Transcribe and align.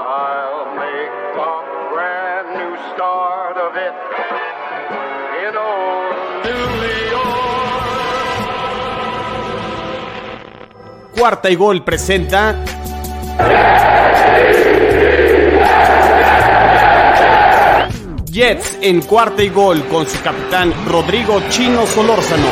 I'll 0.00 0.76
make 0.76 1.10
a 1.34 1.62
brand 1.92 2.54
new 2.54 2.76
start 2.94 3.56
of 3.56 3.74
it 3.76 3.94
in 5.42 5.56
old 5.56 6.44
New 6.44 6.66
York. 7.10 7.18
Cuarta 11.18 11.50
y 11.50 11.56
gol 11.56 11.82
presenta. 11.82 12.54
Jets 18.30 18.78
en 18.82 19.00
cuarta 19.00 19.42
y 19.42 19.48
gol 19.48 19.84
con 19.88 20.06
su 20.06 20.22
capitán 20.22 20.72
Rodrigo 20.86 21.40
Chino 21.48 21.84
Solórzano. 21.86 22.46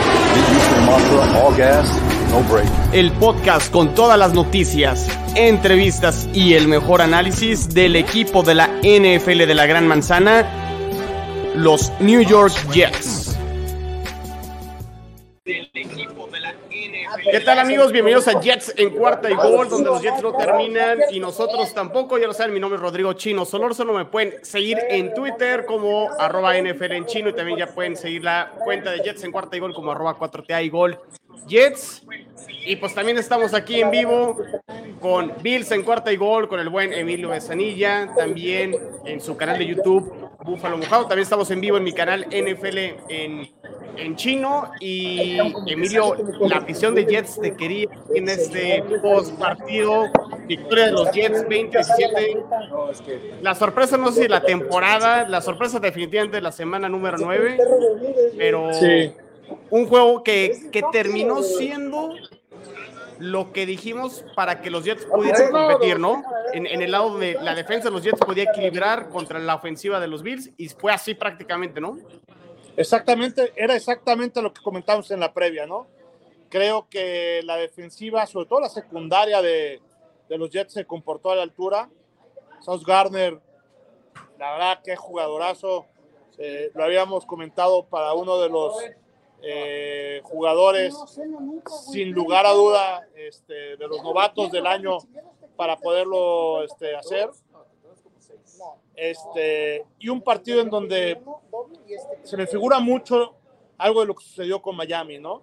El 2.92 3.12
podcast 3.12 3.70
con 3.70 3.94
todas 3.94 4.18
las 4.18 4.32
noticias, 4.34 5.08
entrevistas 5.36 6.28
y 6.32 6.54
el 6.54 6.66
mejor 6.66 7.02
análisis 7.02 7.68
del 7.68 7.94
equipo 7.94 8.42
de 8.42 8.54
la 8.54 8.68
NFL 8.82 9.44
de 9.44 9.54
la 9.54 9.66
Gran 9.66 9.86
Manzana, 9.86 10.46
los 11.54 11.92
New 12.00 12.22
York 12.22 12.54
Jets. 12.72 13.38
¿Qué 17.30 17.40
tal 17.40 17.58
amigos? 17.58 17.92
Bienvenidos 17.92 18.28
a 18.28 18.40
Jets 18.40 18.72
en 18.78 18.90
cuarta 18.90 19.30
y 19.30 19.34
gol, 19.34 19.68
donde 19.68 19.90
los 19.90 20.00
Jets 20.00 20.22
no 20.22 20.32
terminan 20.32 20.98
y 21.10 21.20
nosotros 21.20 21.72
tampoco. 21.74 22.18
Ya 22.18 22.26
lo 22.26 22.32
saben, 22.32 22.54
mi 22.54 22.60
nombre 22.60 22.76
es 22.76 22.82
Rodrigo 22.82 23.12
Chino 23.12 23.44
Solórzano. 23.44 23.92
Me 23.92 24.06
pueden 24.06 24.42
seguir 24.42 24.78
en 24.88 25.12
Twitter 25.12 25.66
como 25.66 26.10
arroba 26.18 26.54
NFL 26.58 26.92
en 26.92 27.04
chino 27.04 27.28
y 27.28 27.34
también 27.34 27.58
ya 27.58 27.66
pueden 27.66 27.96
seguir 27.96 28.24
la 28.24 28.52
cuenta 28.64 28.90
de 28.90 29.00
Jets 29.00 29.24
en 29.24 29.32
cuarta 29.32 29.56
y 29.56 29.60
gol 29.60 29.74
como 29.74 29.92
arroba 29.92 30.18
4TA 30.18 30.64
y 30.64 30.70
gol 30.70 30.98
Jets. 31.46 32.02
Y 32.66 32.76
pues 32.76 32.94
también 32.94 33.16
estamos 33.18 33.54
aquí 33.54 33.80
en 33.80 33.90
vivo 33.90 34.36
con 35.00 35.32
Bills 35.42 35.70
en 35.70 35.82
cuarta 35.82 36.12
y 36.12 36.16
gol, 36.16 36.48
con 36.48 36.58
el 36.58 36.68
buen 36.68 36.92
Emilio 36.92 37.30
Besanilla, 37.30 38.08
también 38.16 38.74
en 39.04 39.20
su 39.20 39.36
canal 39.36 39.58
de 39.58 39.66
YouTube 39.66 40.12
Búfalo 40.46 40.78
Mojado. 40.78 41.02
También 41.02 41.24
estamos 41.24 41.50
en 41.50 41.60
vivo 41.60 41.76
en 41.76 41.84
mi 41.84 41.92
canal 41.92 42.26
NFL 42.26 42.78
en, 43.08 43.48
en 43.96 44.16
chino. 44.16 44.70
Y 44.80 45.38
Emilio, 45.66 46.14
la 46.40 46.58
afición 46.58 46.94
de 46.94 47.04
Jets 47.04 47.40
te 47.40 47.54
quería 47.54 47.88
en 48.14 48.28
este 48.28 48.82
post 49.02 49.36
partido. 49.38 50.04
Victoria 50.46 50.86
de 50.86 50.92
los 50.92 51.10
Jets 51.10 51.42
2017. 51.42 52.44
La 53.42 53.54
sorpresa, 53.54 53.96
no 53.96 54.12
sé 54.12 54.22
si 54.22 54.28
la 54.28 54.42
temporada, 54.42 55.28
la 55.28 55.40
sorpresa 55.40 55.80
definitivamente 55.80 56.36
de 56.36 56.42
la 56.42 56.52
semana 56.52 56.88
número 56.88 57.18
9, 57.18 57.58
pero 58.38 58.70
un 59.70 59.86
juego 59.86 60.22
que, 60.22 60.70
que 60.72 60.82
terminó 60.92 61.42
siendo 61.42 62.14
lo 63.18 63.52
que 63.52 63.64
dijimos 63.66 64.24
para 64.34 64.60
que 64.60 64.70
los 64.70 64.84
Jets 64.84 65.06
pudieran 65.06 65.50
competir, 65.50 65.98
¿no? 65.98 66.22
En, 66.52 66.66
en, 66.66 66.82
el 66.82 66.90
lado 66.90 67.18
de 67.18 67.34
la 67.40 67.54
defensa 67.54 67.88
de 67.88 67.94
los 67.94 68.02
Jets 68.02 68.20
podía 68.20 68.44
equilibrar 68.44 69.08
contra 69.08 69.38
la 69.38 69.54
ofensiva 69.54 70.00
de 70.00 70.06
los 70.06 70.22
Bills 70.22 70.50
y 70.56 70.68
fue 70.68 70.92
así 70.92 71.14
prácticamente, 71.14 71.80
¿no? 71.80 71.98
Exactamente, 72.76 73.52
era 73.56 73.74
exactamente 73.74 74.42
lo 74.42 74.52
que 74.52 74.60
comentamos 74.60 75.10
en 75.10 75.20
la 75.20 75.32
previa, 75.32 75.66
¿no? 75.66 75.86
Creo 76.50 76.86
que 76.88 77.40
la 77.44 77.56
defensiva, 77.56 78.26
sobre 78.26 78.46
todo 78.46 78.60
la 78.60 78.68
secundaria 78.68 79.40
de, 79.40 79.80
de 80.28 80.38
los 80.38 80.50
Jets, 80.50 80.74
se 80.74 80.84
comportó 80.84 81.30
a 81.30 81.36
la 81.36 81.42
altura. 81.42 81.88
Sauce 82.60 82.84
Gardner, 82.86 83.40
la 84.38 84.52
verdad, 84.52 84.80
qué 84.84 84.94
jugadorazo. 84.94 85.86
Eh, 86.38 86.70
lo 86.74 86.84
habíamos 86.84 87.24
comentado 87.24 87.86
para 87.86 88.12
uno 88.12 88.38
de 88.38 88.50
los 88.50 88.74
eh, 89.42 90.20
jugadores, 90.24 90.94
sin 91.92 92.12
lugar 92.12 92.46
a 92.46 92.52
duda, 92.52 93.06
este, 93.14 93.76
de 93.76 93.88
los 93.88 94.02
novatos 94.02 94.50
del 94.50 94.66
año 94.66 94.98
para 95.56 95.76
poderlo 95.76 96.62
este, 96.62 96.94
hacer. 96.94 97.30
Este, 98.94 99.84
y 99.98 100.08
un 100.08 100.22
partido 100.22 100.60
en 100.60 100.70
donde 100.70 101.20
se 102.24 102.36
me 102.36 102.46
figura 102.46 102.78
mucho 102.80 103.34
algo 103.76 104.00
de 104.00 104.06
lo 104.06 104.14
que 104.14 104.24
sucedió 104.24 104.60
con 104.62 104.74
Miami, 104.74 105.18
¿no? 105.18 105.42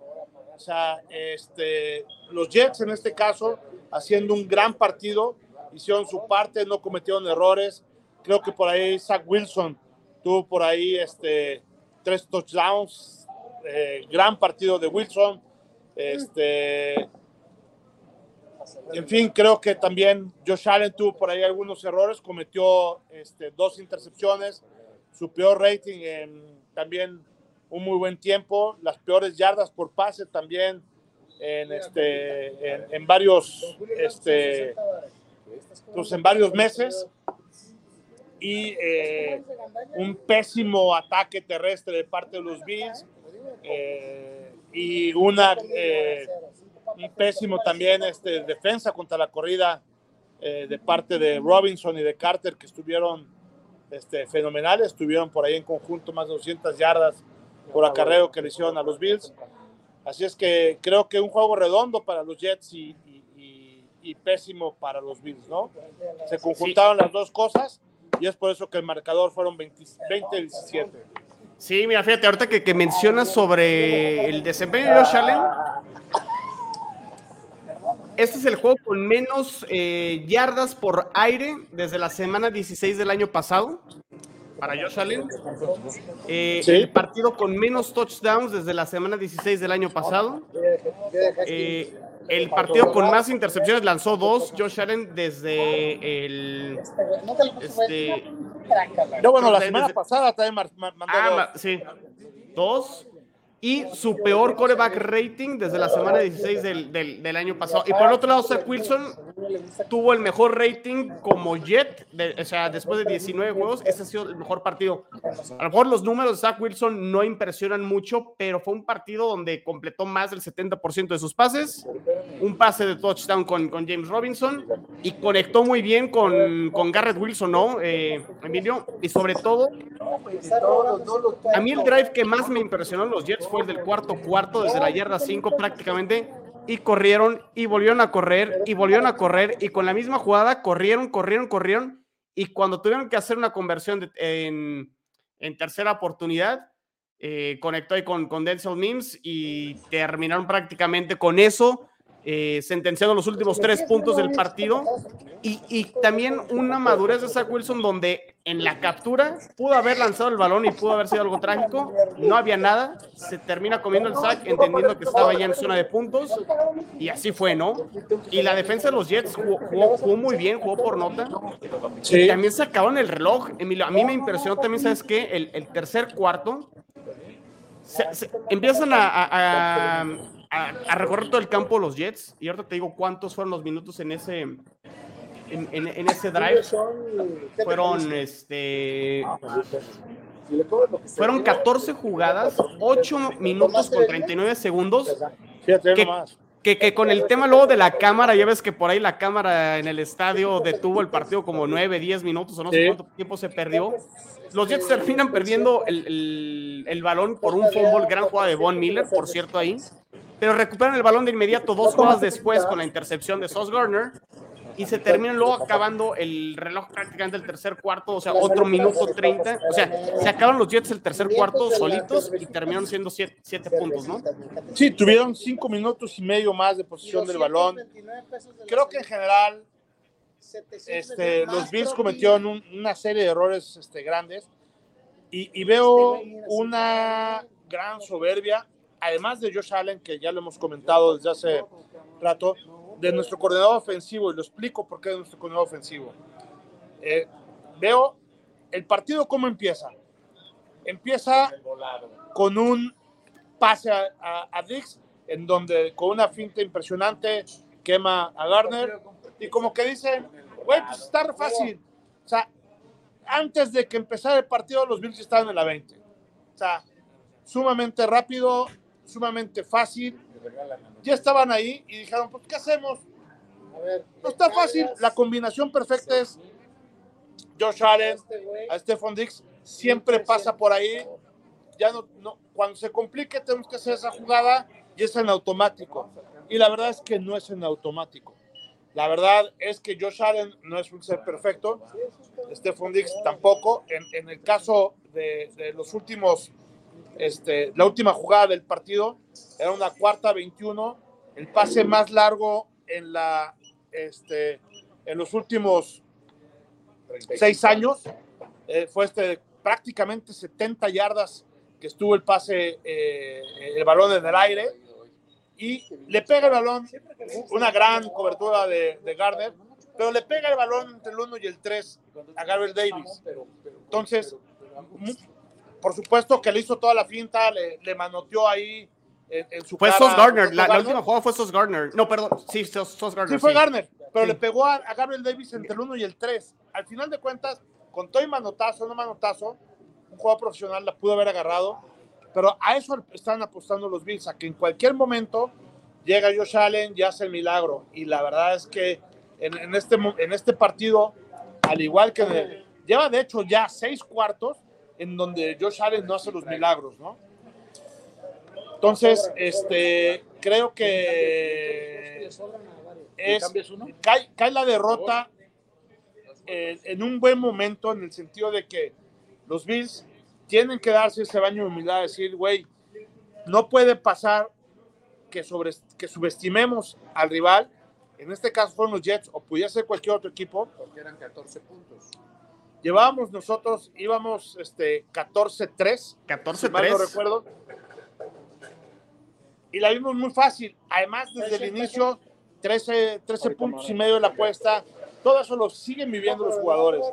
O 0.55 0.59
sea, 0.59 1.01
este, 1.09 2.05
los 2.31 2.49
Jets 2.49 2.81
en 2.81 2.89
este 2.89 3.13
caso, 3.13 3.59
haciendo 3.91 4.33
un 4.33 4.47
gran 4.47 4.73
partido, 4.73 5.35
hicieron 5.73 6.07
su 6.07 6.25
parte, 6.27 6.65
no 6.65 6.81
cometieron 6.81 7.27
errores. 7.27 7.83
Creo 8.23 8.41
que 8.41 8.51
por 8.51 8.69
ahí 8.69 8.99
Zach 8.99 9.23
Wilson 9.25 9.77
tuvo 10.23 10.45
por 10.45 10.63
ahí 10.63 10.95
este, 10.95 11.63
tres 12.03 12.27
touchdowns, 12.27 13.22
eh, 13.65 14.05
gran 14.09 14.37
partido 14.37 14.79
de 14.79 14.87
Wilson. 14.87 15.41
Este, 15.95 16.95
en 18.93 19.07
fin, 19.07 19.29
creo 19.29 19.59
que 19.59 19.75
también 19.75 20.31
Josh 20.45 20.67
Allen 20.67 20.93
tuvo 20.93 21.15
por 21.15 21.29
ahí 21.29 21.43
algunos 21.43 21.83
errores, 21.83 22.21
cometió 22.21 23.01
este, 23.11 23.51
dos 23.51 23.79
intercepciones, 23.79 24.63
su 25.11 25.31
peor 25.31 25.59
rating 25.61 25.99
en 26.01 26.59
también 26.73 27.23
un 27.69 27.83
muy 27.83 27.97
buen 27.97 28.17
tiempo, 28.17 28.77
las 28.81 28.97
peores 28.97 29.37
yardas 29.37 29.69
por 29.71 29.91
pase 29.91 30.25
también 30.25 30.81
en, 31.39 31.71
este, 31.71 32.95
en, 32.95 33.05
varios, 33.05 33.77
este, 33.97 34.75
pues 35.93 36.11
en 36.11 36.21
varios 36.21 36.53
meses 36.53 37.07
y 38.39 38.75
eh, 38.79 39.41
un 39.95 40.15
pésimo 40.15 40.93
ataque 40.95 41.41
terrestre 41.41 41.97
de 41.97 42.03
parte 42.03 42.37
de 42.37 42.43
los 42.43 42.63
Bills 42.63 43.05
eh, 43.63 44.55
y 44.71 45.13
una 45.13 45.55
eh, 45.73 46.27
un 46.97 47.09
pésimo 47.13 47.59
también 47.59 48.03
este, 48.03 48.43
defensa 48.43 48.91
contra 48.91 49.17
la 49.17 49.27
corrida 49.27 49.81
eh, 50.41 50.67
de 50.67 50.79
parte 50.79 51.17
de 51.17 51.39
Robinson 51.39 51.97
y 51.97 52.01
de 52.01 52.15
Carter 52.15 52.55
que 52.57 52.65
estuvieron 52.65 53.27
este, 53.89 54.27
fenomenales, 54.27 54.87
estuvieron 54.87 55.29
por 55.29 55.45
ahí 55.45 55.55
en 55.55 55.63
conjunto 55.63 56.11
más 56.11 56.27
de 56.27 56.33
200 56.33 56.77
yardas 56.77 57.23
por 57.71 57.85
acarreo 57.85 58.31
que 58.31 58.41
le 58.41 58.49
hicieron 58.49 58.77
a 58.77 58.83
los 58.83 58.99
Bills. 58.99 59.33
Así 60.05 60.25
es 60.25 60.35
que 60.35 60.77
creo 60.81 61.07
que 61.07 61.19
un 61.19 61.29
juego 61.29 61.55
redondo 61.55 62.03
para 62.03 62.23
los 62.23 62.37
Jets 62.37 62.73
y, 62.73 62.95
y, 63.37 63.85
y 64.01 64.15
pésimo 64.15 64.75
para 64.75 64.99
los 64.99 65.21
Bills, 65.21 65.47
¿no? 65.47 65.71
Se 66.25 66.37
conjuntaron 66.37 66.97
las 66.97 67.11
dos 67.11 67.31
cosas 67.31 67.79
y 68.19 68.27
es 68.27 68.35
por 68.35 68.51
eso 68.51 68.69
que 68.69 68.77
el 68.77 68.83
marcador 68.83 69.31
fueron 69.31 69.57
20-17. 69.57 70.89
Sí, 71.63 71.87
mira, 71.87 72.03
fíjate, 72.03 72.25
ahorita 72.25 72.47
que, 72.49 72.61
que 72.61 72.73
mencionas 72.73 73.31
sobre 73.31 74.27
el 74.27 74.43
desempeño 74.43 74.87
de 74.87 74.95
Josh 74.95 75.15
Allen, 75.15 75.37
este 78.17 78.37
es 78.37 78.43
el 78.43 78.55
juego 78.55 78.75
con 78.83 79.07
menos 79.07 79.65
eh, 79.69 80.25
yardas 80.27 80.75
por 80.75 81.09
aire 81.13 81.55
desde 81.71 81.97
la 81.97 82.09
semana 82.09 82.49
16 82.49 82.97
del 82.97 83.09
año 83.09 83.27
pasado 83.27 83.79
para 84.59 84.73
Josh 84.75 84.99
Allen. 84.99 85.23
Eh, 86.27 86.59
Sí. 86.65 86.71
El 86.71 86.89
partido 86.89 87.33
con 87.37 87.57
menos 87.57 87.93
touchdowns 87.93 88.51
desde 88.51 88.73
la 88.73 88.85
semana 88.85 89.15
16 89.15 89.61
del 89.61 89.71
año 89.71 89.89
pasado. 89.89 90.41
Eh, 91.47 91.93
el 92.27 92.49
partido 92.49 92.91
con 92.91 93.09
más 93.09 93.29
intercepciones 93.29 93.83
lanzó 93.83 94.17
dos 94.17 94.53
Josh 94.57 94.79
Allen 94.79 95.13
desde 95.15 96.25
el. 96.25 96.79
Este, 97.61 98.23
No, 99.21 99.31
bueno, 99.31 99.51
la 99.51 99.61
semana 99.61 99.89
pasada 99.89 100.33
también 100.33 100.55
mandó 100.55 101.05
Ah, 101.07 101.49
dos. 101.53 101.61
sí. 101.61 101.81
Dos. 102.55 103.07
Y 103.65 103.85
su 103.93 104.17
peor 104.17 104.57
coreback 104.57 104.97
rating 104.97 105.57
desde 105.57 105.79
la 105.79 105.87
semana 105.87 106.19
16 106.19 106.61
del, 106.61 106.91
del, 106.91 107.23
del 107.23 107.35
año 107.37 107.57
pasado. 107.57 107.85
Y 107.87 107.93
por 107.93 108.11
otro 108.11 108.27
lado, 108.27 108.43
Zach 108.43 108.67
Wilson 108.67 109.13
tuvo 109.89 110.11
el 110.11 110.19
mejor 110.19 110.57
rating 110.57 111.07
como 111.21 111.55
Jet. 111.55 112.05
de- 112.11 112.35
o 112.41 112.43
sea, 112.43 112.69
después 112.69 112.99
de 112.99 113.05
19 113.05 113.53
juegos, 113.53 113.81
ese 113.85 114.01
ha 114.03 114.05
sido 114.05 114.23
el 114.23 114.35
mejor 114.35 114.63
partido. 114.63 115.05
A 115.57 115.63
lo 115.63 115.69
mejor 115.69 115.87
los 115.87 116.03
números 116.03 116.33
de 116.33 116.37
Zach 116.45 116.59
Wilson 116.59 117.09
no 117.09 117.23
impresionan 117.23 117.85
mucho, 117.85 118.33
pero 118.37 118.59
fue 118.59 118.73
un 118.73 118.83
partido 118.83 119.29
donde 119.29 119.63
completó 119.63 120.05
más 120.05 120.31
del 120.31 120.41
70% 120.41 121.07
de 121.13 121.19
sus 121.19 121.33
pases. 121.33 121.87
Un 122.41 122.57
pase 122.57 122.85
de 122.85 122.97
touchdown 122.97 123.45
con, 123.45 123.69
con 123.69 123.87
James 123.87 124.09
Robinson. 124.09 124.65
Y 125.03 125.13
conectó 125.13 125.63
muy 125.63 125.81
bien 125.81 126.09
con, 126.09 126.69
con 126.71 126.91
Garrett 126.91 127.17
Wilson, 127.17 127.49
¿no, 127.51 127.77
eh, 127.81 128.21
Emilio? 128.43 128.85
Y 129.01 129.07
sobre 129.07 129.35
todo, 129.35 129.69
a 131.55 131.59
mí 131.61 131.71
el 131.71 131.83
drive 131.83 132.11
que 132.13 132.25
más 132.25 132.49
me 132.49 132.59
impresionó 132.59 133.03
en 133.05 133.09
los 133.09 133.23
Jets 133.23 133.47
fue 133.53 133.61
el 133.61 133.67
del 133.67 133.81
cuarto 133.83 134.15
cuarto, 134.15 134.63
desde 134.63 134.79
la 134.79 134.89
yarda 134.89 135.19
5 135.19 135.55
prácticamente, 135.55 136.27
y 136.65 136.77
corrieron 136.77 137.39
y 137.53 137.67
volvieron 137.67 138.01
a 138.01 138.09
correr 138.09 138.63
y 138.65 138.73
volvieron 138.73 139.05
a 139.05 139.15
correr 139.15 139.57
y 139.59 139.69
con 139.69 139.85
la 139.85 139.93
misma 139.93 140.17
jugada 140.17 140.63
corrieron, 140.63 141.09
corrieron, 141.09 141.47
corrieron 141.47 142.03
y 142.33 142.47
cuando 142.47 142.81
tuvieron 142.81 143.09
que 143.09 143.15
hacer 143.15 143.37
una 143.37 143.51
conversión 143.53 143.99
de- 143.99 144.09
en, 144.15 144.91
en 145.39 145.57
tercera 145.57 145.91
oportunidad, 145.91 146.71
eh, 147.19 147.59
conectó 147.61 147.93
ahí 147.93 148.03
con, 148.03 148.27
con 148.27 148.43
Denzel 148.43 148.75
Mims 148.75 149.19
y 149.21 149.75
terminaron 149.91 150.47
prácticamente 150.47 151.15
con 151.15 151.37
eso. 151.37 151.87
eh, 152.25 152.61
sentenciando 152.61 153.13
los 153.13 153.27
últimos 153.27 153.59
tres 153.59 153.83
puntos 153.83 154.15
del 154.15 154.31
partido. 154.31 154.85
Y, 155.41 155.59
y, 155.67 155.91
también 156.01 156.39
una 156.51 156.79
madurez 156.79 157.21
de 157.21 157.27
Zach 157.27 157.49
Wilson 157.51 157.81
donde 157.81 158.32
en 158.45 158.63
la 158.63 158.79
captura 158.79 159.37
pudo 159.55 159.73
haber 159.73 159.97
lanzado 159.97 160.29
el 160.29 160.35
balón 160.35 160.65
y 160.65 160.71
pudo 160.71 160.93
haber 160.93 161.07
sido 161.07 161.21
algo 161.21 161.39
trágico. 161.39 161.93
No 162.17 162.35
había 162.35 162.57
nada. 162.57 162.97
Se 163.15 163.37
termina 163.37 163.81
comiendo 163.81 164.09
el 164.09 164.15
sack 164.15 164.45
entendiendo 164.45 164.97
que 164.97 165.05
estaba 165.05 165.33
ya 165.33 165.45
en 165.45 165.53
zona 165.53 165.75
de 165.75 165.85
puntos. 165.85 166.31
Y 166.99 167.09
así 167.09 167.31
fue, 167.31 167.55
¿no? 167.55 167.73
Y 168.31 168.41
la 168.41 168.53
defensa 168.53 168.89
de 168.89 168.95
los 168.95 169.07
Jets 169.07 169.35
jugó, 169.35 169.57
jugó, 169.97 170.17
muy 170.17 170.35
bien, 170.35 170.59
jugó 170.59 170.75
por 170.75 170.97
nota. 170.97 171.29
Sí. 172.01 172.21
Y 172.21 172.27
también 172.27 172.51
se 172.51 172.63
acabaron 172.63 172.97
el 172.97 173.07
reloj. 173.07 173.49
Emilio, 173.59 173.85
a 173.85 173.91
mí 173.91 174.03
me 174.03 174.13
impresionó 174.13 174.57
también, 174.57 174.83
¿sabes 174.83 175.03
qué? 175.03 175.29
El, 175.31 175.49
el 175.53 175.67
tercer 175.67 176.13
cuarto. 176.13 176.69
Se, 177.83 178.13
se, 178.13 178.31
empiezan 178.49 178.91
a, 178.93 179.07
a, 179.07 180.01
a 180.01 180.05
a, 180.53 180.69
a, 180.87 180.95
recorrer 180.95 181.29
todo 181.29 181.39
el 181.39 181.49
campo 181.49 181.79
los 181.79 181.95
Jets. 181.95 182.35
Y 182.39 182.47
ahorita 182.47 182.67
te 182.67 182.75
digo 182.75 182.93
cuántos 182.95 183.33
fueron 183.33 183.49
los 183.49 183.63
minutos 183.63 183.99
en 183.99 184.11
ese, 184.11 184.45
en, 185.49 185.67
en, 185.71 185.87
en 185.87 186.09
ese 186.09 186.31
drive. 186.31 186.61
Fueron, 187.63 188.13
este, 188.13 189.23
fueron 191.15 191.43
14 191.43 191.93
jugadas, 191.93 192.55
8 192.79 193.31
minutos 193.39 193.89
con 193.89 194.05
39 194.05 194.55
segundos. 194.55 195.17
Que, 195.65 195.79
que, 196.61 196.77
que, 196.77 196.93
con 196.93 197.09
el 197.09 197.25
tema 197.27 197.47
luego 197.47 197.67
de 197.67 197.77
la 197.77 197.91
cámara, 197.91 198.35
ya 198.35 198.45
ves 198.45 198.61
que 198.61 198.71
por 198.71 198.89
ahí 198.89 198.99
la 198.99 199.17
cámara 199.17 199.79
en 199.79 199.87
el 199.87 199.99
estadio 199.99 200.59
detuvo 200.61 201.01
el 201.01 201.09
partido 201.09 201.43
como 201.43 201.67
9, 201.67 201.99
10 201.99 202.23
minutos 202.23 202.57
o 202.57 202.63
no 202.63 202.71
sé 202.71 202.85
cuánto 202.87 203.05
tiempo 203.15 203.37
se 203.37 203.49
perdió. 203.49 203.95
Los 204.53 204.69
Jets 204.69 204.87
terminan 204.87 205.31
perdiendo 205.31 205.83
el, 205.87 206.05
el, 206.05 206.85
el 206.87 207.03
balón 207.03 207.37
por 207.37 207.55
un 207.55 207.71
fumble, 207.71 208.05
gran 208.07 208.25
jugada 208.25 208.49
de 208.49 208.55
Von 208.55 208.79
Miller, 208.79 209.05
por 209.09 209.27
cierto, 209.27 209.57
ahí. 209.57 209.77
Pero 210.39 210.53
recuperan 210.53 210.95
el 210.95 211.03
balón 211.03 211.25
de 211.25 211.31
inmediato 211.31 211.73
dos 211.73 211.95
jugadas 211.95 212.21
después 212.21 212.65
con 212.65 212.77
la 212.77 212.83
intercepción 212.83 213.39
de 213.39 213.49
Sauce 213.49 213.71
Gardner 213.71 214.11
y 214.77 214.85
se 214.85 214.97
terminan 214.99 215.37
luego 215.37 215.53
acabando 215.53 216.15
el 216.15 216.55
reloj 216.57 216.89
prácticamente 216.89 217.37
el 217.37 217.45
tercer 217.45 217.81
cuarto, 217.81 218.15
o 218.15 218.21
sea, 218.21 218.33
otro 218.33 218.65
minuto 218.65 219.07
30. 219.07 219.59
O 219.69 219.73
sea, 219.73 220.19
se 220.19 220.29
acaban 220.29 220.57
los 220.57 220.67
Jets 220.67 220.91
el 220.91 221.01
tercer 221.01 221.29
cuarto 221.29 221.71
solitos 221.71 222.31
y 222.39 222.45
terminaron 222.45 222.87
siendo 222.87 223.09
siete, 223.09 223.37
siete 223.41 223.69
puntos, 223.69 224.07
¿no? 224.07 224.21
Sí, 224.73 224.91
tuvieron 224.91 225.35
cinco 225.35 225.69
minutos 225.69 226.17
y 226.19 226.21
medio 226.21 226.53
más 226.53 226.77
de 226.77 226.83
posición 226.83 227.25
del 227.25 227.37
balón. 227.37 227.77
Creo 228.67 228.89
que 228.89 228.97
en 228.97 229.03
general 229.03 229.63
este, 230.87 231.45
los 231.45 231.71
Bills 231.71 231.93
cometieron 231.93 232.45
un, 232.45 232.63
una 232.73 232.95
serie 232.95 233.23
de 233.23 233.29
errores 233.29 233.77
este, 233.77 234.03
grandes 234.03 234.47
y, 235.31 235.49
y 235.59 235.63
veo 235.63 236.21
una 236.47 237.45
gran 237.69 238.01
soberbia 238.01 238.67
además 239.03 239.41
de 239.41 239.53
Josh 239.53 239.73
Allen, 239.73 239.99
que 239.99 240.17
ya 240.17 240.31
lo 240.31 240.39
hemos 240.39 240.57
comentado 240.57 241.17
desde 241.17 241.29
hace 241.29 241.65
rato, 242.21 242.55
de 243.03 243.11
nuestro 243.11 243.37
coordinador 243.37 243.77
ofensivo, 243.77 244.31
y 244.31 244.35
lo 244.35 244.41
explico 244.41 244.87
por 244.87 245.01
qué 245.01 245.09
de 245.09 245.17
nuestro 245.17 245.37
coordinador 245.37 245.67
ofensivo. 245.67 246.13
Eh, 247.01 247.27
veo 247.79 248.15
el 248.71 248.85
partido 248.85 249.27
cómo 249.27 249.47
empieza. 249.47 249.89
Empieza 250.85 251.51
con 252.33 252.57
un 252.57 252.93
pase 253.59 253.91
a, 253.91 254.47
a, 254.51 254.61
Dix, 254.63 254.99
en 255.27 255.45
donde 255.45 255.93
con 255.95 256.11
una 256.11 256.29
finta 256.29 256.61
impresionante 256.61 257.45
quema 257.83 258.33
a 258.35 258.47
Garner, 258.47 259.01
y 259.39 259.49
como 259.49 259.73
que 259.73 259.83
dicen, 259.85 260.27
güey, 260.65 260.81
pues 260.85 261.01
está 261.01 261.33
fácil. 261.33 261.81
O 262.25 262.27
sea, 262.27 262.49
antes 263.25 263.73
de 263.73 263.87
que 263.87 263.97
empezara 263.97 264.37
el 264.37 264.45
partido, 264.45 264.85
los 264.85 265.01
Bills 265.01 265.19
estaban 265.19 265.49
en 265.49 265.55
la 265.55 265.65
20. 265.65 265.97
O 265.97 266.57
sea, 266.57 266.83
sumamente 267.43 268.07
rápido, 268.07 268.67
sumamente 269.05 269.63
fácil. 269.63 270.19
Ya 271.01 271.13
estaban 271.13 271.51
ahí 271.51 271.83
y 271.87 271.99
dijeron, 271.99 272.29
pues, 272.29 272.45
¿qué 272.47 272.55
hacemos? 272.55 272.99
No 274.21 274.29
está 274.29 274.49
fácil. 274.49 274.89
La 274.99 275.11
combinación 275.13 275.71
perfecta 275.71 276.17
es 276.19 276.39
Josh 277.59 277.83
Allen 277.83 278.17
a 278.69 278.79
Stephon 278.79 279.15
Dix. 279.15 279.43
Siempre 279.63 280.19
pasa 280.19 280.55
por 280.55 280.71
ahí. 280.71 281.05
Ya 281.79 281.91
no, 281.91 282.07
no, 282.19 282.37
cuando 282.53 282.75
se 282.75 282.91
complique 282.91 283.39
tenemos 283.39 283.67
que 283.67 283.77
hacer 283.77 283.95
esa 283.95 284.11
jugada 284.11 284.67
y 284.95 285.03
es 285.03 285.15
en 285.15 285.27
automático. 285.27 286.09
Y 286.49 286.57
la 286.57 286.69
verdad 286.69 286.89
es 286.89 287.01
que 287.01 287.19
no 287.19 287.35
es 287.35 287.49
en 287.49 287.63
automático. 287.63 288.35
La 288.93 289.07
verdad 289.07 289.51
es 289.57 289.79
que 289.79 289.97
Josh 289.99 290.21
Allen 290.21 290.53
no 290.61 290.77
es 290.77 290.91
un 290.91 291.01
ser 291.01 291.23
perfecto. 291.23 291.81
Stephon 292.53 292.93
Dix 292.93 293.11
tampoco. 293.23 293.85
En, 293.89 294.03
en 294.13 294.29
el 294.29 294.41
caso 294.43 294.93
de, 295.13 295.51
de 295.55 295.73
los 295.73 295.95
últimos 295.95 296.51
este, 297.17 297.71
la 297.75 297.85
última 297.85 298.13
jugada 298.13 298.47
del 298.47 298.63
partido 298.63 299.17
era 299.59 299.71
una 299.71 299.89
cuarta 299.91 300.33
21, 300.33 300.97
el 301.35 301.47
pase 301.47 301.83
más 301.83 302.11
largo 302.11 302.67
en, 302.87 303.13
la, 303.13 303.55
este, 303.91 304.59
en 305.05 305.17
los 305.17 305.33
últimos 305.33 306.03
seis 307.35 307.63
años. 307.63 308.03
Eh, 308.67 308.87
fue 308.87 309.05
este, 309.05 309.39
prácticamente 309.61 310.33
70 310.33 310.89
yardas 310.89 311.45
que 311.79 311.87
estuvo 311.87 312.15
el 312.15 312.23
pase, 312.23 312.79
eh, 312.83 313.41
el 313.75 313.83
balón 313.83 314.11
en 314.13 314.25
el 314.25 314.35
aire. 314.35 314.69
Y 315.57 315.85
le 316.07 316.21
pega 316.23 316.47
el 316.47 316.53
balón, 316.53 316.89
una 317.51 317.71
gran 317.71 318.09
cobertura 318.09 318.65
de, 318.65 318.99
de 319.03 319.15
Gardner, 319.15 319.53
pero 319.97 320.11
le 320.11 320.21
pega 320.23 320.49
el 320.49 320.57
balón 320.57 320.95
entre 320.95 321.11
el 321.11 321.19
1 321.19 321.37
y 321.37 321.47
el 321.47 321.59
3 321.59 321.99
a 322.35 322.43
Gabriel 322.43 322.73
Davis. 322.73 323.21
Entonces, 323.85 324.35
por 325.83 325.93
supuesto 325.93 326.41
que 326.41 326.51
le 326.51 326.61
hizo 326.61 326.77
toda 326.79 326.93
la 326.93 327.03
finta, 327.05 327.51
le, 327.51 327.77
le 327.83 327.93
manoteó 327.93 328.47
ahí 328.47 328.89
en, 329.29 329.47
en 329.51 329.65
su 329.65 329.77
Fue 329.77 329.89
cara. 329.89 329.99
Sos 329.99 330.15
Gardner, 330.15 330.55
la, 330.55 330.67
la, 330.67 330.77
última 330.79 331.01
jugada 331.03 331.21
fue 331.21 331.33
Sos 331.33 331.51
Gardner. 331.51 331.93
No, 331.93 332.07
perdón, 332.07 332.29
sí, 332.49 332.63
Sos, 332.65 332.87
Sos 332.89 333.13
Gardner. 333.13 333.37
Sí, 333.37 333.41
fue 333.41 333.51
sí. 333.51 333.55
Gardner, 333.55 333.89
pero 334.13 334.25
Sí. 334.25 334.31
le 334.31 334.35
pegó 334.35 334.65
a, 334.65 334.75
a, 334.75 334.93
Gabriel 334.93 335.21
Davis 335.21 335.53
entre 335.53 335.73
el 335.73 335.79
1 335.81 335.95
y 335.97 336.03
el 336.03 336.15
3. 336.15 336.55
Al 336.73 336.85
final 336.87 337.09
de 337.09 337.19
cuentas, 337.19 337.61
con 337.91 338.09
todo 338.09 338.23
y 338.23 338.27
manotazo, 338.27 338.87
no 338.87 338.95
manotazo, 338.95 339.57
un 340.09 340.17
jugador 340.17 340.39
profesional 340.39 340.85
la 340.85 340.95
pudo 340.95 341.13
haber 341.13 341.27
agarrado, 341.27 341.81
pero 342.33 342.57
a 342.61 342.77
eso 342.77 343.03
están 343.11 343.41
apostando 343.43 343.89
los 343.89 344.03
Bills, 344.05 344.27
a 344.27 344.37
que 344.37 344.47
en 344.47 344.53
cualquier 344.53 344.93
momento 344.93 345.51
llega 346.05 346.29
Josh 346.35 346.55
Allen 346.57 346.93
y 346.95 347.01
hace 347.01 347.25
el 347.25 347.31
milagro. 347.31 347.85
Y 347.93 348.05
la 348.05 348.23
verdad 348.23 348.55
es 348.55 348.67
que 348.67 349.01
en, 349.39 349.57
en 349.57 349.75
este, 349.75 349.95
en 349.95 350.31
este 350.33 350.53
partido, 350.53 351.13
al 351.61 351.81
igual 351.81 352.13
que 352.13 352.21
en 352.23 352.31
el- 352.31 352.65
lleva 352.85 353.09
de 353.09 353.19
hecho 353.21 353.41
ya 353.43 353.67
seis 353.69 354.03
cuartos 354.03 354.57
en 355.03 355.17
donde 355.17 355.57
Josh 355.59 355.81
Allen 355.81 356.05
no 356.05 356.15
hace 356.15 356.31
los 356.31 356.45
milagros, 356.45 356.97
¿no? 356.97 357.17
Entonces, 358.75 359.31
este, 359.35 360.23
creo 360.39 360.73
que 360.73 362.29
es, 363.17 363.51
cae, 364.01 364.29
cae 364.35 364.51
la 364.51 364.65
derrota 364.65 365.29
eh, 366.47 366.79
en 366.85 367.03
un 367.03 367.19
buen 367.19 367.37
momento 367.37 367.91
en 367.91 368.03
el 368.03 368.11
sentido 368.11 368.49
de 368.49 368.65
que 368.65 368.93
los 369.47 369.65
Bills 369.65 370.05
tienen 370.47 370.79
que 370.79 370.89
darse 370.89 371.23
ese 371.23 371.39
baño 371.39 371.63
de 371.63 371.69
humildad, 371.69 372.01
decir, 372.01 372.35
güey, 372.35 372.65
no 373.45 373.67
puede 373.67 373.97
pasar 373.97 374.49
que, 375.29 375.43
sobre, 375.43 375.71
que 375.97 376.07
subestimemos 376.07 376.97
al 377.13 377.29
rival, 377.29 377.69
en 378.17 378.31
este 378.31 378.53
caso 378.53 378.73
fueron 378.73 378.93
los 378.93 379.01
Jets 379.01 379.29
o 379.33 379.41
pudiera 379.41 379.67
ser 379.67 379.85
cualquier 379.85 380.15
otro 380.15 380.29
equipo, 380.29 380.65
Porque 380.77 381.01
eran 381.01 381.17
14 381.17 381.59
puntos. 381.59 382.09
Llevábamos 382.83 383.31
nosotros, 383.31 383.91
íbamos 383.95 384.57
este, 384.59 385.05
14-3, 385.11 385.97
si 386.55 386.69
mal 386.69 386.89
no 386.89 386.97
14-3. 386.97 387.07
recuerdo. 387.07 387.45
Y 389.71 389.79
la 389.79 389.89
vimos 389.89 390.13
muy 390.13 390.31
fácil. 390.31 390.75
Además, 390.89 391.33
desde 391.33 391.55
el 391.55 391.75
inicio, 391.75 392.19
13, 392.61 393.21
13 393.25 393.49
puntos 393.51 393.89
y 393.89 393.93
medio 393.93 394.15
de 394.15 394.19
la 394.19 394.27
apuesta. 394.27 394.83
Todo 395.23 395.41
eso 395.41 395.55
lo 395.55 395.69
siguen 395.69 396.11
viviendo 396.11 396.45
los 396.45 396.55
jugadores. 396.55 397.03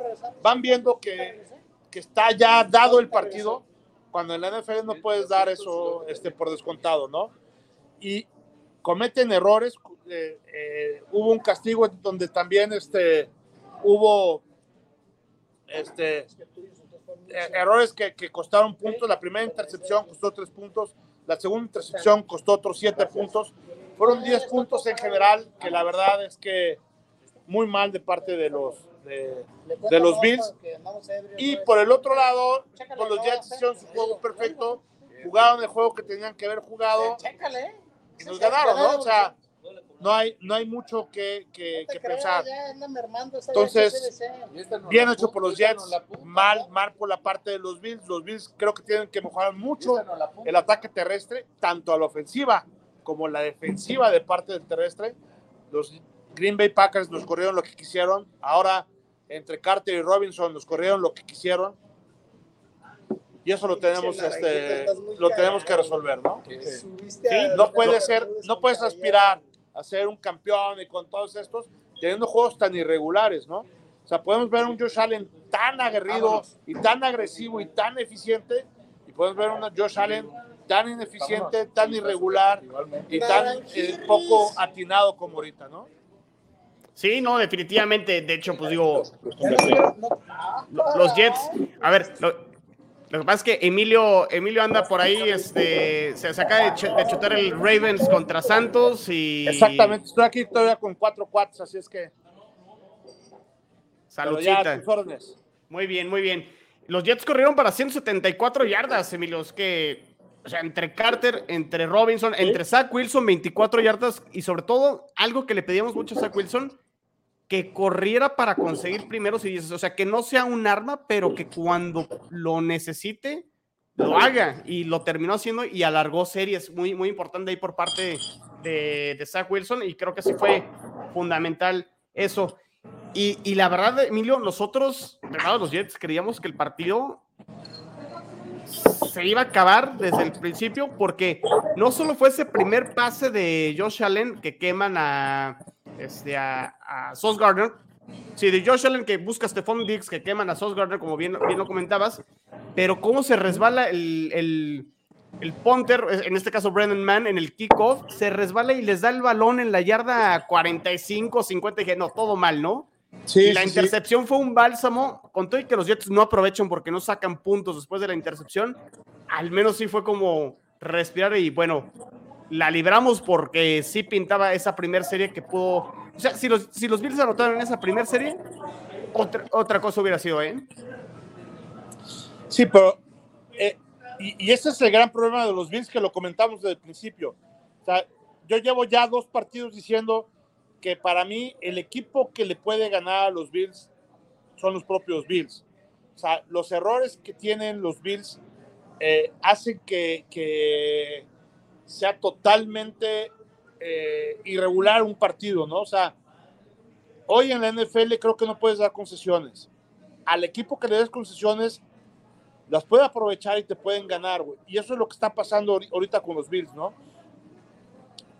Van 0.43 0.61
viendo 0.61 0.99
que, 0.99 1.43
que 1.89 1.99
está 1.99 2.31
ya 2.31 2.63
dado 2.63 2.99
el 2.99 3.09
partido, 3.09 3.63
cuando 4.11 4.35
en 4.35 4.41
la 4.41 4.59
NFL 4.59 4.85
no 4.85 4.95
puedes 5.01 5.29
dar 5.29 5.49
eso 5.49 6.05
este, 6.07 6.29
por 6.29 6.51
descontado, 6.51 7.07
¿no? 7.07 7.31
Y 7.99 8.27
cometen 8.81 9.31
errores. 9.31 9.75
eh, 10.07 10.39
eh, 10.53 11.03
hubo 11.11 11.31
un 11.31 11.39
castigo 11.39 11.87
donde 11.87 12.27
también 12.27 12.73
este, 12.73 13.29
hubo 13.83 14.43
este, 15.73 16.19
eh, 16.19 17.51
errores 17.53 17.93
que, 17.93 18.13
que 18.13 18.29
costaron 18.29 18.75
puntos. 18.75 19.07
La 19.07 19.19
primera 19.19 19.45
intercepción 19.45 20.05
costó 20.05 20.31
tres 20.31 20.49
puntos, 20.49 20.93
la 21.27 21.39
segunda 21.39 21.65
intercepción 21.65 22.23
costó 22.23 22.53
otros 22.53 22.79
siete 22.79 23.05
puntos. 23.05 23.53
Fueron 23.97 24.23
10 24.23 24.47
puntos 24.47 24.87
en 24.87 24.97
general, 24.97 25.47
que 25.59 25.69
la 25.69 25.83
verdad 25.83 26.25
es 26.25 26.35
que 26.35 26.79
muy 27.45 27.67
mal 27.67 27.91
de 27.91 27.99
parte 27.99 28.35
de 28.35 28.49
los, 28.49 28.75
de, 29.03 29.45
de 29.89 29.99
los 29.99 30.19
Bills. 30.19 30.55
Y 31.37 31.57
por 31.57 31.77
el 31.77 31.91
otro 31.91 32.15
lado, 32.15 32.65
pues 32.95 33.09
los 33.09 33.21
Jets 33.23 33.51
hicieron 33.51 33.79
su 33.79 33.85
juego 33.87 34.19
perfecto, 34.19 34.81
jugaron 35.23 35.61
el 35.61 35.67
juego 35.67 35.93
que 35.93 36.01
tenían 36.01 36.35
que 36.35 36.45
haber 36.45 36.61
jugado 36.61 37.15
y 38.19 38.23
nos 38.23 38.39
ganaron, 38.39 38.75
¿no? 38.75 38.97
O 38.97 39.01
sea, 39.03 39.35
no 40.01 40.11
hay, 40.11 40.35
no 40.41 40.55
hay 40.55 40.65
mucho 40.65 41.09
que, 41.11 41.47
que, 41.53 41.85
que 41.89 41.99
pensar. 41.99 42.43
Entonces, 43.47 44.19
Bien 44.89 45.09
hecho 45.09 45.31
por 45.31 45.43
los 45.43 45.55
Jets, 45.55 45.83
mal, 46.23 46.67
mal 46.69 46.93
por 46.93 47.07
la 47.07 47.21
parte 47.21 47.51
de 47.51 47.59
los 47.59 47.79
Bills. 47.79 48.07
Los 48.07 48.23
Bills 48.23 48.53
creo 48.57 48.73
que 48.73 48.81
tienen 48.81 49.07
que 49.09 49.21
mejorar 49.21 49.53
mucho 49.53 49.95
el 50.43 50.55
ataque 50.55 50.89
terrestre, 50.89 51.45
tanto 51.59 51.93
a 51.93 51.99
la 51.99 52.05
ofensiva 52.05 52.65
como 53.03 53.27
la 53.27 53.41
defensiva 53.41 54.09
de 54.09 54.21
parte 54.21 54.53
del 54.53 54.65
terrestre. 54.65 55.15
Los 55.71 56.01
Green 56.33 56.57
Bay 56.57 56.69
Packers 56.69 57.09
nos 57.11 57.23
corrieron 57.23 57.55
lo 57.55 57.61
que 57.61 57.75
quisieron. 57.75 58.27
Ahora, 58.41 58.87
entre 59.29 59.61
Carter 59.61 59.93
y 59.93 60.01
Robinson, 60.01 60.51
nos 60.51 60.65
corrieron 60.65 61.01
lo 61.01 61.13
que 61.13 61.23
quisieron. 61.23 61.75
Y 63.43 63.51
eso 63.51 63.67
lo 63.67 63.77
tenemos, 63.77 64.19
este, 64.21 64.85
lo 65.17 65.29
tenemos 65.29 65.63
que 65.63 65.75
resolver, 65.75 66.21
¿no? 66.23 66.43
Sí, 66.47 67.27
No 67.55 67.71
puede 67.71 67.99
ser, 68.01 68.27
no 68.45 68.59
puedes 68.59 68.81
aspirar 68.81 69.41
a 69.73 69.83
ser 69.83 70.07
un 70.07 70.17
campeón 70.17 70.79
y 70.81 70.85
con 70.87 71.09
todos 71.09 71.35
estos, 71.35 71.67
teniendo 71.99 72.27
juegos 72.27 72.57
tan 72.57 72.75
irregulares, 72.75 73.47
¿no? 73.47 73.59
O 74.03 74.07
sea, 74.07 74.21
podemos 74.21 74.49
ver 74.49 74.65
un 74.65 74.77
Josh 74.77 74.99
Allen 74.99 75.29
tan 75.49 75.79
aguerrido 75.79 76.41
y 76.65 76.73
tan 76.75 77.03
agresivo 77.03 77.61
y 77.61 77.67
tan 77.67 77.97
eficiente, 77.99 78.65
y 79.07 79.11
podemos 79.11 79.37
ver 79.37 79.49
un 79.51 79.61
Josh 79.77 79.99
Allen 79.99 80.29
tan 80.67 80.89
ineficiente, 80.89 81.65
tan 81.67 81.93
irregular 81.93 82.61
y 83.09 83.19
tan 83.19 83.59
eh, 83.75 83.99
poco 84.07 84.51
atinado 84.57 85.15
como 85.15 85.35
ahorita, 85.37 85.67
¿no? 85.67 85.87
Sí, 86.93 87.21
no, 87.21 87.37
definitivamente. 87.37 88.21
De 88.21 88.33
hecho, 88.35 88.57
pues 88.57 88.69
digo, 88.69 89.03
lo- 90.71 90.97
los 90.97 91.13
Jets, 91.15 91.39
a 91.81 91.89
ver, 91.91 92.13
lo, 92.19 92.50
lo 93.11 93.19
que 93.19 93.25
pasa 93.25 93.35
es 93.37 93.43
que 93.43 93.67
Emilio, 93.67 94.29
Emilio 94.31 94.63
anda 94.63 94.83
por 94.83 95.01
ahí, 95.01 95.29
este, 95.29 96.15
se 96.15 96.33
saca 96.33 96.57
de, 96.57 96.69
ch- 96.71 96.95
de 96.95 97.07
chutar 97.07 97.33
el 97.33 97.51
Ravens 97.51 98.07
contra 98.09 98.41
Santos 98.41 99.07
y 99.09 99.47
Exactamente, 99.47 100.07
estoy 100.07 100.23
aquí 100.23 100.45
todavía 100.45 100.75
con 100.77 100.95
cuatro 100.95 101.25
cuates, 101.25 101.59
así 101.61 101.77
es 101.77 101.87
que 101.89 102.09
saludcita. 104.07 104.75
Muy 105.69 105.87
bien, 105.87 106.09
muy 106.09 106.21
bien. 106.21 106.49
Los 106.87 107.03
Jets 107.03 107.23
corrieron 107.23 107.55
para 107.55 107.71
174 107.71 108.65
yardas, 108.65 109.13
Emilio. 109.13 109.39
Es 109.41 109.53
que, 109.53 110.03
o 110.43 110.49
sea, 110.49 110.59
entre 110.59 110.93
Carter, 110.93 111.45
entre 111.47 111.85
Robinson, 111.85 112.33
entre 112.37 112.65
Zach 112.65 112.93
Wilson, 112.93 113.25
24 113.25 113.81
yardas 113.81 114.21
y 114.33 114.41
sobre 114.41 114.63
todo, 114.63 115.07
algo 115.15 115.45
que 115.45 115.53
le 115.53 115.63
pedíamos 115.63 115.95
mucho 115.95 116.15
a 116.15 116.19
Zach 116.21 116.35
Wilson, 116.35 116.77
que 117.51 117.73
corriera 117.73 118.37
para 118.37 118.55
conseguir 118.55 119.09
primeros 119.09 119.43
y 119.43 119.49
dices, 119.49 119.71
o 119.71 119.77
sea, 119.77 119.93
que 119.93 120.05
no 120.05 120.23
sea 120.23 120.45
un 120.45 120.65
arma, 120.67 121.05
pero 121.05 121.35
que 121.35 121.47
cuando 121.47 122.07
lo 122.29 122.61
necesite, 122.61 123.45
lo 123.95 124.17
haga. 124.17 124.63
Y 124.65 124.85
lo 124.85 125.01
terminó 125.01 125.33
haciendo 125.33 125.65
y 125.65 125.83
alargó 125.83 126.23
series. 126.25 126.71
Muy, 126.71 126.95
muy 126.95 127.09
importante 127.09 127.51
ahí 127.51 127.57
por 127.57 127.75
parte 127.75 128.17
de, 128.63 129.17
de 129.19 129.25
Zach 129.25 129.51
Wilson 129.51 129.83
y 129.83 129.95
creo 129.95 130.15
que 130.15 130.21
sí 130.21 130.33
fue 130.33 130.63
fundamental 131.13 131.91
eso. 132.13 132.55
Y, 133.13 133.37
y 133.43 133.55
la 133.55 133.67
verdad, 133.67 134.05
Emilio, 134.05 134.39
nosotros, 134.39 135.19
los 135.59 135.71
Jets, 135.71 135.97
creíamos 135.99 136.39
que 136.39 136.47
el 136.47 136.55
partido 136.55 137.21
se 139.11 139.25
iba 139.25 139.41
a 139.41 139.43
acabar 139.43 139.97
desde 139.97 140.23
el 140.23 140.31
principio 140.31 140.89
porque 140.97 141.41
no 141.75 141.91
solo 141.91 142.15
fue 142.15 142.29
ese 142.29 142.45
primer 142.45 142.93
pase 142.93 143.29
de 143.29 143.75
Josh 143.77 144.01
Allen 144.01 144.39
que 144.39 144.57
queman 144.57 144.95
a, 144.95 145.59
este, 145.99 146.37
a, 146.37 146.75
a 146.85 147.15
Sauce 147.15 147.39
Gardner, 147.39 147.71
sí, 148.35 148.51
de 148.51 148.63
Josh 148.65 148.85
Allen 148.85 149.05
que 149.05 149.17
busca 149.17 149.45
a 149.45 149.49
Stephon 149.49 149.85
Diggs 149.85 150.09
que 150.09 150.23
queman 150.23 150.49
a 150.49 150.55
Sauce 150.55 150.75
Gardner, 150.75 150.99
como 150.99 151.17
bien, 151.17 151.37
bien 151.47 151.57
lo 151.57 151.67
comentabas, 151.67 152.21
pero 152.75 152.99
cómo 153.01 153.23
se 153.23 153.35
resbala 153.35 153.89
el, 153.89 154.31
el, 154.33 154.87
el 155.39 155.53
punter, 155.53 156.03
en 156.25 156.35
este 156.35 156.51
caso 156.51 156.71
Brendan 156.71 157.03
Mann, 157.03 157.27
en 157.27 157.37
el 157.37 157.53
kickoff, 157.53 158.03
se 158.11 158.29
resbala 158.29 158.73
y 158.73 158.81
les 158.81 159.01
da 159.01 159.09
el 159.09 159.21
balón 159.21 159.59
en 159.59 159.71
la 159.71 159.81
yarda 159.81 160.45
45, 160.47 161.43
50, 161.43 161.81
y 161.81 161.85
dije, 161.85 161.97
no, 161.97 162.09
todo 162.09 162.35
mal, 162.35 162.61
¿no? 162.61 162.87
Sí, 163.25 163.47
y 163.47 163.53
la 163.53 163.61
sí, 163.61 163.69
sí. 163.69 163.73
intercepción 163.79 164.25
fue 164.25 164.37
un 164.37 164.53
bálsamo, 164.53 165.29
con 165.33 165.49
todo 165.49 165.59
y 165.59 165.65
que 165.65 165.75
los 165.75 165.85
Jets 165.85 166.09
no 166.09 166.21
aprovechan 166.21 166.69
porque 166.69 166.91
no 166.91 166.99
sacan 166.99 167.37
puntos 167.37 167.75
después 167.75 168.01
de 168.01 168.07
la 168.07 168.13
intercepción, 168.13 168.77
al 169.27 169.51
menos 169.51 169.77
sí 169.77 169.87
fue 169.87 170.03
como 170.03 170.57
respirar 170.79 171.35
y 171.37 171.49
bueno, 171.49 171.91
la 172.51 172.69
libramos 172.69 173.21
porque 173.21 173.81
sí 173.81 174.03
pintaba 174.03 174.53
esa 174.53 174.75
primera 174.75 175.05
serie 175.05 175.31
que 175.31 175.41
pudo, 175.41 175.93
o 176.13 176.19
sea, 176.19 176.35
si 176.35 176.49
los, 176.49 176.67
si 176.71 176.87
los 176.87 177.01
Bills 177.01 177.17
anotaron 177.17 177.55
en 177.55 177.61
esa 177.61 177.79
primera 177.79 178.05
serie, 178.05 178.35
otra, 179.13 179.45
otra 179.51 179.79
cosa 179.79 180.01
hubiera 180.01 180.19
sido, 180.19 180.41
¿eh? 180.41 180.55
Sí, 182.49 182.65
pero 182.65 182.99
eh, 183.53 183.77
y, 184.19 184.47
y 184.47 184.51
ese 184.51 184.69
es 184.69 184.81
el 184.81 184.91
gran 184.91 185.09
problema 185.09 185.45
de 185.45 185.53
los 185.53 185.69
Bills 185.69 185.89
que 185.89 186.01
lo 186.01 186.11
comentamos 186.11 186.61
desde 186.61 186.73
el 186.73 186.79
principio. 186.79 187.35
O 187.81 187.85
sea, 187.85 188.05
yo 188.49 188.57
llevo 188.57 188.83
ya 188.83 189.07
dos 189.07 189.25
partidos 189.27 189.73
diciendo 189.73 190.27
que 190.81 190.97
para 190.97 191.23
mí 191.23 191.55
el 191.61 191.77
equipo 191.77 192.33
que 192.33 192.43
le 192.43 192.57
puede 192.57 192.89
ganar 192.89 193.27
a 193.27 193.31
los 193.31 193.49
Bills 193.49 193.89
son 194.57 194.73
los 194.73 194.83
propios 194.83 195.25
Bills. 195.25 195.63
O 196.15 196.19
sea, 196.19 196.43
los 196.49 196.69
errores 196.73 197.17
que 197.23 197.33
tienen 197.33 197.81
los 197.81 198.01
Bills 198.01 198.41
eh, 198.99 199.31
hacen 199.41 199.79
que, 199.85 200.25
que 200.29 201.25
sea 201.85 202.17
totalmente 202.19 203.31
eh, 203.79 204.39
irregular 204.45 205.03
un 205.03 205.15
partido, 205.15 205.65
¿no? 205.67 205.81
O 205.81 205.85
sea, 205.85 206.15
hoy 207.27 207.51
en 207.51 207.61
la 207.61 207.71
NFL 207.71 208.13
creo 208.19 208.35
que 208.37 208.45
no 208.45 208.57
puedes 208.59 208.79
dar 208.79 208.91
concesiones. 208.91 209.69
Al 210.25 210.43
equipo 210.43 210.79
que 210.79 210.87
le 210.87 210.97
des 210.97 211.09
concesiones, 211.09 211.81
las 212.69 212.85
puede 212.85 213.03
aprovechar 213.03 213.57
y 213.57 213.63
te 213.63 213.75
pueden 213.75 214.07
ganar, 214.07 214.41
güey. 214.41 214.57
Y 214.67 214.77
eso 214.77 214.93
es 214.93 214.99
lo 214.99 215.07
que 215.07 215.13
está 215.13 215.33
pasando 215.33 215.75
ahori- 215.75 215.89
ahorita 215.91 216.21
con 216.21 216.35
los 216.35 216.49
Bills, 216.49 216.73
¿no? 216.73 216.93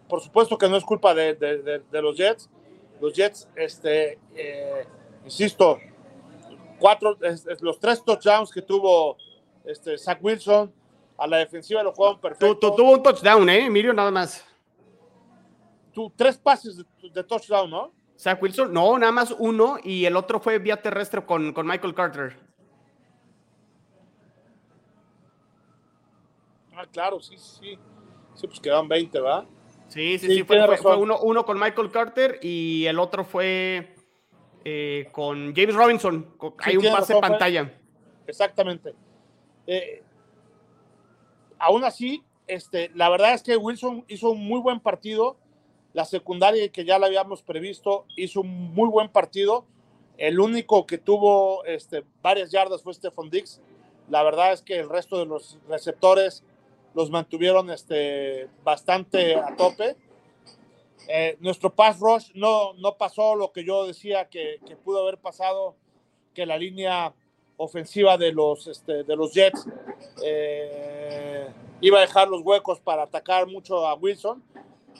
Por 0.08 0.22
supuesto 0.22 0.58
que 0.58 0.70
no 0.70 0.78
es 0.78 0.84
culpa 0.84 1.14
de, 1.14 1.82
los 1.92 2.18
Jets. 2.18 2.50
Los 3.00 3.14
Jets, 3.14 3.48
este, 3.56 4.20
eh, 4.36 4.86
insisto, 5.26 5.80
cuatro, 6.80 7.18
es 7.22 7.46
los 7.62 7.80
tres 7.80 8.04
touchdowns 8.04 8.52
que 8.52 8.62
tuvo 8.62 9.18
este, 9.66 9.98
Zach 9.98 10.20
Wilson 10.22 10.72
a 11.22 11.28
la 11.28 11.38
defensiva 11.38 11.84
lo 11.84 11.92
jugaron 11.94 12.16
Tu- 12.18 12.22
perfecto. 12.22 12.56
tu- 12.58 12.76
tuvo 12.76 12.92
un 12.94 13.04
touchdown, 13.04 13.48
¿eh? 13.50 13.66
Emilio, 13.66 13.94
nada 13.94 14.10
más. 14.10 14.44
Tu- 15.94 16.10
tres 16.16 16.38
pases 16.38 16.78
de, 16.78 16.86
de 17.14 17.24
touchdown, 17.24 17.70
¿no? 17.70 17.92
Zach 18.18 18.42
Wilson, 18.42 18.74
no, 18.74 18.98
nada 18.98 19.12
más 19.12 19.36
uno 19.38 19.78
y 19.84 20.06
el 20.06 20.16
otro 20.16 20.40
fue 20.40 20.58
vía 20.60 20.82
terrestre 20.82 21.26
con, 21.26 21.54
con 21.54 21.66
Michael 21.68 21.94
Carter. 21.94 22.38
Ah, 26.76 26.86
claro, 26.92 27.20
sí, 27.20 27.36
sí. 27.38 27.78
Sí, 28.34 28.48
pues 28.48 28.60
quedan 28.60 28.88
20, 28.88 29.20
¿va? 29.20 29.46
Sí, 29.90 30.18
sí, 30.18 30.28
Sí, 30.28 30.36
sí, 30.38 30.44
fue, 30.44 30.96
uno, 30.98 31.20
uno 31.20 31.46
con 31.46 31.60
Michael 31.60 31.92
Carter 31.92 32.40
y 32.42 32.86
el 32.86 32.98
otro 32.98 33.26
fue 33.26 33.94
eh, 34.64 35.10
con 35.12 35.54
James 35.54 35.76
Robinson. 35.76 36.34
Sí, 36.40 36.48
Hay 36.60 36.78
un 36.78 36.84
pase 36.86 37.14
razón, 37.14 37.22
pantalla. 37.22 37.74
Exactamente. 38.26 38.94
Eh, 39.68 40.02
aún 41.62 41.84
así, 41.84 42.24
este, 42.48 42.92
la 42.96 43.10
verdad 43.10 43.34
es 43.34 43.44
que 43.44 43.56
Wilson 43.56 44.04
hizo 44.08 44.32
un 44.32 44.46
muy 44.46 44.60
buen 44.60 44.80
partido. 44.80 45.38
La 45.94 46.06
secundaria, 46.06 46.70
que 46.70 46.86
ya 46.86 47.00
la 47.00 47.08
habíamos 47.08 47.44
previsto, 47.44 48.06
hizo 48.16 48.42
un 48.42 48.74
muy 48.74 48.90
buen 48.90 49.10
partido. 49.10 49.66
El 50.18 50.40
único 50.40 50.86
que 50.86 50.98
tuvo 50.98 51.64
este, 51.66 52.04
varias 52.22 52.52
yardas 52.52 52.82
fue 52.82 52.94
Stephon 52.94 53.30
Diggs. 53.30 53.62
La 54.10 54.24
verdad 54.24 54.54
es 54.54 54.62
que 54.62 54.80
el 54.80 54.90
resto 54.90 55.20
de 55.20 55.26
los 55.26 55.60
receptores 55.70 56.44
los 56.94 57.10
mantuvieron 57.10 57.70
este, 57.70 58.50
bastante 58.64 59.36
a 59.36 59.56
tope. 59.56 59.96
Eh, 61.08 61.38
nuestro 61.40 61.74
pass 61.74 62.00
rush 62.00 62.32
no, 62.36 62.74
no 62.74 62.98
pasó 62.98 63.36
lo 63.36 63.52
que 63.52 63.64
yo 63.64 63.86
decía 63.86 64.30
que 64.30 64.60
pudo 64.84 65.02
haber 65.02 65.18
pasado, 65.18 65.76
que 66.34 66.46
la 66.46 66.58
línea 66.58 67.14
ofensiva 67.58 68.18
de 68.18 68.32
los, 68.32 68.68
este, 68.68 69.04
de 69.04 69.16
los 69.16 69.34
Jets 69.34 69.66
eh, 70.24 71.48
iba 71.82 71.98
a 71.98 72.02
dejar 72.02 72.28
los 72.28 72.42
huecos 72.42 72.80
para 72.80 73.04
atacar 73.04 73.48
mucho 73.48 73.86
a 73.86 73.94
Wilson. 73.96 74.44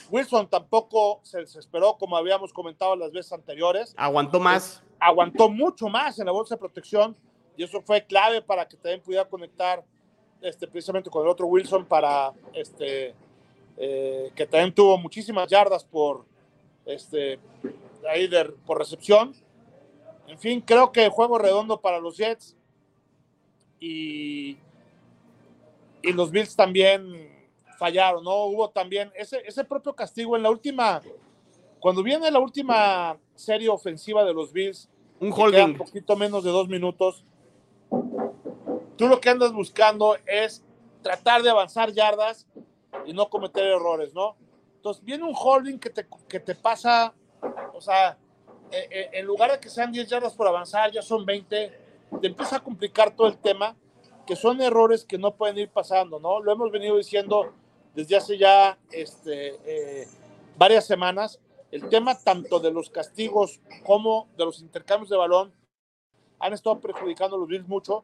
Wilson 0.10 0.48
tampoco 0.50 1.20
se 1.24 1.40
desesperó, 1.40 1.98
como 1.98 2.16
habíamos 2.18 2.54
comentado 2.54 2.96
las 2.96 3.12
veces 3.12 3.34
anteriores. 3.34 3.94
Aguantó 3.98 4.40
más. 4.40 4.84
Aguantó 5.00 5.50
mucho 5.50 5.88
más 5.90 6.20
en 6.20 6.26
la 6.28 6.32
bolsa 6.32 6.56
de 6.56 6.60
protección 6.60 7.16
y 7.58 7.64
eso 7.64 7.82
fue 7.82 8.06
clave 8.06 8.42
para 8.42 8.68
que 8.68 8.78
también 8.78 9.02
pudiera 9.02 9.26
conectar 9.28 9.84
este, 10.42 10.68
precisamente 10.68 11.10
con 11.10 11.24
el 11.24 11.28
otro 11.30 11.48
Wilson 11.48 11.86
para 11.86 12.32
este, 12.54 13.14
eh, 13.78 14.32
que 14.36 14.46
también 14.46 14.74
tuvo 14.74 14.98
muchísimas 14.98 15.48
yardas 15.50 15.84
por, 15.84 16.26
este, 16.86 17.40
ahí 18.10 18.28
de- 18.28 18.46
por 18.66 18.78
recepción. 18.78 19.36
En 20.32 20.40
fin, 20.40 20.62
creo 20.62 20.94
que 20.94 21.10
juego 21.10 21.38
redondo 21.38 21.82
para 21.82 22.00
los 22.00 22.16
Jets 22.16 22.56
y, 23.82 24.58
y 26.02 26.14
los 26.14 26.32
Bills 26.32 26.56
también 26.56 27.30
fallaron, 27.78 28.24
¿no? 28.24 28.46
Hubo 28.46 28.70
también 28.70 29.12
ese, 29.14 29.42
ese 29.46 29.66
propio 29.66 29.94
castigo 29.94 30.38
en 30.38 30.44
la 30.44 30.50
última, 30.50 31.02
cuando 31.82 32.02
viene 32.02 32.32
la 32.32 32.40
última 32.40 33.18
serie 33.36 33.68
ofensiva 33.68 34.24
de 34.24 34.34
los 34.34 34.54
Bills, 34.54 34.88
Un 35.20 35.34
holding. 35.36 35.72
un 35.72 35.78
poquito 35.80 36.16
menos 36.16 36.46
de 36.46 36.52
dos 36.52 36.70
minutos, 36.70 37.26
tú 38.96 39.10
lo 39.10 39.20
que 39.20 39.32
andas 39.32 39.52
buscando 39.52 40.16
es 40.26 40.64
tratar 41.02 41.42
de 41.42 41.50
avanzar 41.50 41.92
yardas 41.92 42.48
y 43.06 43.12
no 43.12 43.30
cometer 43.30 43.66
errores, 43.66 44.14
¿no? 44.14 44.38
Entonces 44.78 45.04
viene 45.04 45.26
un 45.26 45.36
holding 45.36 45.78
que 45.78 45.90
te, 45.90 46.08
que 46.30 46.40
te 46.40 46.56
pasa, 46.56 47.14
o 47.74 47.82
sea, 47.82 48.18
eh, 48.72 48.88
eh, 48.90 49.10
en 49.14 49.26
lugar 49.26 49.52
de 49.52 49.60
que 49.60 49.70
sean 49.70 49.92
10 49.92 50.08
yardas 50.08 50.34
por 50.34 50.48
avanzar, 50.48 50.92
ya 50.92 51.02
son 51.02 51.26
20, 51.26 51.80
te 52.22 52.28
empieza 52.28 52.58
a 52.58 52.64
complicar 52.64 53.16
todo 53.16 53.28
el 53.28 53.38
tema, 53.38 53.76
que 54.26 54.36
son 54.36 54.62
errores 54.62 55.04
que 55.04 55.18
no 55.18 55.36
pueden 55.36 55.58
ir 55.58 55.70
pasando, 55.70 56.20
¿no? 56.20 56.40
Lo 56.40 56.52
hemos 56.52 56.72
venido 56.72 56.96
diciendo 56.96 57.54
desde 57.94 58.16
hace 58.16 58.38
ya 58.38 58.78
este, 58.92 59.58
eh, 59.66 60.08
varias 60.58 60.86
semanas. 60.86 61.40
El 61.72 61.88
tema 61.90 62.18
tanto 62.18 62.60
de 62.60 62.72
los 62.72 62.90
castigos 62.90 63.60
como 63.86 64.28
de 64.38 64.46
los 64.46 64.62
intercambios 64.62 65.10
de 65.10 65.18
balón 65.18 65.54
han 66.40 66.54
estado 66.54 66.80
perjudicando 66.80 67.36
a 67.36 67.40
los 67.40 67.48
Bills 67.48 67.68
mucho 67.68 68.04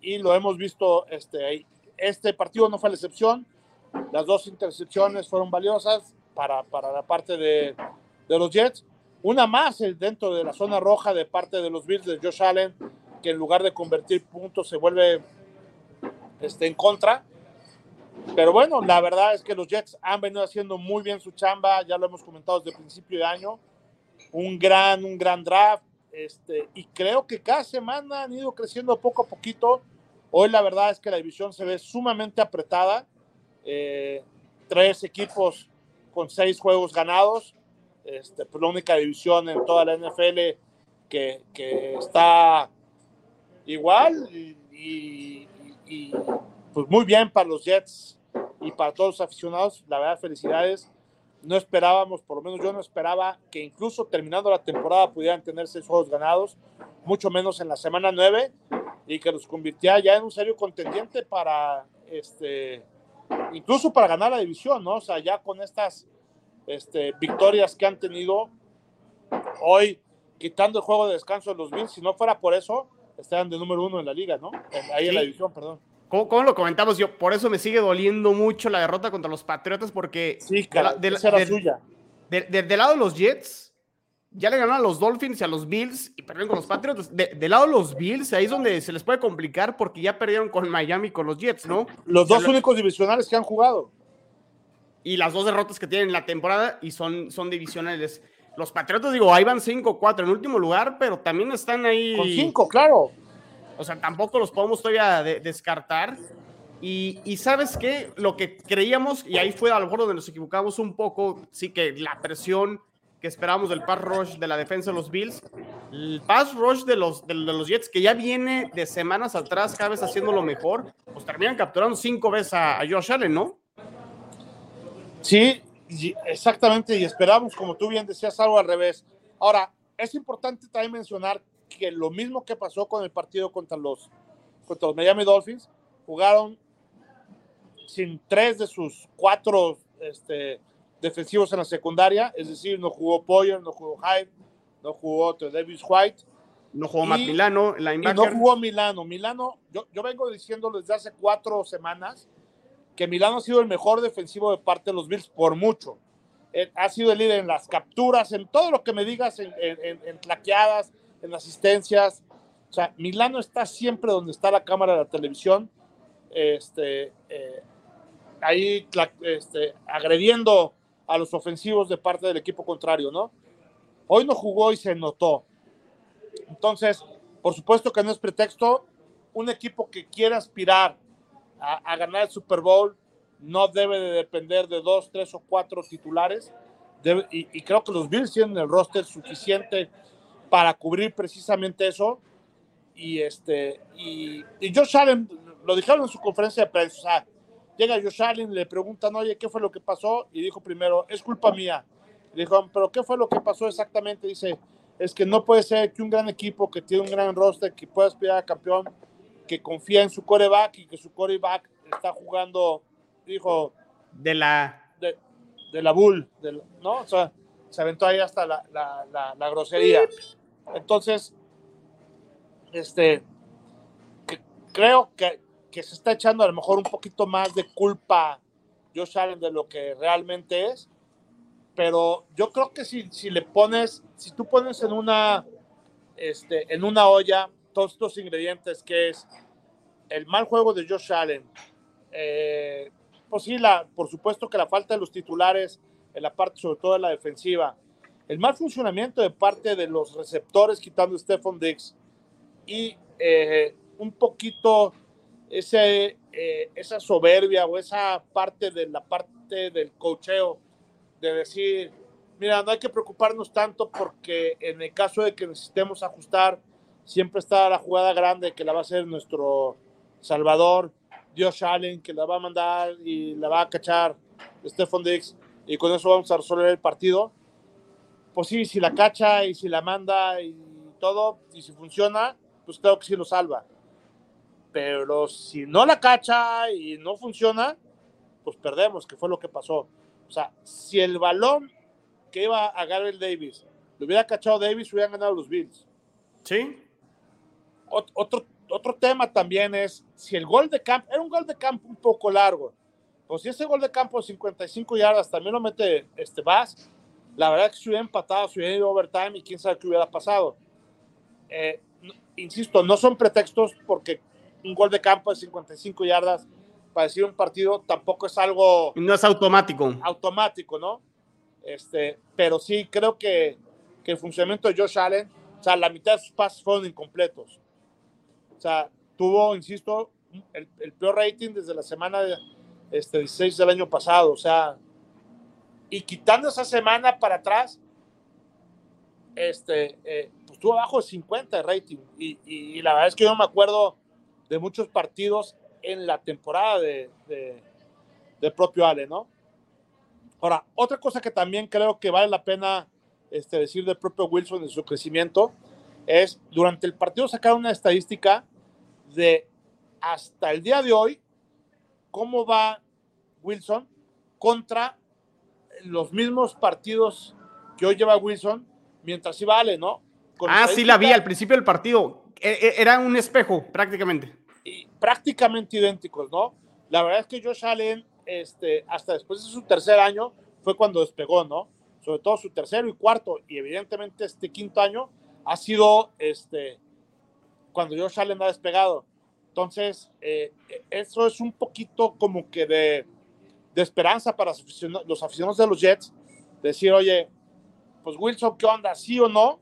y 0.00 0.18
lo 0.18 0.34
hemos 0.34 0.56
visto 0.56 1.06
este, 1.06 1.44
ahí. 1.44 1.66
Este 1.96 2.34
partido 2.34 2.68
no 2.68 2.78
fue 2.78 2.90
la 2.90 2.94
excepción. 2.94 3.46
Las 4.12 4.26
dos 4.26 4.46
intercepciones 4.46 5.28
fueron 5.28 5.50
valiosas 5.50 6.14
para, 6.34 6.62
para 6.64 6.92
la 6.92 7.02
parte 7.02 7.36
de, 7.36 7.74
de 8.28 8.38
los 8.38 8.50
Jets. 8.50 8.84
Una 9.24 9.46
más 9.46 9.80
eh, 9.80 9.94
dentro 9.94 10.34
de 10.34 10.44
la 10.44 10.52
zona 10.52 10.78
roja 10.78 11.14
de 11.14 11.24
parte 11.24 11.62
de 11.62 11.70
los 11.70 11.86
Bills 11.86 12.04
de 12.04 12.18
Josh 12.22 12.42
Allen, 12.42 12.74
que 13.22 13.30
en 13.30 13.38
lugar 13.38 13.62
de 13.62 13.72
convertir 13.72 14.22
puntos 14.22 14.68
se 14.68 14.76
vuelve 14.76 15.22
este, 16.42 16.66
en 16.66 16.74
contra. 16.74 17.24
Pero 18.36 18.52
bueno, 18.52 18.82
la 18.82 19.00
verdad 19.00 19.32
es 19.32 19.42
que 19.42 19.54
los 19.54 19.66
Jets 19.66 19.96
han 20.02 20.20
venido 20.20 20.44
haciendo 20.44 20.76
muy 20.76 21.02
bien 21.02 21.20
su 21.20 21.30
chamba, 21.30 21.80
ya 21.86 21.96
lo 21.96 22.04
hemos 22.04 22.22
comentado 22.22 22.60
desde 22.60 22.76
principio 22.76 23.18
de 23.20 23.24
año. 23.24 23.58
Un 24.30 24.58
gran, 24.58 25.02
un 25.02 25.16
gran 25.16 25.42
draft. 25.42 25.84
Este, 26.12 26.68
y 26.74 26.84
creo 26.84 27.26
que 27.26 27.40
cada 27.40 27.64
semana 27.64 28.24
han 28.24 28.32
ido 28.34 28.52
creciendo 28.52 28.94
poco 29.00 29.22
a 29.22 29.26
poquito. 29.26 29.80
Hoy 30.30 30.50
la 30.50 30.60
verdad 30.60 30.90
es 30.90 31.00
que 31.00 31.10
la 31.10 31.16
división 31.16 31.50
se 31.54 31.64
ve 31.64 31.78
sumamente 31.78 32.42
apretada. 32.42 33.06
Eh, 33.64 34.22
tres 34.68 35.02
equipos 35.02 35.66
con 36.12 36.28
seis 36.28 36.60
juegos 36.60 36.92
ganados. 36.92 37.54
Este, 38.04 38.44
pues 38.44 38.60
la 38.60 38.68
única 38.68 38.96
división 38.96 39.48
en 39.48 39.64
toda 39.64 39.84
la 39.84 39.96
NFL 39.96 40.58
que, 41.08 41.42
que 41.54 41.94
está 41.94 42.68
igual 43.64 44.28
y, 44.30 44.56
y, 44.72 45.48
y, 45.86 46.12
pues 46.72 46.86
muy 46.88 47.04
bien 47.04 47.30
para 47.30 47.48
los 47.48 47.64
Jets 47.64 48.18
y 48.60 48.70
para 48.72 48.92
todos 48.92 49.14
los 49.14 49.20
aficionados. 49.20 49.84
La 49.88 49.98
verdad, 49.98 50.20
felicidades. 50.20 50.90
No 51.42 51.56
esperábamos, 51.56 52.22
por 52.22 52.38
lo 52.38 52.42
menos 52.42 52.64
yo 52.64 52.72
no 52.72 52.80
esperaba 52.80 53.38
que 53.50 53.62
incluso 53.62 54.06
terminando 54.06 54.50
la 54.50 54.62
temporada 54.62 55.12
pudieran 55.12 55.42
tener 55.42 55.68
seis 55.68 55.86
juegos 55.86 56.08
ganados, 56.08 56.56
mucho 57.04 57.28
menos 57.28 57.60
en 57.60 57.68
la 57.68 57.76
semana 57.76 58.10
nueve, 58.10 58.50
y 59.06 59.18
que 59.18 59.30
los 59.30 59.46
convirtiera 59.46 59.98
ya 59.98 60.16
en 60.16 60.24
un 60.24 60.30
serio 60.30 60.56
contendiente 60.56 61.22
para, 61.22 61.86
este, 62.10 62.82
incluso 63.52 63.92
para 63.92 64.08
ganar 64.08 64.30
la 64.30 64.38
división, 64.38 64.82
¿no? 64.82 64.96
O 64.96 65.00
sea, 65.02 65.18
ya 65.18 65.38
con 65.38 65.60
estas 65.60 66.06
este, 66.66 67.12
victorias 67.20 67.74
que 67.74 67.86
han 67.86 67.98
tenido 67.98 68.50
hoy, 69.60 69.98
quitando 70.38 70.78
el 70.78 70.84
juego 70.84 71.06
de 71.06 71.14
descanso 71.14 71.50
de 71.50 71.56
los 71.56 71.70
Bills, 71.70 71.90
si 71.92 72.00
no 72.00 72.14
fuera 72.14 72.38
por 72.40 72.54
eso, 72.54 72.88
estarían 73.18 73.48
de 73.50 73.58
número 73.58 73.84
uno 73.84 74.00
en 74.00 74.06
la 74.06 74.12
liga, 74.14 74.36
¿no? 74.38 74.50
Ahí 74.94 75.08
en 75.08 75.14
la 75.14 75.20
división, 75.22 75.52
perdón. 75.52 75.78
¿Cómo, 76.08 76.28
cómo 76.28 76.42
lo 76.44 76.54
comentamos? 76.54 76.98
Yo, 76.98 77.16
por 77.18 77.32
eso 77.32 77.48
me 77.50 77.58
sigue 77.58 77.80
doliendo 77.80 78.32
mucho 78.32 78.68
la 78.70 78.80
derrota 78.80 79.10
contra 79.10 79.30
los 79.30 79.42
Patriotas, 79.42 79.90
porque 79.90 80.38
Sí, 80.40 80.68
de 80.70 80.82
la- 80.82 80.94
de 80.94 81.10
la- 81.10 81.18
de- 81.18 81.46
suya. 81.46 81.80
de- 82.30 82.42
de- 82.42 82.62
del 82.62 82.78
lado 82.78 82.92
de 82.92 82.98
los 82.98 83.14
Jets, 83.16 83.72
ya 84.30 84.50
le 84.50 84.56
ganaron 84.56 84.76
a 84.80 84.82
los 84.82 84.98
Dolphins 85.00 85.40
y 85.40 85.44
a 85.44 85.48
los 85.48 85.66
Bills 85.68 86.12
y 86.16 86.22
perdieron 86.22 86.48
con 86.48 86.56
los 86.56 86.66
Patriotas. 86.66 87.14
De- 87.16 87.34
del 87.36 87.50
lado 87.50 87.66
de 87.66 87.72
los 87.72 87.94
Bills, 87.96 88.32
ahí 88.32 88.44
es 88.44 88.50
donde 88.50 88.80
se 88.80 88.92
les 88.92 89.02
puede 89.02 89.18
complicar 89.18 89.76
porque 89.76 90.02
ya 90.02 90.18
perdieron 90.18 90.48
con 90.48 90.68
Miami 90.68 91.08
y 91.08 91.10
con 91.12 91.26
los 91.26 91.36
Jets, 91.38 91.66
¿no? 91.66 91.86
Los 92.04 92.24
O 92.24 92.26
sea, 92.26 92.36
dos 92.36 92.44
lo- 92.44 92.50
únicos 92.50 92.76
divisionales 92.76 93.28
que 93.28 93.36
han 93.36 93.44
jugado. 93.44 93.90
Y 95.04 95.16
las 95.16 95.32
dos 95.32 95.44
derrotas 95.44 95.78
que 95.78 95.86
tienen 95.86 96.08
en 96.08 96.12
la 96.12 96.26
temporada 96.26 96.78
y 96.82 96.90
son, 96.90 97.30
son 97.30 97.50
divisionales. 97.50 98.20
Los 98.56 98.72
Patriotas, 98.72 99.12
digo, 99.12 99.32
ahí 99.32 99.44
van 99.44 99.58
5-4 99.58 100.24
en 100.24 100.30
último 100.30 100.58
lugar, 100.58 100.96
pero 100.98 101.18
también 101.18 101.52
están 101.52 101.86
ahí. 101.86 102.16
Con 102.16 102.26
cinco, 102.26 102.66
claro. 102.68 103.10
O 103.76 103.84
sea, 103.84 104.00
tampoco 104.00 104.38
los 104.38 104.50
podemos 104.50 104.80
todavía 104.80 105.22
de- 105.22 105.40
descartar. 105.40 106.16
Y, 106.80 107.20
y 107.24 107.36
sabes 107.36 107.76
qué, 107.76 108.10
lo 108.16 108.36
que 108.36 108.56
creíamos, 108.58 109.24
y 109.26 109.38
ahí 109.38 109.52
fue 109.52 109.70
a 109.70 109.78
lo 109.78 109.86
mejor 109.86 110.00
donde 110.00 110.14
nos 110.14 110.28
equivocamos 110.28 110.78
un 110.78 110.94
poco, 110.94 111.40
sí 111.50 111.70
que 111.70 111.92
la 111.92 112.20
presión 112.20 112.80
que 113.20 113.28
esperábamos 113.28 113.70
del 113.70 113.82
pass 113.82 114.00
rush 114.02 114.34
de 114.36 114.46
la 114.46 114.56
defensa 114.58 114.90
de 114.90 114.96
los 114.96 115.10
Bills, 115.10 115.42
el 115.92 116.20
pass 116.26 116.54
rush 116.54 116.84
de 116.84 116.94
los, 116.96 117.26
de, 117.26 117.32
de 117.32 117.40
los 117.40 117.68
Jets, 117.68 117.88
que 117.88 118.02
ya 118.02 118.12
viene 118.12 118.70
de 118.74 118.84
semanas 118.84 119.34
atrás, 119.34 119.74
cada 119.76 119.88
vez 119.90 120.02
haciendo 120.02 120.30
lo 120.30 120.42
mejor, 120.42 120.92
pues 121.10 121.24
terminan 121.24 121.56
capturando 121.56 121.96
cinco 121.96 122.30
veces 122.30 122.52
a, 122.52 122.80
a 122.80 122.86
Josh 122.88 123.10
Allen, 123.10 123.32
¿no? 123.32 123.56
Sí, 125.24 125.62
exactamente, 126.26 126.98
y 126.98 127.04
esperamos, 127.04 127.56
como 127.56 127.74
tú 127.76 127.88
bien 127.88 128.06
decías, 128.06 128.38
algo 128.40 128.58
al 128.58 128.66
revés. 128.66 129.04
Ahora, 129.40 129.72
es 129.96 130.14
importante 130.14 130.68
también 130.68 130.92
mencionar 130.92 131.42
que 131.68 131.90
lo 131.90 132.10
mismo 132.10 132.44
que 132.44 132.54
pasó 132.56 132.86
con 132.86 133.02
el 133.04 133.10
partido 133.10 133.50
contra 133.50 133.76
los, 133.78 134.10
contra 134.66 134.88
los 134.88 134.96
Miami 134.96 135.24
Dolphins, 135.24 135.70
jugaron 136.04 136.58
sin 137.86 138.20
tres 138.28 138.58
de 138.58 138.66
sus 138.66 139.08
cuatro 139.16 139.78
este, 140.00 140.60
defensivos 141.00 141.52
en 141.52 141.58
la 141.60 141.64
secundaria, 141.64 142.32
es 142.36 142.48
decir, 142.48 142.78
no 142.78 142.90
jugó 142.90 143.22
Poyer, 143.22 143.60
no 143.62 143.72
jugó 143.72 143.96
Hyde, 143.98 144.30
no 144.82 144.92
jugó 144.92 145.26
otro 145.26 145.50
Davis 145.50 145.82
White, 145.88 146.22
No 146.74 146.86
jugó 146.88 147.04
Y- 147.04 147.08
Matt 147.08 147.20
Milano, 147.20 147.74
y 147.78 148.14
no 148.14 148.30
jugó 148.30 148.56
Milano. 148.56 149.04
Milano, 149.04 149.58
yo, 149.72 149.86
yo 149.92 150.02
vengo 150.02 150.28
diciendo 150.28 150.70
desde 150.70 150.92
hace 150.94 151.12
cuatro 151.12 151.64
semanas 151.64 152.28
que 152.96 153.06
Milano 153.08 153.38
ha 153.38 153.40
sido 153.40 153.60
el 153.60 153.66
mejor 153.66 154.00
defensivo 154.00 154.50
de 154.50 154.58
parte 154.58 154.90
de 154.90 154.94
los 154.94 155.08
Bills 155.08 155.28
por 155.28 155.56
mucho. 155.56 155.98
Eh, 156.52 156.70
ha 156.76 156.88
sido 156.88 157.10
el 157.12 157.18
líder 157.18 157.40
en 157.40 157.46
las 157.48 157.66
capturas, 157.66 158.30
en 158.32 158.46
todo 158.46 158.70
lo 158.70 158.84
que 158.84 158.92
me 158.92 159.04
digas, 159.04 159.38
en, 159.40 159.52
en, 159.60 160.00
en- 160.04 160.20
tlaqueadas, 160.20 160.92
en 161.22 161.34
asistencias. 161.34 162.22
O 162.70 162.72
sea, 162.72 162.94
Milano 162.96 163.40
está 163.40 163.66
siempre 163.66 164.12
donde 164.12 164.30
está 164.30 164.50
la 164.50 164.62
cámara 164.62 164.92
de 164.92 164.98
la 165.00 165.04
televisión, 165.04 165.68
este, 166.30 167.12
eh, 167.28 167.62
ahí 168.40 168.86
este, 169.22 169.74
agrediendo 169.86 170.72
a 171.06 171.18
los 171.18 171.34
ofensivos 171.34 171.88
de 171.88 171.96
parte 171.98 172.26
del 172.26 172.36
equipo 172.36 172.64
contrario, 172.64 173.10
¿no? 173.10 173.30
Hoy 174.06 174.24
no 174.24 174.34
jugó 174.34 174.70
y 174.72 174.76
se 174.76 174.94
notó. 174.94 175.44
Entonces, 176.48 177.02
por 177.42 177.54
supuesto 177.54 177.92
que 177.92 178.02
no 178.02 178.10
es 178.10 178.18
pretexto. 178.18 178.86
Un 179.32 179.48
equipo 179.50 179.90
que 179.90 180.06
quiera 180.06 180.36
aspirar 180.36 180.96
a, 181.60 181.96
ganar 181.96 182.22
el 182.22 182.30
Super 182.30 182.60
Bowl 182.60 182.96
no 183.40 183.68
debe 183.68 183.98
de 183.98 184.10
depender 184.12 184.68
de 184.68 184.80
dos, 184.80 185.10
tres 185.10 185.34
o 185.34 185.40
cuatro 185.40 185.82
titulares. 185.82 186.52
Y 187.30 187.60
creo 187.62 187.84
que 187.84 187.92
los 187.92 188.08
Bills 188.08 188.32
tienen 188.32 188.56
el 188.56 188.68
roster 188.68 189.04
suficiente 189.04 189.90
para 190.48 190.72
cubrir 190.74 191.14
precisamente 191.14 191.86
eso. 191.86 192.18
Y, 192.94 193.20
este, 193.20 193.80
y, 193.96 194.44
y 194.60 194.74
Josh 194.74 194.96
Allen, 194.96 195.28
lo 195.64 195.74
dijeron 195.74 196.02
en 196.02 196.08
su 196.08 196.20
conferencia 196.20 196.64
de 196.64 196.70
prensa, 196.70 196.98
o 196.98 197.02
sea, 197.02 197.26
llega 197.76 198.00
Josh 198.00 198.22
Allen, 198.22 198.54
le 198.54 198.66
preguntan, 198.66 199.14
oye, 199.16 199.36
¿qué 199.36 199.48
fue 199.48 199.60
lo 199.60 199.70
que 199.70 199.80
pasó? 199.80 200.28
Y 200.32 200.42
dijo 200.42 200.60
primero, 200.60 201.06
es 201.08 201.22
culpa 201.22 201.52
mía. 201.52 201.84
Le 202.34 202.42
dijo, 202.42 202.68
pero 202.72 202.90
¿qué 202.90 203.02
fue 203.02 203.16
lo 203.16 203.28
que 203.28 203.40
pasó 203.40 203.66
exactamente? 203.66 204.26
Dice, 204.26 204.58
es 204.98 205.14
que 205.14 205.26
no 205.26 205.44
puede 205.44 205.62
ser 205.62 205.92
que 205.92 206.02
un 206.02 206.10
gran 206.10 206.28
equipo 206.28 206.70
que 206.70 206.82
tiene 206.82 207.04
un 207.04 207.10
gran 207.10 207.34
roster, 207.34 207.72
que 207.72 207.86
pueda 207.86 208.08
aspirar 208.08 208.38
a 208.38 208.44
campeón, 208.44 208.88
que 209.46 209.62
confía 209.62 210.02
en 210.02 210.10
su 210.10 210.24
coreback 210.24 210.78
y 210.78 210.86
que 210.86 210.96
su 210.96 211.12
coreback 211.12 211.68
está 211.92 212.12
jugando, 212.12 212.82
dijo, 213.26 213.72
De 214.12 214.34
la. 214.34 214.92
de, 215.00 215.16
de 215.72 215.82
la 215.82 215.92
Bull, 215.92 216.28
del- 216.40 216.62
¿no? 216.80 217.00
O 217.00 217.06
sea, 217.06 217.30
se 217.70 217.82
aventó 217.82 218.06
ahí 218.06 218.18
hasta 218.20 218.46
la, 218.46 218.64
la- 218.72 219.04
la- 219.12 219.34
la 219.34 219.50
grosería. 219.50 220.00
Entonces, 220.74 221.34
este, 222.72 223.22
que- 224.26 224.40
creo 224.72 225.10
que, 225.16 225.40
que 225.70 225.82
se 225.82 225.94
está 225.94 226.12
echando 226.12 226.44
a 226.44 226.46
lo 226.46 226.52
mejor 226.52 226.78
un 226.78 226.84
poquito 226.84 227.26
más 227.26 227.54
de 227.54 227.64
culpa 227.74 228.40
Josh 228.94 229.18
Allen 229.18 229.40
de 229.40 229.50
lo 229.50 229.68
que 229.68 229.94
realmente 229.94 230.66
es, 230.66 230.88
pero 231.74 232.24
yo 232.36 232.50
creo 232.50 232.72
que 232.72 232.84
si, 232.84 233.10
si 233.10 233.30
le 233.30 233.42
pones, 233.42 234.02
si 234.16 234.30
tú 234.30 234.44
pones 234.44 234.80
en 234.84 234.92
una, 234.92 235.44
este, 236.16 236.72
en 236.72 236.84
una 236.84 237.08
olla 237.08 237.50
todos 237.74 237.92
estos 237.92 238.16
ingredientes 238.16 238.82
que 238.82 239.10
es 239.10 239.26
el 240.08 240.26
mal 240.26 240.44
juego 240.44 240.72
de 240.72 240.86
Josh 240.88 241.12
Allen, 241.12 241.44
eh, 242.12 242.90
pues 243.28 243.42
sí, 243.42 243.58
la, 243.58 243.86
por 243.94 244.08
supuesto 244.08 244.48
que 244.48 244.56
la 244.56 244.66
falta 244.66 244.94
de 244.94 245.00
los 245.00 245.10
titulares 245.10 245.80
en 246.14 246.22
la 246.22 246.32
parte, 246.32 246.60
sobre 246.60 246.80
todo 246.80 246.92
de 246.94 247.00
la 247.00 247.10
defensiva, 247.10 247.76
el 248.28 248.38
mal 248.38 248.54
funcionamiento 248.54 249.20
de 249.20 249.30
parte 249.30 249.76
de 249.76 249.86
los 249.86 250.14
receptores, 250.14 250.80
quitando 250.80 251.16
a 251.16 251.18
Stephon 251.18 251.58
Diggs, 251.58 251.94
y 252.66 252.96
eh, 253.18 253.74
un 253.98 254.12
poquito 254.12 254.92
ese, 255.50 256.16
eh, 256.32 256.70
esa 256.74 257.00
soberbia 257.00 257.66
o 257.66 257.76
esa 257.76 258.22
parte 258.32 258.70
de 258.70 258.86
la 258.88 259.02
parte 259.02 259.70
del 259.70 259.92
cocheo, 259.92 260.58
de 261.20 261.34
decir, 261.34 261.90
mira, 262.38 262.62
no 262.62 262.70
hay 262.70 262.78
que 262.78 262.88
preocuparnos 262.88 263.52
tanto 263.52 263.88
porque 263.90 264.56
en 264.60 264.80
el 264.80 264.92
caso 264.92 265.22
de 265.22 265.34
que 265.34 265.46
necesitemos 265.46 266.02
ajustar, 266.02 266.60
siempre 267.04 267.38
está 267.38 267.68
la 267.68 267.78
jugada 267.78 268.12
grande 268.12 268.52
que 268.52 268.64
la 268.64 268.72
va 268.72 268.78
a 268.78 268.82
hacer 268.82 269.06
nuestro 269.06 269.76
Salvador, 270.20 270.92
Josh 271.36 271.64
Allen, 271.64 272.00
que 272.00 272.12
la 272.12 272.24
va 272.24 272.36
a 272.36 272.40
mandar 272.40 272.92
y 273.04 273.34
la 273.34 273.48
va 273.48 273.62
a 273.62 273.68
cachar 273.68 274.16
Stephon 274.64 275.02
Diggs, 275.02 275.36
y 275.66 275.76
con 275.76 275.92
eso 275.92 276.10
vamos 276.10 276.30
a 276.30 276.36
resolver 276.36 276.68
el 276.68 276.78
partido. 276.78 277.32
Pues 278.32 278.48
sí, 278.48 278.64
si 278.64 278.80
la 278.80 278.94
cacha 278.94 279.44
y 279.44 279.54
si 279.54 279.68
la 279.68 279.80
manda 279.80 280.40
y 280.40 280.54
todo, 280.98 281.38
y 281.52 281.62
si 281.62 281.72
funciona, 281.72 282.36
pues 282.64 282.78
creo 282.78 282.98
que 282.98 283.06
sí 283.06 283.16
lo 283.16 283.24
salva. 283.24 283.64
Pero 284.72 285.28
si 285.28 285.66
no 285.66 285.86
la 285.86 286.00
cacha 286.00 286.70
y 286.70 286.98
no 286.98 287.16
funciona, 287.16 287.76
pues 288.42 288.56
perdemos, 288.56 289.06
que 289.06 289.16
fue 289.16 289.28
lo 289.28 289.38
que 289.38 289.48
pasó. 289.48 289.88
O 290.26 290.30
sea, 290.30 290.52
si 290.64 291.00
el 291.00 291.18
balón 291.18 291.70
que 292.32 292.44
iba 292.44 292.66
a 292.66 292.84
Gabriel 292.86 293.18
Davis 293.18 293.66
lo 293.98 294.06
hubiera 294.06 294.26
cachado 294.26 294.58
Davis, 294.58 294.92
hubieran 294.92 295.12
ganado 295.12 295.34
los 295.34 295.48
Bills. 295.48 295.86
Sí. 296.42 296.83
Ot- 297.94 298.10
Otro, 298.14 298.44
otro 298.70 298.94
tema 298.94 299.32
también 299.32 299.74
es 299.74 300.04
si 300.14 300.36
el 300.36 300.46
gol 300.46 300.68
de 300.68 300.80
campo, 300.82 301.08
era 301.12 301.20
un 301.22 301.28
gol 301.28 301.46
de 301.46 301.54
campo 301.56 301.86
un 301.88 301.96
poco 301.96 302.30
largo, 302.30 302.72
pues 303.26 303.42
si 303.42 303.48
ese 303.48 303.64
gol 303.64 303.80
de 303.80 303.90
campo 303.90 304.18
de 304.18 304.26
55 304.26 304.96
yardas 304.96 305.30
también 305.30 305.52
lo 305.54 305.60
mete 305.60 306.06
este 306.16 306.42
Bass, 306.42 306.90
la 307.36 307.50
verdad 307.50 307.66
es 307.66 307.72
que 307.72 307.78
se 307.82 307.88
hubiera 307.88 308.02
empatado, 308.04 308.48
se 308.48 308.58
hubiera 308.60 308.76
ido 308.76 308.90
overtime 308.90 309.38
y 309.38 309.42
quién 309.42 309.58
sabe 309.58 309.78
qué 309.78 309.86
hubiera 309.88 310.08
pasado. 310.10 310.56
Eh, 311.48 311.80
insisto, 312.36 312.82
no 312.82 312.96
son 312.96 313.16
pretextos 313.16 313.72
porque 313.86 314.20
un 314.64 314.74
gol 314.74 314.90
de 314.90 315.00
campo 315.00 315.30
de 315.30 315.36
55 315.36 316.04
yardas 316.04 316.46
para 316.92 317.04
decir 317.06 317.24
un 317.24 317.34
partido 317.34 317.80
tampoco 317.86 318.26
es 318.26 318.36
algo 318.38 318.92
No 318.96 319.14
es 319.14 319.24
automático. 319.24 319.94
automático, 320.02 320.78
¿no? 320.78 321.00
Este, 321.64 322.18
pero 322.36 322.58
sí 322.58 322.86
creo 322.90 323.18
que, 323.18 323.58
que 324.04 324.12
el 324.12 324.18
funcionamiento 324.18 324.68
de 324.68 324.74
Josh 324.80 324.98
Allen, 324.98 325.28
o 325.58 325.62
sea, 325.62 325.76
la 325.76 325.88
mitad 325.88 326.12
de 326.12 326.18
sus 326.20 326.32
pases 326.32 326.62
fueron 326.62 326.86
incompletos. 326.86 327.58
Sea, 328.64 328.88
tuvo, 329.18 329.54
insisto, 329.54 330.10
el, 330.54 330.66
el 330.80 330.92
peor 330.94 331.16
rating 331.16 331.50
desde 331.52 331.74
la 331.74 331.82
semana 331.82 332.22
de, 332.22 332.34
este, 332.92 333.18
16 333.18 333.58
del 333.58 333.68
año 333.68 333.90
pasado. 333.90 334.32
O 334.32 334.38
sea, 334.38 334.78
y 335.90 336.00
quitando 336.00 336.48
esa 336.48 336.64
semana 336.64 337.18
para 337.18 337.34
atrás, 337.34 337.78
este, 339.36 339.98
eh, 340.02 340.30
pues 340.46 340.52
estuvo 340.52 340.72
abajo 340.72 340.96
de 340.96 341.02
50 341.02 341.58
de 341.58 341.62
rating. 341.62 341.98
Y, 342.18 342.38
y- 342.46 342.78
y 342.78 342.80
la 342.82 342.94
verdad 342.94 343.08
es 343.08 343.14
que 343.14 343.24
yo 343.24 343.30
no 343.32 343.36
me 343.36 343.44
acuerdo 343.44 343.96
de 344.48 344.58
muchos 344.58 344.88
partidos 344.88 345.54
en 345.82 346.06
la 346.06 346.16
temporada 346.16 346.80
de, 346.80 347.10
de, 347.28 347.62
del 348.40 348.52
propio 348.54 348.86
Allen, 348.86 349.10
¿no? 349.10 349.26
Ahora, 350.40 350.64
otra 350.74 350.98
cosa 350.98 351.20
que 351.20 351.30
también 351.30 351.66
creo 351.66 351.98
que 351.98 352.10
vale 352.10 352.28
la 352.28 352.42
pena 352.42 352.88
este, 353.30 353.58
decir 353.58 353.84
del 353.84 353.98
propio 353.98 354.24
Wilson 354.24 354.62
de 354.62 354.70
su 354.70 354.82
crecimiento 354.86 355.52
es, 356.06 356.40
durante 356.50 356.86
el 356.86 356.94
partido 356.94 357.28
sacaron 357.28 357.58
una 357.58 357.70
estadística 357.70 358.46
de 359.14 359.48
hasta 360.00 360.50
el 360.52 360.62
día 360.62 360.82
de 360.82 360.92
hoy, 360.92 361.20
cómo 362.10 362.44
va 362.44 362.82
Wilson 363.42 363.88
contra 364.38 364.96
los 365.84 366.12
mismos 366.12 366.54
partidos 366.54 367.34
que 367.76 367.86
hoy 367.86 367.96
lleva 367.96 368.16
Wilson, 368.16 368.66
mientras 369.02 369.40
iba 369.40 369.58
Ale, 369.58 369.78
¿no? 369.78 370.02
Con 370.36 370.50
Ah, 370.50 370.66
sí 370.68 370.84
la 370.84 370.96
vi 370.98 371.12
al 371.12 371.24
principio 371.24 371.56
del 371.56 371.64
partido. 371.64 372.22
E- 372.40 372.50
e- 372.60 372.74
Era 372.82 372.98
un 372.98 373.16
espejo, 373.16 373.64
prácticamente. 373.72 374.36
y 374.64 374.86
prácticamente 374.98 375.76
idénticos, 375.76 376.30
¿no? 376.30 376.54
La 376.90 377.02
verdad 377.02 377.20
es 377.20 377.26
que 377.26 377.42
Josh 377.42 377.64
Allen, 377.64 378.06
este, 378.24 378.84
hasta 378.88 379.12
después 379.12 379.42
de 379.44 379.50
su 379.50 379.62
tercer 379.62 379.98
año, 379.98 380.32
fue 380.62 380.74
cuando 380.76 381.00
despegó, 381.00 381.44
¿no? 381.44 381.68
Sobre 382.02 382.18
todo 382.20 382.36
su 382.38 382.50
tercero 382.50 382.88
y 382.88 382.94
cuarto, 382.94 383.38
y 383.48 383.58
evidentemente 383.58 384.24
este 384.24 384.50
quinto 384.50 384.80
año 384.80 385.10
ha 385.44 385.56
sido 385.56 386.12
este, 386.18 386.78
cuando 387.74 387.94
Josh 387.94 388.18
Allen 388.18 388.42
ha 388.42 388.46
despegado. 388.46 389.04
Entonces, 389.48 390.10
eh, 390.22 390.54
eso 390.88 391.26
es 391.26 391.38
un 391.40 391.52
poquito 391.52 392.14
como 392.18 392.50
que 392.50 392.66
de, 392.66 393.06
de 393.74 393.82
esperanza 393.82 394.34
para 394.34 394.52
los 395.06 395.22
aficionados, 395.22 395.58
de 395.58 395.66
los 395.66 395.80
Jets, 395.80 396.12
decir, 396.62 396.92
oye, 396.92 397.28
pues 398.02 398.16
Wilson, 398.18 398.56
¿qué 398.56 398.64
onda? 398.64 398.94
¿Sí 398.94 399.20
o 399.20 399.28
no? 399.28 399.60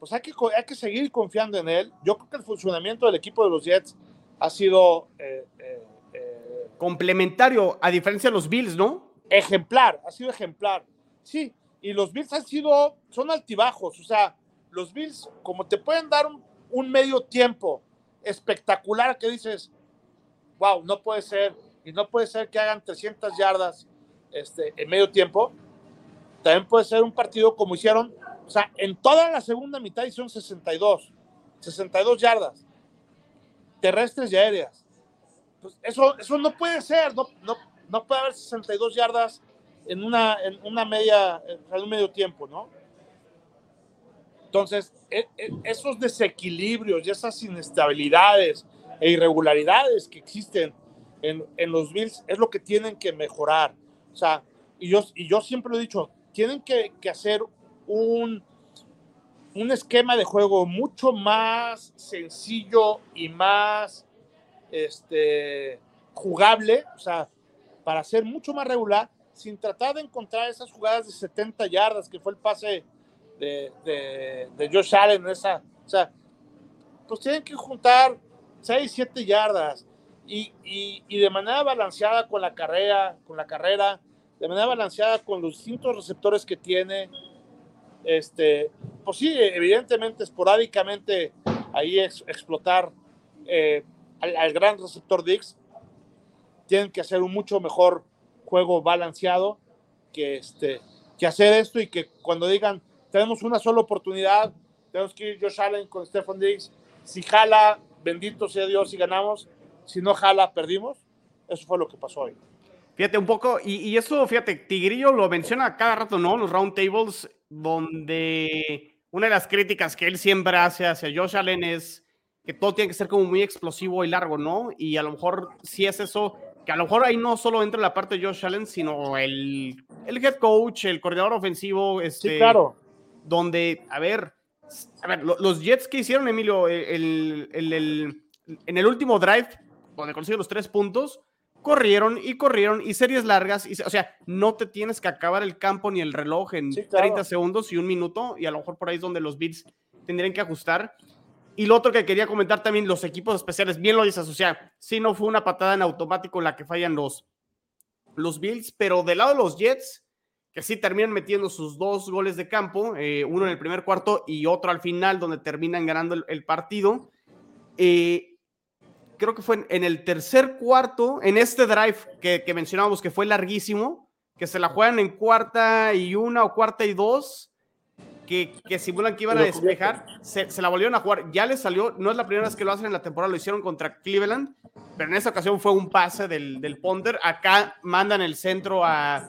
Pues 0.00 0.12
hay 0.12 0.20
que, 0.20 0.32
hay 0.56 0.64
que 0.64 0.74
seguir 0.74 1.10
confiando 1.12 1.58
en 1.58 1.68
él. 1.68 1.92
Yo 2.04 2.16
creo 2.16 2.28
que 2.28 2.36
el 2.38 2.42
funcionamiento 2.42 3.06
del 3.06 3.14
equipo 3.14 3.44
de 3.44 3.50
los 3.50 3.64
Jets 3.64 3.96
ha 4.38 4.50
sido 4.50 5.08
eh, 5.18 5.46
eh, 5.58 5.82
eh, 6.12 6.70
Complementario, 6.76 7.78
a 7.80 7.90
diferencia 7.90 8.30
de 8.30 8.34
los 8.34 8.48
Bills, 8.48 8.76
¿no? 8.76 9.06
ejemplar, 9.30 10.00
ha 10.06 10.10
sido 10.10 10.30
ejemplar. 10.30 10.84
Sí, 11.22 11.52
y 11.80 11.92
los 11.92 12.12
Bills 12.12 12.32
han 12.32 12.44
sido, 12.44 12.96
son 13.10 13.30
altibajos, 13.30 13.98
o 13.98 14.04
sea, 14.04 14.36
los 14.70 14.92
Bills, 14.92 15.28
como 15.42 15.66
te 15.66 15.78
pueden 15.78 16.08
dar 16.08 16.26
un, 16.26 16.42
un 16.70 16.90
medio 16.90 17.20
tiempo 17.20 17.82
espectacular 18.22 19.18
que 19.18 19.30
dices, 19.30 19.70
wow, 20.58 20.82
no 20.84 21.00
puede 21.02 21.22
ser, 21.22 21.54
y 21.84 21.92
no 21.92 22.08
puede 22.08 22.26
ser 22.26 22.48
que 22.48 22.58
hagan 22.58 22.84
300 22.84 23.36
yardas 23.38 23.86
este, 24.32 24.74
en 24.76 24.88
medio 24.88 25.10
tiempo, 25.10 25.52
también 26.42 26.66
puede 26.66 26.84
ser 26.84 27.02
un 27.02 27.12
partido 27.12 27.54
como 27.54 27.74
hicieron, 27.74 28.14
o 28.46 28.50
sea, 28.50 28.70
en 28.76 28.96
toda 28.96 29.30
la 29.30 29.40
segunda 29.40 29.80
mitad 29.80 30.04
hicieron 30.04 30.28
62, 30.28 31.12
62 31.60 32.20
yardas, 32.20 32.66
terrestres 33.80 34.32
y 34.32 34.36
aéreas. 34.36 34.84
Pues 35.60 35.78
eso, 35.82 36.16
eso 36.18 36.38
no 36.38 36.56
puede 36.56 36.80
ser, 36.82 37.14
no, 37.14 37.28
no, 37.42 37.56
no 37.88 38.04
puede 38.04 38.20
haber 38.20 38.34
62 38.34 38.94
yardas 38.94 39.42
en 39.86 40.02
una, 40.02 40.36
en 40.42 40.58
una 40.64 40.84
media, 40.84 41.42
en 41.48 41.82
un 41.82 41.88
medio 41.88 42.10
tiempo, 42.10 42.46
¿no? 42.46 42.68
Entonces, 44.60 44.92
e- 45.10 45.28
e- 45.36 45.50
esos 45.64 45.98
desequilibrios 45.98 47.06
y 47.06 47.10
esas 47.10 47.42
inestabilidades 47.42 48.64
e 49.00 49.10
irregularidades 49.10 50.08
que 50.08 50.18
existen 50.18 50.72
en, 51.22 51.44
en 51.56 51.70
los 51.70 51.92
Bills 51.92 52.24
es 52.26 52.38
lo 52.38 52.48
que 52.48 52.58
tienen 52.58 52.96
que 52.96 53.12
mejorar. 53.12 53.74
O 54.12 54.16
sea, 54.16 54.42
y 54.78 54.88
yo, 54.88 55.04
y 55.14 55.28
yo 55.28 55.40
siempre 55.40 55.70
lo 55.70 55.78
he 55.78 55.82
dicho, 55.82 56.10
tienen 56.32 56.62
que, 56.62 56.92
que 57.00 57.10
hacer 57.10 57.42
un, 57.86 58.42
un 59.54 59.70
esquema 59.70 60.16
de 60.16 60.24
juego 60.24 60.66
mucho 60.66 61.12
más 61.12 61.92
sencillo 61.96 63.00
y 63.14 63.28
más 63.28 64.06
este, 64.70 65.78
jugable, 66.14 66.84
o 66.94 66.98
sea, 66.98 67.28
para 67.84 68.02
ser 68.04 68.24
mucho 68.24 68.52
más 68.52 68.66
regular, 68.66 69.10
sin 69.32 69.58
tratar 69.58 69.94
de 69.94 70.00
encontrar 70.00 70.48
esas 70.48 70.70
jugadas 70.70 71.06
de 71.06 71.12
70 71.12 71.66
yardas, 71.66 72.08
que 72.08 72.18
fue 72.18 72.32
el 72.32 72.38
pase 72.38 72.84
de, 73.38 73.72
de, 73.84 74.48
de 74.56 74.70
Josh 74.72 74.94
Allen, 74.94 75.22
en 75.24 75.30
esa, 75.30 75.62
o 75.84 75.88
sea, 75.88 76.10
pues 77.06 77.20
tienen 77.20 77.42
que 77.42 77.54
juntar 77.54 78.18
6, 78.60 78.90
7 78.90 79.24
yardas 79.24 79.86
y, 80.26 80.52
y, 80.64 81.04
y 81.08 81.18
de 81.18 81.30
manera 81.30 81.62
balanceada 81.62 82.26
con 82.28 82.40
la 82.40 82.54
carrera, 82.54 83.16
con 83.26 83.36
la 83.36 83.46
carrera, 83.46 84.00
de 84.40 84.48
manera 84.48 84.66
balanceada 84.66 85.18
con 85.20 85.40
los 85.40 85.56
distintos 85.56 85.94
receptores 85.94 86.44
que 86.44 86.56
tiene, 86.56 87.08
este, 88.04 88.70
pues 89.04 89.18
sí, 89.18 89.34
evidentemente, 89.36 90.24
esporádicamente, 90.24 91.32
ahí 91.72 91.98
es 91.98 92.22
explotar 92.26 92.90
eh, 93.46 93.84
al, 94.20 94.36
al 94.36 94.52
gran 94.52 94.78
receptor 94.78 95.22
Dix, 95.22 95.56
tienen 96.66 96.90
que 96.90 97.00
hacer 97.00 97.22
un 97.22 97.32
mucho 97.32 97.60
mejor 97.60 98.04
juego 98.44 98.82
balanceado 98.82 99.58
que, 100.12 100.36
este, 100.36 100.80
que 101.18 101.26
hacer 101.26 101.52
esto 101.54 101.80
y 101.80 101.88
que 101.88 102.08
cuando 102.22 102.46
digan 102.46 102.82
tenemos 103.10 103.42
una 103.42 103.58
sola 103.58 103.80
oportunidad, 103.80 104.52
tenemos 104.92 105.14
que 105.14 105.30
ir 105.30 105.40
Josh 105.40 105.60
Allen 105.60 105.86
con 105.88 106.06
Stephen 106.06 106.38
Diggs, 106.38 106.72
si 107.04 107.22
jala, 107.22 107.78
bendito 108.02 108.48
sea 108.48 108.66
Dios 108.66 108.92
y 108.94 108.96
ganamos, 108.96 109.48
si 109.84 110.00
no 110.00 110.14
jala, 110.14 110.52
perdimos. 110.52 110.98
Eso 111.48 111.66
fue 111.66 111.78
lo 111.78 111.86
que 111.86 111.96
pasó 111.96 112.22
hoy. 112.22 112.36
Fíjate 112.94 113.18
un 113.18 113.26
poco, 113.26 113.58
y, 113.62 113.76
y 113.76 113.96
eso, 113.96 114.26
fíjate, 114.26 114.56
Tigrillo 114.56 115.12
lo 115.12 115.28
menciona 115.28 115.76
cada 115.76 115.96
rato, 115.96 116.18
¿no? 116.18 116.36
Los 116.36 116.50
round 116.50 116.74
tables, 116.74 117.28
donde 117.48 118.96
una 119.10 119.26
de 119.26 119.30
las 119.30 119.46
críticas 119.46 119.96
que 119.96 120.06
él 120.06 120.18
siempre 120.18 120.56
hace 120.56 120.86
hacia 120.86 121.12
Josh 121.14 121.36
Allen 121.36 121.62
es 121.62 122.04
que 122.44 122.54
todo 122.54 122.74
tiene 122.74 122.88
que 122.88 122.94
ser 122.94 123.08
como 123.08 123.24
muy 123.24 123.42
explosivo 123.42 124.04
y 124.04 124.08
largo, 124.08 124.38
¿no? 124.38 124.70
Y 124.78 124.96
a 124.96 125.02
lo 125.02 125.12
mejor 125.12 125.50
sí 125.62 125.84
es 125.84 126.00
eso, 126.00 126.36
que 126.64 126.72
a 126.72 126.76
lo 126.76 126.84
mejor 126.84 127.04
ahí 127.04 127.16
no 127.16 127.36
solo 127.36 127.62
entra 127.62 127.80
la 127.80 127.92
parte 127.92 128.18
de 128.18 128.26
Josh 128.26 128.46
Allen, 128.46 128.66
sino 128.66 129.16
el, 129.18 129.84
el 130.06 130.24
head 130.24 130.36
coach, 130.36 130.86
el 130.86 131.00
coordinador 131.00 131.34
ofensivo, 131.34 132.00
este, 132.00 132.30
Sí, 132.30 132.36
claro. 132.38 132.76
Donde, 133.26 133.84
a 133.90 133.98
ver, 133.98 134.34
a 135.02 135.06
ver, 135.08 135.22
lo- 135.24 135.36
los 135.38 135.60
Jets 135.60 135.88
que 135.88 135.98
hicieron, 135.98 136.28
Emilio, 136.28 136.68
el, 136.68 137.48
el- 137.52 137.72
el- 137.72 138.22
en 138.66 138.78
el 138.78 138.86
último 138.86 139.18
drive, 139.18 139.48
donde 139.96 140.14
consiguen 140.14 140.38
los 140.38 140.48
tres 140.48 140.68
puntos, 140.68 141.20
corrieron 141.62 142.18
y 142.22 142.36
corrieron 142.36 142.80
y 142.80 142.94
series 142.94 143.24
largas, 143.24 143.66
y, 143.66 143.72
o 143.82 143.90
sea, 143.90 144.14
no 144.26 144.54
te 144.54 144.66
tienes 144.66 145.00
que 145.00 145.08
acabar 145.08 145.42
el 145.42 145.58
campo 145.58 145.90
ni 145.90 146.00
el 146.00 146.12
reloj 146.12 146.54
en 146.54 146.72
Sí, 146.72 146.82
claro. 146.84 147.06
30 147.06 147.24
segundos 147.24 147.72
y 147.72 147.76
un 147.76 147.86
minuto, 147.86 148.36
y 148.38 148.46
a 148.46 148.50
lo 148.52 148.58
mejor 148.58 148.78
por 148.78 148.88
ahí 148.88 148.96
es 148.96 149.00
donde 149.00 149.20
los 149.20 149.36
Bills 149.38 149.64
tendrían 150.06 150.32
que 150.32 150.40
ajustar. 150.40 150.94
Y 151.56 151.66
lo 151.66 151.74
otro 151.76 151.90
que 151.90 152.04
quería 152.04 152.26
comentar 152.26 152.62
también, 152.62 152.86
los 152.86 153.02
equipos 153.02 153.34
especiales, 153.34 153.80
bien 153.80 153.96
lo 153.96 154.04
dices, 154.04 154.28
o 154.28 154.34
sea, 154.34 154.72
sí 154.78 155.00
no 155.00 155.14
fue 155.14 155.26
una 155.26 155.42
patada 155.42 155.74
en 155.74 155.82
automático 155.82 156.40
la 156.40 156.54
que 156.54 156.64
fallan 156.66 156.94
los, 156.94 157.24
los 158.14 158.38
Bills, 158.38 158.70
pero 158.72 159.02
del 159.02 159.18
lado 159.18 159.30
de 159.30 159.36
los 159.38 159.56
Jets, 159.56 160.04
que 160.56 160.62
sí 160.62 160.78
terminan 160.78 161.12
metiendo 161.12 161.50
sus 161.50 161.76
dos 161.76 162.10
goles 162.10 162.34
de 162.34 162.48
campo, 162.48 162.96
eh, 162.96 163.26
uno 163.26 163.44
en 163.44 163.52
el 163.52 163.58
primer 163.58 163.84
cuarto 163.84 164.24
y 164.26 164.46
otro 164.46 164.70
al 164.70 164.80
final, 164.80 165.20
donde 165.20 165.36
terminan 165.36 165.84
ganando 165.84 166.14
el, 166.14 166.24
el 166.28 166.44
partido. 166.46 167.10
Eh, 167.76 168.38
creo 169.18 169.34
que 169.34 169.42
fue 169.42 169.56
en, 169.56 169.66
en 169.68 169.84
el 169.84 170.02
tercer 170.02 170.56
cuarto, 170.58 171.20
en 171.22 171.36
este 171.36 171.66
drive 171.66 171.96
que, 172.22 172.42
que 172.42 172.54
mencionábamos 172.54 173.02
que 173.02 173.10
fue 173.10 173.26
larguísimo, 173.26 174.08
que 174.38 174.46
se 174.46 174.58
la 174.58 174.70
juegan 174.70 174.98
en 174.98 175.10
cuarta 175.10 175.92
y 175.92 176.14
una 176.14 176.42
o 176.42 176.54
cuarta 176.54 176.86
y 176.86 176.94
dos. 176.94 177.52
que, 178.26 178.52
que 178.66 178.78
simulan 178.78 179.14
que 179.14 179.24
iban 179.24 179.38
a 179.38 179.42
despejar, 179.42 180.06
se, 180.22 180.50
se, 180.50 180.62
la 180.62 180.68
volvieron 180.68 180.94
a 180.94 181.00
jugar. 181.00 181.30
Ya 181.32 181.46
les 181.46 181.60
salió, 181.60 181.94
no 181.98 182.10
es 182.10 182.16
la 182.16 182.26
primera 182.26 182.48
vez 182.48 182.56
que 182.56 182.64
lo 182.64 182.72
hacen 182.72 182.86
en 182.86 182.92
la 182.92 183.02
temporada, 183.02 183.30
lo 183.30 183.36
hicieron 183.36 183.62
contra 183.62 183.98
Cleveland, 183.98 184.54
pero 184.96 185.10
en 185.10 185.16
esta 185.16 185.30
ocasión 185.30 185.60
fue 185.60 185.72
un 185.72 185.88
pase 185.90 186.28
del, 186.28 186.60
del 186.60 186.78
Ponder. 186.78 187.18
Acá 187.22 187.76
mandan 187.82 188.22
el 188.22 188.36
centro 188.36 188.84
a. 188.84 189.28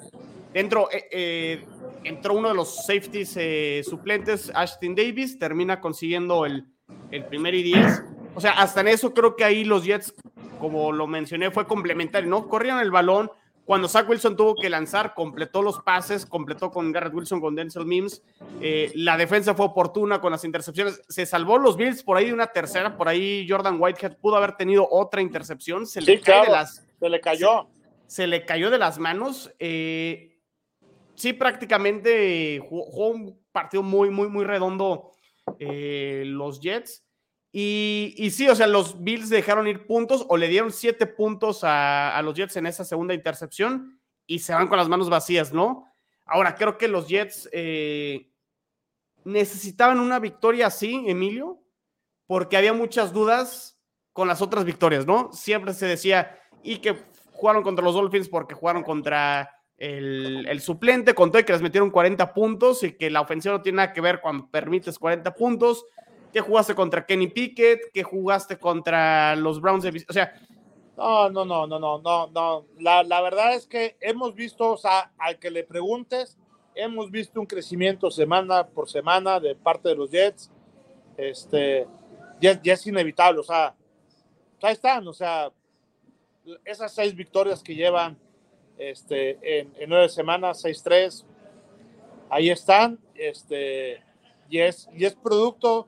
Dentro 0.58 0.90
eh, 0.92 1.08
eh, 1.12 1.66
entró 2.04 2.34
uno 2.34 2.50
de 2.50 2.56
los 2.56 2.84
safeties 2.88 3.38
eh, 3.38 3.84
suplentes, 3.88 4.52
Ashton 4.56 4.96
Davis, 4.96 5.38
termina 5.38 5.80
consiguiendo 5.80 6.48
el, 6.48 6.66
el 7.12 7.26
primer 7.26 7.54
y 7.54 7.62
10. 7.62 8.04
O 8.34 8.42
sea, 8.42 8.54
hasta 8.54 8.82
en 8.82 8.88
eso 8.88 9.14
creo 9.14 9.36
que 9.36 9.44
ahí 9.44 9.64
los 9.64 9.86
Jets, 9.86 10.16
como 10.60 10.92
lo 10.92 11.06
mencioné, 11.06 11.52
fue 11.52 11.68
complementario, 11.68 12.28
¿no? 12.28 12.48
Corrían 12.48 12.80
el 12.80 12.90
balón, 12.90 13.30
cuando 13.66 13.88
Zach 13.88 14.10
Wilson 14.10 14.36
tuvo 14.36 14.56
que 14.56 14.68
lanzar, 14.68 15.14
completó 15.14 15.62
los 15.62 15.78
pases, 15.84 16.26
completó 16.26 16.72
con 16.72 16.92
Garrett 16.92 17.14
Wilson, 17.14 17.40
con 17.40 17.54
Denzel 17.54 17.86
Mims. 17.86 18.24
La 18.96 19.16
defensa 19.16 19.54
fue 19.54 19.68
oportuna 19.68 20.20
con 20.20 20.32
las 20.32 20.44
intercepciones. 20.44 21.04
Se 21.08 21.28
salvó 21.28 21.60
los 21.60 21.78
Bills 21.78 22.02
por 22.02 22.18
ahí 22.18 22.26
de 22.26 22.34
una 22.34 22.48
tercera. 22.48 22.98
Por 22.98 23.08
ahí 23.08 23.46
Jordan 23.48 23.78
Whitehead 23.80 24.18
pudo 24.18 24.38
haber 24.38 24.56
tenido 24.56 24.88
otra 24.90 25.22
intercepción. 25.22 25.86
Se 25.86 26.02
le, 26.02 26.20
cae 26.20 26.48
de 26.48 26.52
las, 26.52 26.84
se 27.00 27.10
le 27.10 27.22
cayó. 27.22 27.68
Se, 28.08 28.16
se, 28.24 28.28
le 28.28 28.44
cayó 28.44 28.72
de 28.72 28.80
las 28.80 28.98
manos. 28.98 29.54
Eh, 29.60 30.34
sí, 31.18 31.34
prácticamente 31.34 32.60
jugó, 32.60 33.10
un 33.10 33.44
partido 33.52 33.84
muy, 33.84 34.10
muy, 34.10 34.30
muy 34.30 34.46
redondo 34.46 35.12
eh, 35.60 36.24
los 36.26 36.62
Jets. 36.62 37.04
Y, 37.52 38.30
sí, 38.32 38.48
o 38.48 38.56
sea, 38.56 38.68
los 38.68 39.04
Bills 39.04 39.30
dejaron 39.30 39.68
ir 39.68 39.88
puntos 39.88 40.26
o 40.30 40.38
le 40.38 40.48
dieron 40.48 40.72
siete 40.72 41.08
puntos 41.08 41.64
a, 41.64 42.16
a, 42.16 42.22
los 42.22 42.36
Jets 42.36 42.56
en 42.58 42.68
esa 42.68 42.86
segunda 42.86 43.16
intercepción 43.16 44.00
y 44.28 44.40
se 44.40 44.54
van 44.54 44.68
con 44.68 44.78
las 44.78 44.90
manos 44.90 45.10
vacías, 45.10 45.52
¿no? 45.52 45.92
Ahora, 46.26 46.54
creo 46.54 46.78
que 46.78 46.88
los 46.88 47.08
Jets 47.08 47.50
eh, 47.52 48.30
necesitaban 49.24 50.00
una 50.00 50.20
victoria 50.20 50.68
así, 50.68 51.04
Emilio, 51.08 51.64
porque 52.28 52.58
había 52.58 52.74
muchas 52.74 53.12
dudas 53.12 53.80
con 54.14 54.28
las 54.28 54.42
otras 54.42 54.64
victorias, 54.64 55.08
¿no? 55.08 55.32
Siempre 55.34 55.74
se 55.74 55.88
decía, 55.88 56.38
y 56.62 56.78
que 56.78 56.96
jugaron 57.32 57.64
contra 57.64 57.84
los 57.84 57.96
Dolphins 57.96 58.30
porque 58.30 58.54
jugaron 58.54 58.84
contra 58.84 59.57
el, 59.78 60.48
el 60.48 60.62
suplente, 60.62 61.14
contó 61.14 61.44
que 61.46 61.54
les 61.54 61.62
metieron 61.62 61.92
40 61.92 62.34
puntos 62.34 62.84
y 62.84 62.94
que 62.94 63.10
la 63.10 63.22
ofensiva 63.22 63.56
no 63.56 63.62
tiene 63.62 63.78
nada 63.78 63.94
que 63.94 64.02
ver 64.02 64.22
cuando 64.22 64.50
permites 64.50 64.98
40 64.98 65.36
puntos 65.36 65.86
que 66.34 66.42
jugaste 66.42 66.76
contra 66.76 67.06
Kenny 67.06 67.28
Pickett, 67.28 67.92
que 67.94 68.04
jugaste 68.04 68.58
contra 68.58 69.36
los 69.36 69.62
Browns 69.62 69.84
de... 69.84 70.06
O 70.10 70.14
sea... 70.14 70.34
No, 70.98 71.30
no, 71.30 71.46
no, 71.46 71.68
no, 71.68 71.80
no, 71.80 72.00
no, 72.00 72.28
no. 72.28 72.66
La, 72.80 73.04
la 73.04 73.22
verdad 73.22 73.54
es 73.54 73.68
que 73.68 73.98
hemos 74.02 74.34
visto, 74.34 74.72
o 74.72 74.78
sea, 74.78 75.12
al 75.20 75.38
que 75.38 75.52
le 75.52 75.64
preguntes, 75.64 76.38
hemos 76.74 77.12
visto 77.12 77.40
un 77.40 77.46
crecimiento 77.46 78.10
semana 78.10 78.66
por 78.66 78.90
semana 78.90 79.40
de 79.40 79.56
parte 79.56 79.90
de 79.90 79.96
los 79.96 80.10
Jets. 80.10 80.52
Este, 81.18 81.88
ya, 82.42 82.62
ya 82.62 82.74
es 82.74 82.86
inevitable, 82.88 83.40
o 83.40 83.44
sea, 83.44 83.76
ahí 84.62 84.74
están, 84.74 85.08
o 85.08 85.14
sea, 85.14 85.52
esas 86.64 86.94
seis 86.94 87.16
victorias 87.16 87.64
que 87.64 87.76
llevan 87.76 88.18
este, 88.78 89.60
en, 89.60 89.74
en 89.78 89.90
nueve 89.90 90.10
semanas, 90.10 90.64
6-3, 90.64 91.24
ahí 92.30 92.50
están, 92.50 93.00
este, 93.16 94.04
y 94.50 94.60
es, 94.60 94.90
y 94.94 95.06
es 95.06 95.16
producto 95.16 95.88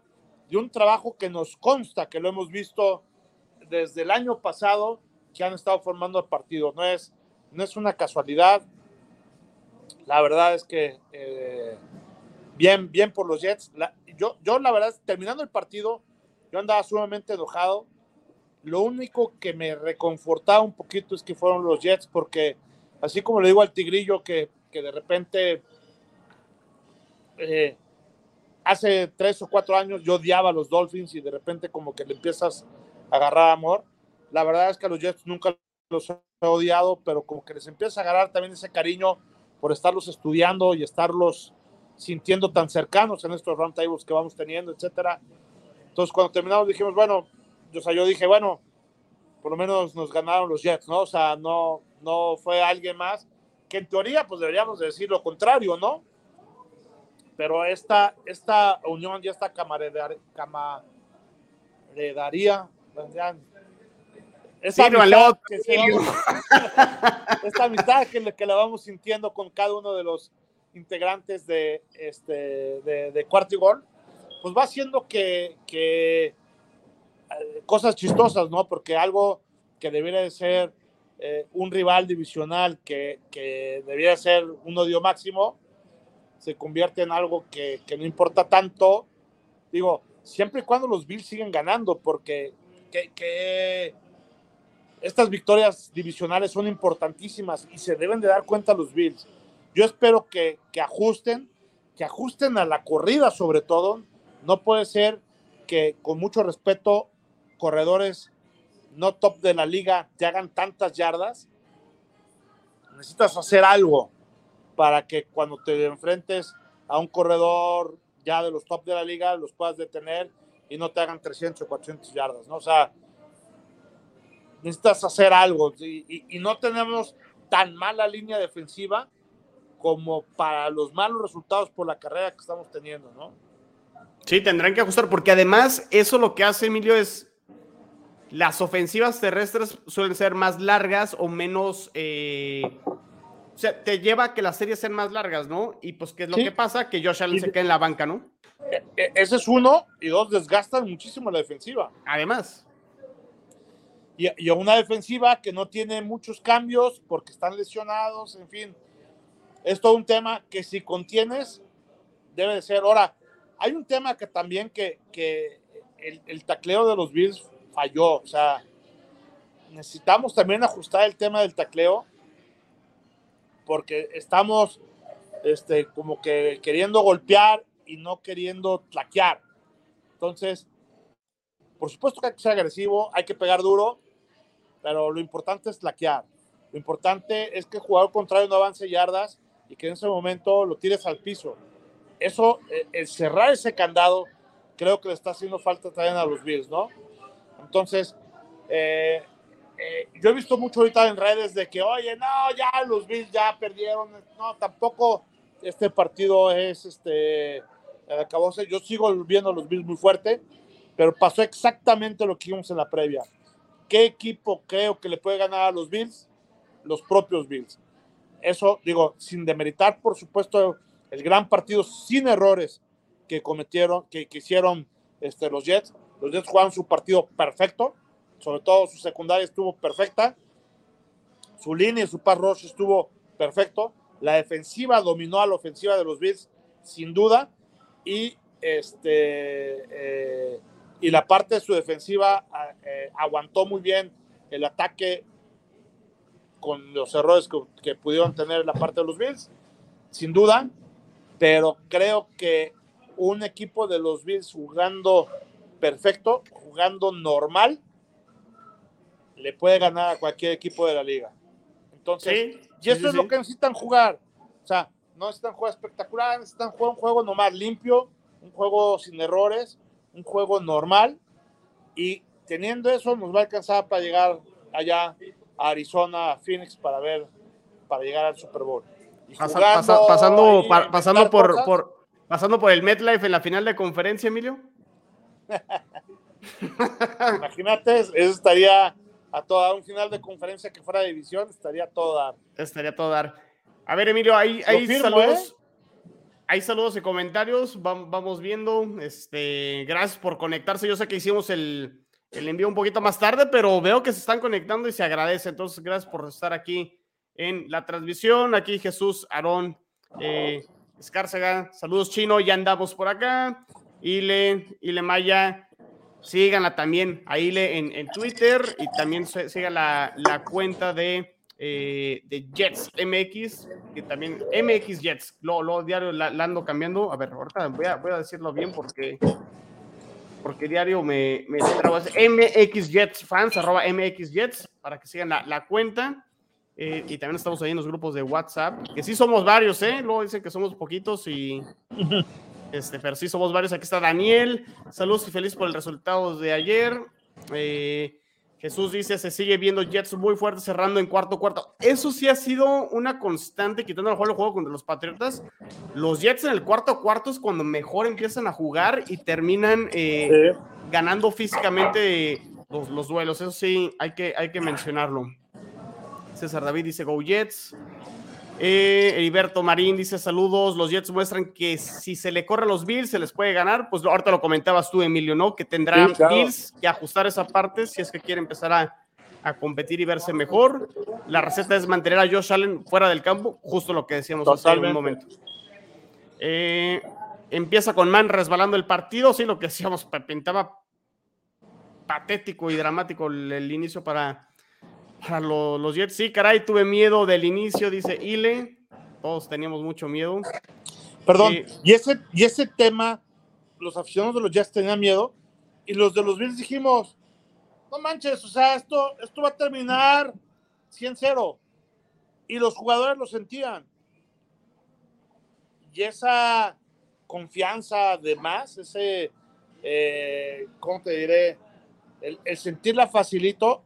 de 0.50 0.58
un 0.58 0.70
trabajo 0.70 1.16
que 1.18 1.30
nos 1.30 1.56
consta, 1.58 2.10
que 2.10 2.20
lo 2.20 2.30
hemos 2.30 2.50
visto 2.50 3.04
desde 3.70 4.02
el 4.02 4.12
año 4.12 4.40
pasado, 4.40 5.00
que 5.34 5.44
han 5.44 5.54
estado 5.54 5.80
formando 5.80 6.20
el 6.20 6.26
partido. 6.26 6.74
No 6.76 6.84
es, 6.84 7.14
no 7.52 7.64
es 7.64 7.76
una 7.78 7.94
casualidad. 7.94 8.64
La 10.06 10.22
verdad 10.22 10.56
es 10.56 10.64
que 10.64 10.98
eh, 11.12 11.78
bien, 12.58 12.92
bien 12.92 13.12
por 13.12 13.28
los 13.28 13.42
Jets. 13.42 13.72
La, 13.76 13.94
yo, 14.18 14.38
yo, 14.44 14.60
la 14.60 14.72
verdad, 14.72 14.94
terminando 15.06 15.44
el 15.44 15.50
partido, 15.50 16.02
yo 16.52 16.60
andaba 16.60 16.84
sumamente 16.84 17.34
enojado. 17.34 17.86
Lo 18.64 18.82
único 18.82 19.34
que 19.40 19.54
me 19.54 19.76
reconfortaba 19.76 20.62
un 20.62 20.74
poquito 20.74 21.16
es 21.16 21.24
que 21.24 21.36
fueron 21.36 21.64
los 21.64 21.80
Jets, 21.80 22.08
porque 22.08 22.58
así 23.02 23.22
como 23.22 23.42
le 23.42 23.48
digo 23.48 23.62
al 23.62 23.72
Tigrillo 23.72 24.24
que, 24.24 24.50
que 24.72 24.82
de 24.82 24.92
repente 24.92 25.62
eh, 27.38 27.78
hace 28.64 29.08
tres 29.08 29.42
o 29.42 29.48
cuatro 29.48 29.76
años 29.76 30.04
yo 30.04 30.16
odiaba 30.16 30.50
a 30.50 30.54
los 30.54 30.70
Dolphins 30.70 31.16
y 31.16 31.22
de 31.22 31.32
repente 31.32 31.70
como 31.70 31.96
que 31.96 32.06
le 32.06 32.14
empiezas 32.14 32.66
a 33.10 33.16
agarrar 33.16 33.52
amor. 33.52 33.84
La 34.32 34.44
verdad 34.44 34.70
es 34.70 34.78
que 34.78 34.86
a 34.86 34.90
los 34.90 35.00
Jets 35.00 35.26
nunca 35.26 35.58
los 35.90 36.10
he 36.10 36.16
odiado, 36.42 37.00
pero 37.04 37.24
como 37.24 37.44
que 37.44 37.54
les 37.54 37.68
empieza 37.68 38.02
a 38.02 38.04
agarrar 38.04 38.32
también 38.32 38.54
ese 38.54 38.70
cariño 38.70 39.18
por 39.60 39.72
estarlos 39.72 40.08
estudiando 40.08 40.74
y 40.76 40.84
estarlos 40.84 41.54
sintiendo 41.96 42.52
tan 42.52 42.70
cercanos 42.70 43.24
en 43.26 43.34
estos 43.34 43.58
round 43.58 43.74
tables 43.74 44.06
que 44.06 44.14
vamos 44.14 44.36
teniendo, 44.36 44.72
etcétera. 44.72 45.20
Entonces 45.88 46.14
cuando 46.14 46.32
terminamos 46.32 46.68
dijimos, 46.68 46.94
bueno, 46.94 47.28
o 47.76 47.82
sea, 47.82 47.94
yo 47.94 48.06
dije, 48.06 48.26
bueno, 48.28 48.62
por 49.42 49.52
lo 49.52 49.58
menos 49.58 49.96
nos 49.96 50.12
ganaron 50.12 50.50
los 50.50 50.62
Jets, 50.62 50.88
¿no? 50.88 51.00
O 51.00 51.06
sea, 51.06 51.36
no, 51.36 51.82
no 52.02 52.38
fue 52.38 52.62
alguien 52.62 52.98
más, 52.98 53.28
que 53.68 53.78
en 53.78 53.88
teoría 53.88 54.26
pues 54.28 54.40
deberíamos 54.40 54.80
decir 54.80 55.10
lo 55.10 55.22
contrario, 55.22 55.78
¿no? 55.78 56.04
pero 57.40 57.64
esta, 57.64 58.14
esta 58.26 58.82
unión 58.84 59.22
y 59.24 59.30
esta 59.30 59.50
camaradería, 59.54 60.20
esta, 64.62 64.90
sí, 64.90 64.94
amistad 64.94 65.40
que 65.48 65.78
vamos, 65.78 66.14
esta 67.46 67.64
amistad 67.64 68.08
que, 68.08 68.34
que 68.34 68.46
la 68.46 68.56
vamos 68.56 68.84
sintiendo 68.84 69.34
con 69.34 69.50
cada 69.52 69.74
uno 69.74 69.94
de 69.94 70.04
los 70.04 70.34
integrantes 70.74 71.48
de, 71.48 71.82
este, 71.94 72.82
de, 72.82 73.14
de 73.14 73.26
Cuarto 73.26 73.56
y 73.56 73.58
Gol, 73.58 73.86
pues 74.42 74.54
va 74.54 74.64
haciendo 74.64 75.08
que, 75.08 75.56
que 75.66 76.26
eh, 76.26 76.36
cosas 77.66 77.96
chistosas, 77.96 78.50
¿no? 78.50 78.68
Porque 78.68 78.98
algo 78.98 79.40
que 79.80 79.92
debiera 79.92 80.20
de 80.20 80.30
ser 80.30 80.74
eh, 81.22 81.48
un 81.54 81.70
rival 81.70 82.08
divisional, 82.08 82.80
que, 82.84 83.20
que 83.30 83.84
debiera 83.86 84.16
ser 84.16 84.46
un 84.64 84.78
odio 84.78 85.02
máximo, 85.02 85.58
se 86.38 86.56
convierte 86.56 87.02
en 87.02 87.12
algo 87.12 87.46
que, 87.52 87.82
que, 87.86 87.98
no 87.98 88.06
importa 88.06 88.48
tanto. 88.48 89.06
Digo, 89.72 90.02
siempre 90.24 90.62
y 90.62 90.64
cuando 90.64 90.88
los 90.88 91.06
Bills 91.06 91.26
siguen 91.26 91.52
ganando, 91.52 91.98
porque 91.98 92.54
que, 92.90 93.12
que 93.14 93.94
estas 95.02 95.30
victorias 95.30 95.92
divisionales 95.94 96.52
son 96.52 96.68
importantísimas 96.68 97.68
y 97.72 97.78
se 97.78 97.96
deben 97.96 98.22
de 98.22 98.30
dar 98.30 98.46
cuenta 98.46 98.74
los 98.74 98.94
Bills. 98.94 99.28
Yo 99.76 99.84
espero 99.84 100.28
que, 100.28 100.58
que 100.72 100.80
ajusten, 100.80 101.50
que 101.98 102.06
ajusten 102.06 102.58
a 102.58 102.66
la 102.66 102.84
corrida 102.84 103.30
sobre 103.32 103.62
todo. 103.62 104.04
No 104.46 104.64
puede 104.64 104.86
ser 104.86 105.20
que 105.68 105.98
con 106.02 106.18
mucho 106.18 106.44
respeto 106.44 107.10
corredores 107.58 108.32
no 108.96 109.16
top 109.16 109.40
de 109.40 109.54
la 109.54 109.66
liga 109.66 110.10
te 110.18 110.26
hagan 110.26 110.50
tantas 110.50 110.94
yardas. 110.94 111.48
Necesitas 112.96 113.36
hacer 113.38 113.64
algo 113.64 114.12
para 114.76 115.06
que 115.06 115.26
cuando 115.26 115.58
te 115.58 115.86
enfrentes 115.86 116.54
a 116.88 117.00
un 117.00 117.08
corredor 117.08 117.98
ya 118.26 118.44
de 118.44 118.52
los 118.52 118.66
top 118.66 118.84
de 118.86 118.94
la 118.94 119.04
liga 119.04 119.36
los 119.36 119.54
puedas 119.54 119.78
detener 119.78 120.32
y 120.70 120.78
no 120.78 120.92
te 120.92 121.00
hagan 121.02 121.20
300 121.22 121.62
o 121.62 121.68
400 121.68 122.14
yardas, 122.14 122.48
¿no? 122.48 122.58
O 122.58 122.62
sea, 122.62 122.92
necesitas 124.62 125.04
hacer 125.04 125.34
algo 125.34 125.74
y, 125.80 126.06
y, 126.08 126.38
y 126.38 126.40
no 126.40 126.58
tenemos 126.60 127.16
tan 127.50 127.76
mala 127.76 128.08
línea 128.08 128.38
defensiva 128.38 129.10
como 129.80 130.24
para 130.24 130.70
los 130.70 130.94
malos 130.94 131.22
resultados 131.22 131.70
por 131.70 131.88
la 131.88 131.98
carrera 131.98 132.32
que 132.32 132.42
estamos 132.42 132.70
teniendo, 132.70 133.12
¿no? 133.14 133.34
Sí, 134.26 134.42
tendrán 134.42 134.74
que 134.74 134.82
ajustar, 134.82 135.10
porque 135.10 135.32
además 135.32 135.88
eso 135.90 136.18
lo 136.18 136.36
que 136.36 136.44
hace 136.44 136.68
Emilio 136.68 136.96
es 136.96 137.29
las 138.32 138.62
ofensivas 138.62 139.20
terrestres 139.20 139.78
suelen 139.88 140.16
ser 140.16 140.36
más 140.36 140.60
largas 140.60 141.16
o 141.20 141.28
menos 141.28 141.90
eh, 141.94 142.64
o 143.60 143.62
sea, 143.62 143.84
te 143.84 144.00
lleva 144.00 144.24
a 144.24 144.34
que 144.34 144.42
las 144.42 144.56
series 144.56 144.80
sean 144.80 144.94
más 144.94 145.12
largas, 145.12 145.50
¿no? 145.50 145.78
Y 145.82 145.92
pues, 145.92 146.14
¿qué 146.14 146.24
es 146.24 146.30
lo 146.30 146.38
sí. 146.38 146.46
que 146.46 146.52
pasa? 146.54 146.90
Que 146.90 147.04
Josh 147.04 147.22
Allen 147.22 147.42
se 147.42 147.52
queda 147.52 147.60
en 147.60 147.68
la 147.68 147.78
banca, 147.78 148.06
¿no? 148.06 148.26
E, 148.72 148.82
e, 148.96 149.12
ese 149.16 149.36
es 149.36 149.50
uno, 149.50 149.86
y 150.00 150.08
dos, 150.08 150.30
desgastan 150.30 150.90
muchísimo 150.90 151.30
la 151.30 151.40
defensiva. 151.40 151.92
Además. 152.06 152.66
Y, 154.16 154.30
y 154.38 154.50
una 154.50 154.78
defensiva 154.78 155.42
que 155.42 155.52
no 155.52 155.68
tiene 155.68 156.02
muchos 156.02 156.40
cambios 156.40 157.02
porque 157.06 157.34
están 157.34 157.58
lesionados, 157.58 158.38
en 158.38 158.48
fin. 158.48 158.76
Es 159.66 159.82
todo 159.82 159.96
un 159.96 160.06
tema 160.06 160.42
que 160.50 160.64
si 160.64 160.80
contienes, 160.80 161.62
debe 162.38 162.56
de 162.56 162.62
ser. 162.62 162.84
Ahora, 162.84 163.14
hay 163.58 163.74
un 163.74 163.84
tema 163.84 164.16
que 164.16 164.28
también 164.28 164.70
que, 164.70 165.00
que 165.12 165.60
el, 165.98 166.22
el 166.28 166.46
tacleo 166.46 166.88
de 166.88 166.96
los 166.96 167.12
Bills 167.12 167.46
falló. 167.80 168.16
O 168.16 168.28
sea, 168.28 168.64
necesitamos 169.72 170.36
también 170.36 170.64
ajustar 170.64 171.06
el 171.06 171.16
tema 171.16 171.42
del 171.42 171.56
tacleo 171.56 172.06
porque 173.66 174.10
estamos 174.14 174.82
este, 175.44 175.86
como 175.86 176.22
que 176.22 176.60
queriendo 176.62 177.02
golpear 177.02 177.64
y 177.86 177.98
no 177.98 178.22
queriendo 178.22 178.84
tlaquear. 178.92 179.42
Entonces, 180.14 180.68
por 181.78 181.90
supuesto 181.90 182.20
que 182.20 182.28
hay 182.28 182.34
que 182.34 182.40
ser 182.40 182.52
agresivo, 182.52 183.10
hay 183.14 183.24
que 183.24 183.36
pegar 183.36 183.62
duro, 183.62 184.00
pero 184.82 185.12
lo 185.12 185.22
importante 185.22 185.70
es 185.70 185.80
tlaquear. 185.80 186.26
Lo 186.72 186.78
importante 186.78 187.58
es 187.58 187.66
que 187.66 187.78
el 187.78 187.84
jugador 187.84 188.12
contrario 188.12 188.50
no 188.50 188.56
avance 188.56 188.90
yardas 188.90 189.40
y 189.70 189.76
que 189.76 189.88
en 189.88 189.94
ese 189.94 190.08
momento 190.08 190.66
lo 190.66 190.76
tires 190.76 191.06
al 191.06 191.20
piso. 191.20 191.56
eso, 192.20 192.60
eh, 192.70 192.86
el 192.92 193.08
cerrar 193.08 193.54
ese 193.54 193.74
candado, 193.74 194.26
creo 194.76 195.00
que 195.00 195.08
le 195.08 195.14
está 195.14 195.30
haciendo 195.32 195.58
falta 195.58 195.90
también 195.90 196.18
a 196.18 196.26
los 196.26 196.44
Bills, 196.44 196.68
¿no? 196.70 196.90
Entonces, 197.62 198.16
eh, 198.70 199.24
eh, 199.78 200.10
yo 200.22 200.30
he 200.30 200.34
visto 200.34 200.58
mucho 200.58 200.82
ahorita 200.82 201.08
en 201.08 201.16
redes 201.16 201.54
de 201.54 201.68
que, 201.70 201.82
oye, 201.82 202.16
no, 202.16 202.26
ya 202.58 202.70
los 202.86 203.08
Bills 203.08 203.32
ya 203.32 203.56
perdieron. 203.60 204.12
No, 204.38 204.56
tampoco 204.58 205.26
este 205.62 205.90
partido 205.90 206.52
es 206.52 206.86
este. 206.86 207.64
Acabó, 208.20 208.52
yo 208.68 208.80
sigo 208.80 209.14
viendo 209.24 209.52
a 209.52 209.54
los 209.54 209.68
Bills 209.70 209.86
muy 209.86 209.96
fuerte, 209.96 210.42
pero 210.96 211.16
pasó 211.16 211.44
exactamente 211.44 212.26
lo 212.26 212.38
que 212.38 212.52
vimos 212.52 212.70
en 212.72 212.78
la 212.78 212.90
previa. 212.90 213.22
¿Qué 213.88 214.06
equipo 214.06 214.64
creo 214.66 215.00
que 215.00 215.10
le 215.10 215.18
puede 215.18 215.38
ganar 215.38 215.62
a 215.62 215.72
los 215.72 215.90
Bills? 215.90 216.28
Los 216.84 217.02
propios 217.04 217.48
Bills. 217.48 217.80
Eso, 218.42 218.80
digo, 218.84 219.16
sin 219.18 219.46
demeritar, 219.46 220.02
por 220.02 220.16
supuesto, 220.18 220.78
el 221.12 221.24
gran 221.24 221.48
partido 221.48 221.84
sin 221.84 222.28
errores 222.28 222.82
que 223.28 223.42
cometieron, 223.42 224.06
que, 224.10 224.28
que 224.28 224.40
hicieron 224.40 224.88
este, 225.22 225.50
los 225.50 225.64
Jets. 225.64 225.94
Los 226.22 226.32
Jets 226.32 226.48
jugaron 226.48 226.72
su 226.72 226.86
partido 226.86 227.28
perfecto, 227.28 227.96
sobre 228.40 228.62
todo 228.62 228.88
su 228.88 228.98
secundaria 228.98 229.46
estuvo 229.46 229.76
perfecta, 229.76 230.36
su 231.60 231.76
línea 231.76 232.04
y 232.04 232.08
su 232.08 232.20
pass 232.20 232.38
rush 232.38 232.66
estuvo 232.66 233.10
perfecto, 233.38 233.94
la 234.22 234.34
defensiva 234.34 235.02
dominó 235.02 235.40
a 235.40 235.48
la 235.48 235.56
ofensiva 235.56 235.98
de 235.98 236.04
los 236.04 236.20
Bills 236.20 236.50
sin 236.84 237.14
duda 237.14 237.50
y 238.04 238.38
este 238.62 239.86
eh, 239.90 240.60
y 241.02 241.12
la 241.12 241.26
parte 241.26 241.56
de 241.56 241.62
su 241.62 241.74
defensiva 241.74 242.46
eh, 242.84 243.12
aguantó 243.18 243.66
muy 243.66 243.82
bien 243.82 244.12
el 244.52 244.66
ataque 244.66 245.24
con 246.60 246.94
los 246.94 247.16
errores 247.16 247.48
que, 247.82 247.96
pudieron 247.96 248.36
tener 248.36 248.66
la 248.66 248.74
parte 248.74 249.00
de 249.00 249.08
los 249.08 249.18
Bills, 249.18 249.50
sin 250.12 250.34
duda, 250.34 250.70
pero 251.38 251.78
creo 251.88 252.28
que 252.38 252.74
un 253.16 253.44
equipo 253.44 253.88
de 253.88 254.00
los 254.00 254.26
Bills 254.26 254.52
jugando 254.52 255.28
perfecto, 255.80 256.44
jugando 256.52 257.12
normal, 257.12 257.80
le 259.36 259.54
puede 259.54 259.80
ganar 259.80 260.16
a 260.16 260.20
cualquier 260.20 260.52
equipo 260.52 260.86
de 260.86 260.94
la 260.96 261.04
liga. 261.04 261.32
Entonces, 261.94 262.34
Sí, 262.34 262.62
y 262.82 262.90
eso 262.90 263.00
sí, 263.02 263.06
es 263.08 263.12
sí. 263.12 263.18
lo 263.18 263.28
que 263.28 263.38
necesitan 263.38 263.74
jugar. 263.74 264.20
O 264.64 264.68
sea, 264.68 264.90
no 265.16 265.28
necesitan 265.28 265.54
jugar 265.54 265.72
espectacular, 265.72 266.40
necesitan 266.40 266.72
jugar 266.72 266.90
un 266.92 266.96
juego 267.00 267.24
nomás 267.24 267.54
limpio, 267.54 268.10
un 268.42 268.52
juego 268.52 269.00
sin 269.00 269.20
errores, 269.22 269.78
un 270.14 270.24
juego 270.24 270.60
normal. 270.60 271.18
Y 271.96 272.22
teniendo 272.46 272.90
eso, 272.90 273.16
nos 273.16 273.34
va 273.34 273.40
a 273.40 273.44
alcanzar 273.44 273.88
para 273.88 274.02
llegar 274.02 274.40
allá 274.74 275.16
a 275.58 275.70
Arizona, 275.70 276.32
a 276.34 276.38
Phoenix, 276.38 276.76
para 276.76 277.00
ver, 277.00 277.28
para 277.88 278.04
llegar 278.04 278.26
al 278.26 278.38
Super 278.38 278.64
Bowl. 278.64 278.84
Y 279.28 279.36
Pasa- 279.36 279.60
pasa- 279.60 280.00
pasando 280.08 280.44
ahí, 280.44 280.70
pa- 280.70 280.76
inventar 280.78 280.92
pasando 280.92 281.30
por 281.30 281.94
pasando 282.28 282.60
por 282.60 282.72
el 282.72 282.84
MetLife 282.84 283.26
en 283.26 283.32
la 283.32 283.42
final 283.42 283.66
de 283.66 283.76
conferencia, 283.76 284.28
Emilio. 284.28 284.60
Imagínate, 287.38 288.00
eso 288.00 288.14
estaría 288.16 288.96
a 289.32 289.42
toda 289.44 289.74
un 289.74 289.84
final 289.84 290.10
de 290.10 290.20
conferencia 290.20 290.72
que 290.72 290.82
fuera 290.82 291.02
de 291.02 291.08
división, 291.08 291.48
estaría 291.50 291.84
a 291.84 291.88
todo 291.90 292.16
dar. 292.16 292.36
Estaría 292.58 292.96
todo 292.96 293.10
dar. 293.10 293.36
A 293.86 293.96
ver, 293.96 294.10
Emilio, 294.10 294.36
hay, 294.36 294.62
hay 294.66 294.88
firmo, 294.88 295.04
saludos. 295.10 295.50
¿eh? 295.52 295.56
Hay 296.48 296.62
saludos 296.62 296.96
y 296.98 297.02
comentarios. 297.02 297.80
vam- 297.80 298.10
Vamos 298.10 298.40
viendo. 298.40 299.00
Este, 299.02 299.86
gracias 299.88 300.18
por 300.20 300.38
conectarse. 300.38 300.88
Yo 300.88 300.96
sé 300.96 301.08
que 301.08 301.18
hicimos 301.18 301.50
el, 301.52 302.02
el 302.32 302.48
envío 302.48 302.68
un 302.68 302.74
poquito 302.74 303.02
más 303.02 303.20
tarde, 303.20 303.46
pero 303.48 303.80
veo 303.82 304.02
que 304.02 304.12
se 304.12 304.20
están 304.20 304.40
conectando 304.40 304.88
y 304.88 304.92
se 304.92 305.04
agradece. 305.04 305.50
Entonces, 305.50 305.84
gracias 305.84 306.12
por 306.12 306.28
estar 306.28 306.52
aquí 306.54 307.00
en 307.36 307.66
la 307.70 307.86
transmisión. 307.86 308.56
Aquí 308.56 308.80
Jesús, 308.80 309.28
Aarón, 309.30 309.78
eh, 310.20 310.66
Escárcega. 311.00 311.70
Saludos, 311.72 312.10
Chino. 312.10 312.40
Ya 312.40 312.56
andamos 312.56 312.96
por 312.96 313.08
acá. 313.08 313.64
Ile, 314.02 314.78
Ile 314.82 315.02
Maya. 315.02 315.68
Síganla 316.22 316.76
también 316.76 317.24
a 317.26 317.40
Ile 317.40 317.78
en, 317.78 317.94
en 317.94 318.08
Twitter 318.08 318.62
y 318.78 318.88
también 318.98 319.26
sigan 319.26 319.74
la, 319.74 320.14
la 320.18 320.44
cuenta 320.44 320.94
de, 320.94 321.36
eh, 321.58 322.22
de 322.26 322.48
Jets 322.54 322.92
MX, 322.98 323.68
que 323.94 324.02
también 324.02 324.40
MX 324.64 325.00
Jets, 325.00 325.36
lo, 325.42 325.64
lo 325.64 325.82
diario 325.84 326.12
la, 326.12 326.28
ando 326.28 326.66
cambiando. 326.66 327.12
A 327.12 327.18
ver, 327.18 327.32
ahorita 327.32 327.68
voy 327.70 327.86
a, 327.86 327.96
voy 327.96 328.12
a 328.12 328.18
decirlo 328.18 328.52
bien 328.52 328.74
porque, 328.74 329.18
porque 330.44 330.68
diario 330.68 331.02
me, 331.04 331.46
me 331.48 331.60
trabo. 331.60 331.98
Es 331.98 332.14
MX 332.14 332.90
Jets 332.90 333.26
fans, 333.26 333.56
arroba 333.56 333.84
MX 333.88 334.32
Jets, 334.32 334.70
para 334.82 335.00
que 335.00 335.08
sigan 335.08 335.30
la, 335.30 335.46
la 335.46 335.66
cuenta. 335.66 336.26
Eh, 336.82 337.04
y 337.10 337.18
también 337.18 337.36
estamos 337.36 337.62
ahí 337.62 337.72
en 337.72 337.78
los 337.78 337.88
grupos 337.88 338.14
de 338.14 338.24
WhatsApp, 338.24 338.88
que 338.96 339.04
sí 339.04 339.14
somos 339.14 339.44
varios, 339.44 339.82
¿eh? 339.82 340.02
Luego 340.02 340.22
dicen 340.22 340.42
que 340.42 340.50
somos 340.50 340.74
poquitos 340.76 341.28
y, 341.28 341.62
este, 342.72 343.00
pero 343.00 343.16
sí 343.16 343.28
somos 343.30 343.54
varios. 343.54 343.74
Aquí 343.74 343.84
está 343.84 344.00
Daniel. 344.00 344.66
Saludos 344.92 345.28
y 345.28 345.32
feliz 345.32 345.56
por 345.56 345.68
el 345.68 345.74
resultado 345.74 346.38
de 346.38 346.54
ayer. 346.54 347.00
Eh, 347.54 348.20
Jesús 348.60 348.92
dice, 348.92 349.18
se 349.18 349.32
sigue 349.32 349.58
viendo 349.58 349.82
Jets 349.84 350.14
muy 350.16 350.36
fuerte 350.36 350.60
cerrando 350.60 351.00
en 351.00 351.06
cuarto 351.06 351.40
cuarto. 351.40 351.76
Eso 351.80 352.12
sí 352.12 352.28
ha 352.28 352.36
sido 352.36 352.90
una 352.90 353.18
constante, 353.18 353.86
quitando 353.86 354.10
el 354.10 354.18
juego, 354.18 354.32
el 354.32 354.36
juego 354.36 354.54
contra 354.54 354.72
los 354.72 354.84
Patriotas. 354.84 355.42
Los 355.96 356.20
Jets 356.20 356.44
en 356.44 356.52
el 356.52 356.64
cuarto 356.64 357.00
cuarto 357.00 357.30
es 357.30 357.40
cuando 357.40 357.64
mejor 357.64 358.06
empiezan 358.06 358.48
a 358.48 358.52
jugar 358.52 359.06
y 359.08 359.18
terminan 359.18 359.90
eh, 359.94 360.54
ganando 360.92 361.32
físicamente 361.32 362.42
los, 362.70 362.90
los 362.90 363.08
duelos. 363.08 363.40
Eso 363.40 363.52
sí, 363.52 363.96
hay 363.98 364.14
que, 364.14 364.34
hay 364.38 364.52
que 364.52 364.60
mencionarlo. 364.60 365.28
César 366.34 366.64
David 366.64 366.86
dice, 366.86 367.06
Go 367.06 367.22
Jets. 367.22 367.76
Eh, 368.62 369.14
Heriberto 369.16 369.64
Marín 369.64 369.96
dice 369.96 370.20
saludos, 370.20 370.76
los 370.76 370.92
Jets 370.92 371.12
muestran 371.12 371.46
que 371.46 371.78
si 371.78 372.16
se 372.16 372.32
le 372.32 372.46
corre 372.46 372.64
a 372.64 372.68
los 372.68 372.86
Bills 372.86 373.10
se 373.10 373.18
les 373.18 373.32
puede 373.32 373.54
ganar, 373.54 373.90
pues 373.90 374.04
ahorita 374.04 374.32
lo 374.32 374.42
comentabas 374.42 374.92
tú 374.92 375.02
Emilio, 375.02 375.34
¿no? 375.34 375.56
Que 375.56 375.64
tendrán 375.64 376.10
Sí, 376.10 376.16
claro. 376.16 376.36
Bills 376.36 376.74
que 376.80 376.88
ajustar 376.88 377.26
esa 377.26 377.48
parte 377.48 377.88
si 377.88 378.02
es 378.02 378.12
que 378.12 378.20
quiere 378.20 378.40
empezar 378.40 378.74
a, 378.74 378.96
a 379.44 379.54
competir 379.54 380.02
y 380.02 380.06
verse 380.06 380.34
mejor. 380.34 380.90
La 381.28 381.40
receta 381.40 381.76
es 381.76 381.88
mantener 381.88 382.20
a 382.20 382.28
Josh 382.30 382.52
Allen 382.52 382.84
fuera 382.86 383.08
del 383.08 383.22
campo, 383.22 383.60
justo 383.62 383.94
lo 383.94 384.06
que 384.06 384.16
decíamos 384.16 384.48
hace 384.48 384.78
un 384.78 384.92
momento. 384.92 385.26
Eh, 386.40 387.02
empieza 387.50 387.94
con 387.94 388.10
Man 388.10 388.28
resbalando 388.28 388.76
el 388.76 388.86
partido, 388.86 389.34
sí, 389.34 389.46
lo 389.46 389.58
que 389.58 389.68
decíamos, 389.68 390.08
pintaba 390.28 390.80
patético 392.06 392.70
y 392.72 392.76
dramático 392.76 393.28
el, 393.28 393.52
el 393.52 393.72
inicio 393.72 394.04
para, 394.04 394.49
para 395.22 395.40
lo- 395.40 395.78
los 395.78 395.96
Jets. 395.96 396.16
Sí, 396.16 396.32
caray, 396.32 396.66
tuve 396.66 396.86
miedo 396.86 397.26
del 397.26 397.44
inicio, 397.46 397.90
dice 397.90 398.16
Ile. 398.22 398.78
Todos 399.22 399.50
teníamos 399.50 399.84
mucho 399.84 400.08
miedo. 400.08 400.42
Perdón, 401.26 401.54
Sí. 401.54 401.64
y, 401.84 401.92
ese, 401.94 402.20
y 402.34 402.44
ese 402.44 402.68
tema, 402.68 403.22
los 403.80 403.98
aficionados 403.98 404.36
de 404.36 404.42
los 404.42 404.52
Jets 404.52 404.72
tenían 404.72 405.00
miedo 405.00 405.34
y 405.86 405.94
los 405.94 406.14
de 406.14 406.24
los 406.24 406.38
Bills 406.38 406.58
dijimos, 406.58 407.18
no 407.92 408.00
manches, 408.00 408.44
o 408.46 408.48
sea, 408.48 408.76
esto, 408.76 409.18
esto 409.22 409.42
va 409.42 409.50
a 409.50 409.58
terminar 409.58 410.34
100-0. 410.90 411.58
Y 412.48 412.58
los 412.60 412.76
jugadores 412.76 413.18
lo 413.18 413.26
sentían. 413.26 413.86
Y 415.94 416.02
esa 416.04 416.76
confianza 417.28 418.18
de 418.18 418.36
más, 418.36 418.78
ese, 418.78 419.32
eh, 419.84 420.68
¿cómo 420.80 421.02
te 421.02 421.12
diré? 421.12 421.58
El, 422.22 422.40
el 422.46 422.58
sentirla 422.58 423.08
facilito, 423.08 423.84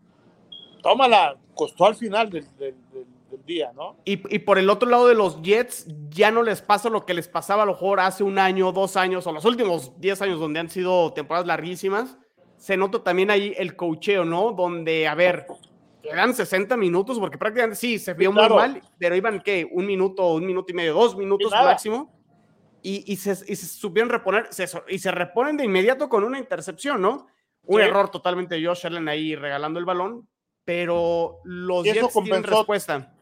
tómala, 0.84 1.36
costó 1.56 1.86
al 1.88 1.96
final 1.96 2.30
del, 2.30 2.44
del- 2.58 2.76
del- 2.92 3.08
del 3.32 3.46
día, 3.46 3.72
¿no? 3.74 3.98
Y, 4.06 4.14
y 4.36 4.40
por 4.40 4.60
el 4.60 4.70
otro 4.70 4.88
lado 4.88 5.08
de 5.08 5.16
los 5.16 5.42
Jets, 5.42 5.88
ya 6.10 6.30
no 6.30 6.44
les 6.44 6.62
pasa 6.62 6.90
lo 6.90 7.04
que 7.08 7.16
les 7.16 7.28
pasaba 7.28 7.64
a 7.64 7.66
lo 7.66 7.72
mejor 7.72 8.00
hace 8.00 8.24
un 8.24 8.38
año, 8.38 8.72
dos 8.72 8.96
años, 8.96 9.26
o 9.26 9.32
los 9.32 9.44
últimos 9.46 10.00
10 10.00 10.22
años, 10.22 10.40
donde 10.40 10.60
han 10.60 10.70
sido 10.70 11.12
temporadas 11.14 11.48
larguísimas. 11.48 12.16
Se 12.58 12.78
nota 12.78 13.04
también 13.04 13.32
ahí 13.32 13.56
el 13.58 13.76
cocheo, 13.76 14.24
¿no? 14.24 14.52
Donde, 14.52 15.08
a 15.08 15.16
ver, 15.16 15.48
eran 16.04 16.36
60 16.36 16.78
minutos, 16.78 17.18
porque 17.18 17.40
prácticamente 17.40 17.76
sí, 17.78 17.98
se 17.98 18.14
vio 18.14 18.32
claro. 18.32 18.54
muy 18.54 18.62
mal, 18.62 18.82
pero 19.00 19.16
iban, 19.16 19.42
¿qué? 19.42 19.68
Un 19.72 19.88
minuto, 19.88 20.28
un 20.36 20.46
minuto 20.46 20.72
y 20.72 20.76
medio, 20.76 20.94
dos 20.94 21.18
minutos 21.18 21.52
máximo. 21.52 22.14
Y, 22.84 23.04
y 23.12 23.16
se, 23.16 23.32
y 23.32 23.56
se 23.56 23.66
supieron 23.66 24.10
reponer, 24.10 24.48
se 24.52 24.68
y 24.90 25.00
se 25.00 25.10
reponen 25.10 25.58
de 25.58 25.64
inmediato 25.66 26.08
con 26.10 26.24
una 26.24 26.38
intercepción, 26.38 27.02
¿no? 27.02 27.28
Un 27.66 27.80
Sí. 27.82 27.88
error 27.88 28.10
totalmente 28.12 28.56
de 28.56 28.66
Josh 28.68 28.86
Allen 28.86 29.08
ahí 29.08 29.36
regalando 29.36 29.80
el 29.80 29.86
balón, 29.86 30.28
pero 30.66 31.40
los 31.44 31.86
eso 31.86 31.94
Jets 31.94 32.14
tienen 32.14 32.32
compensó. 32.32 32.58
respuesta. 32.58 33.14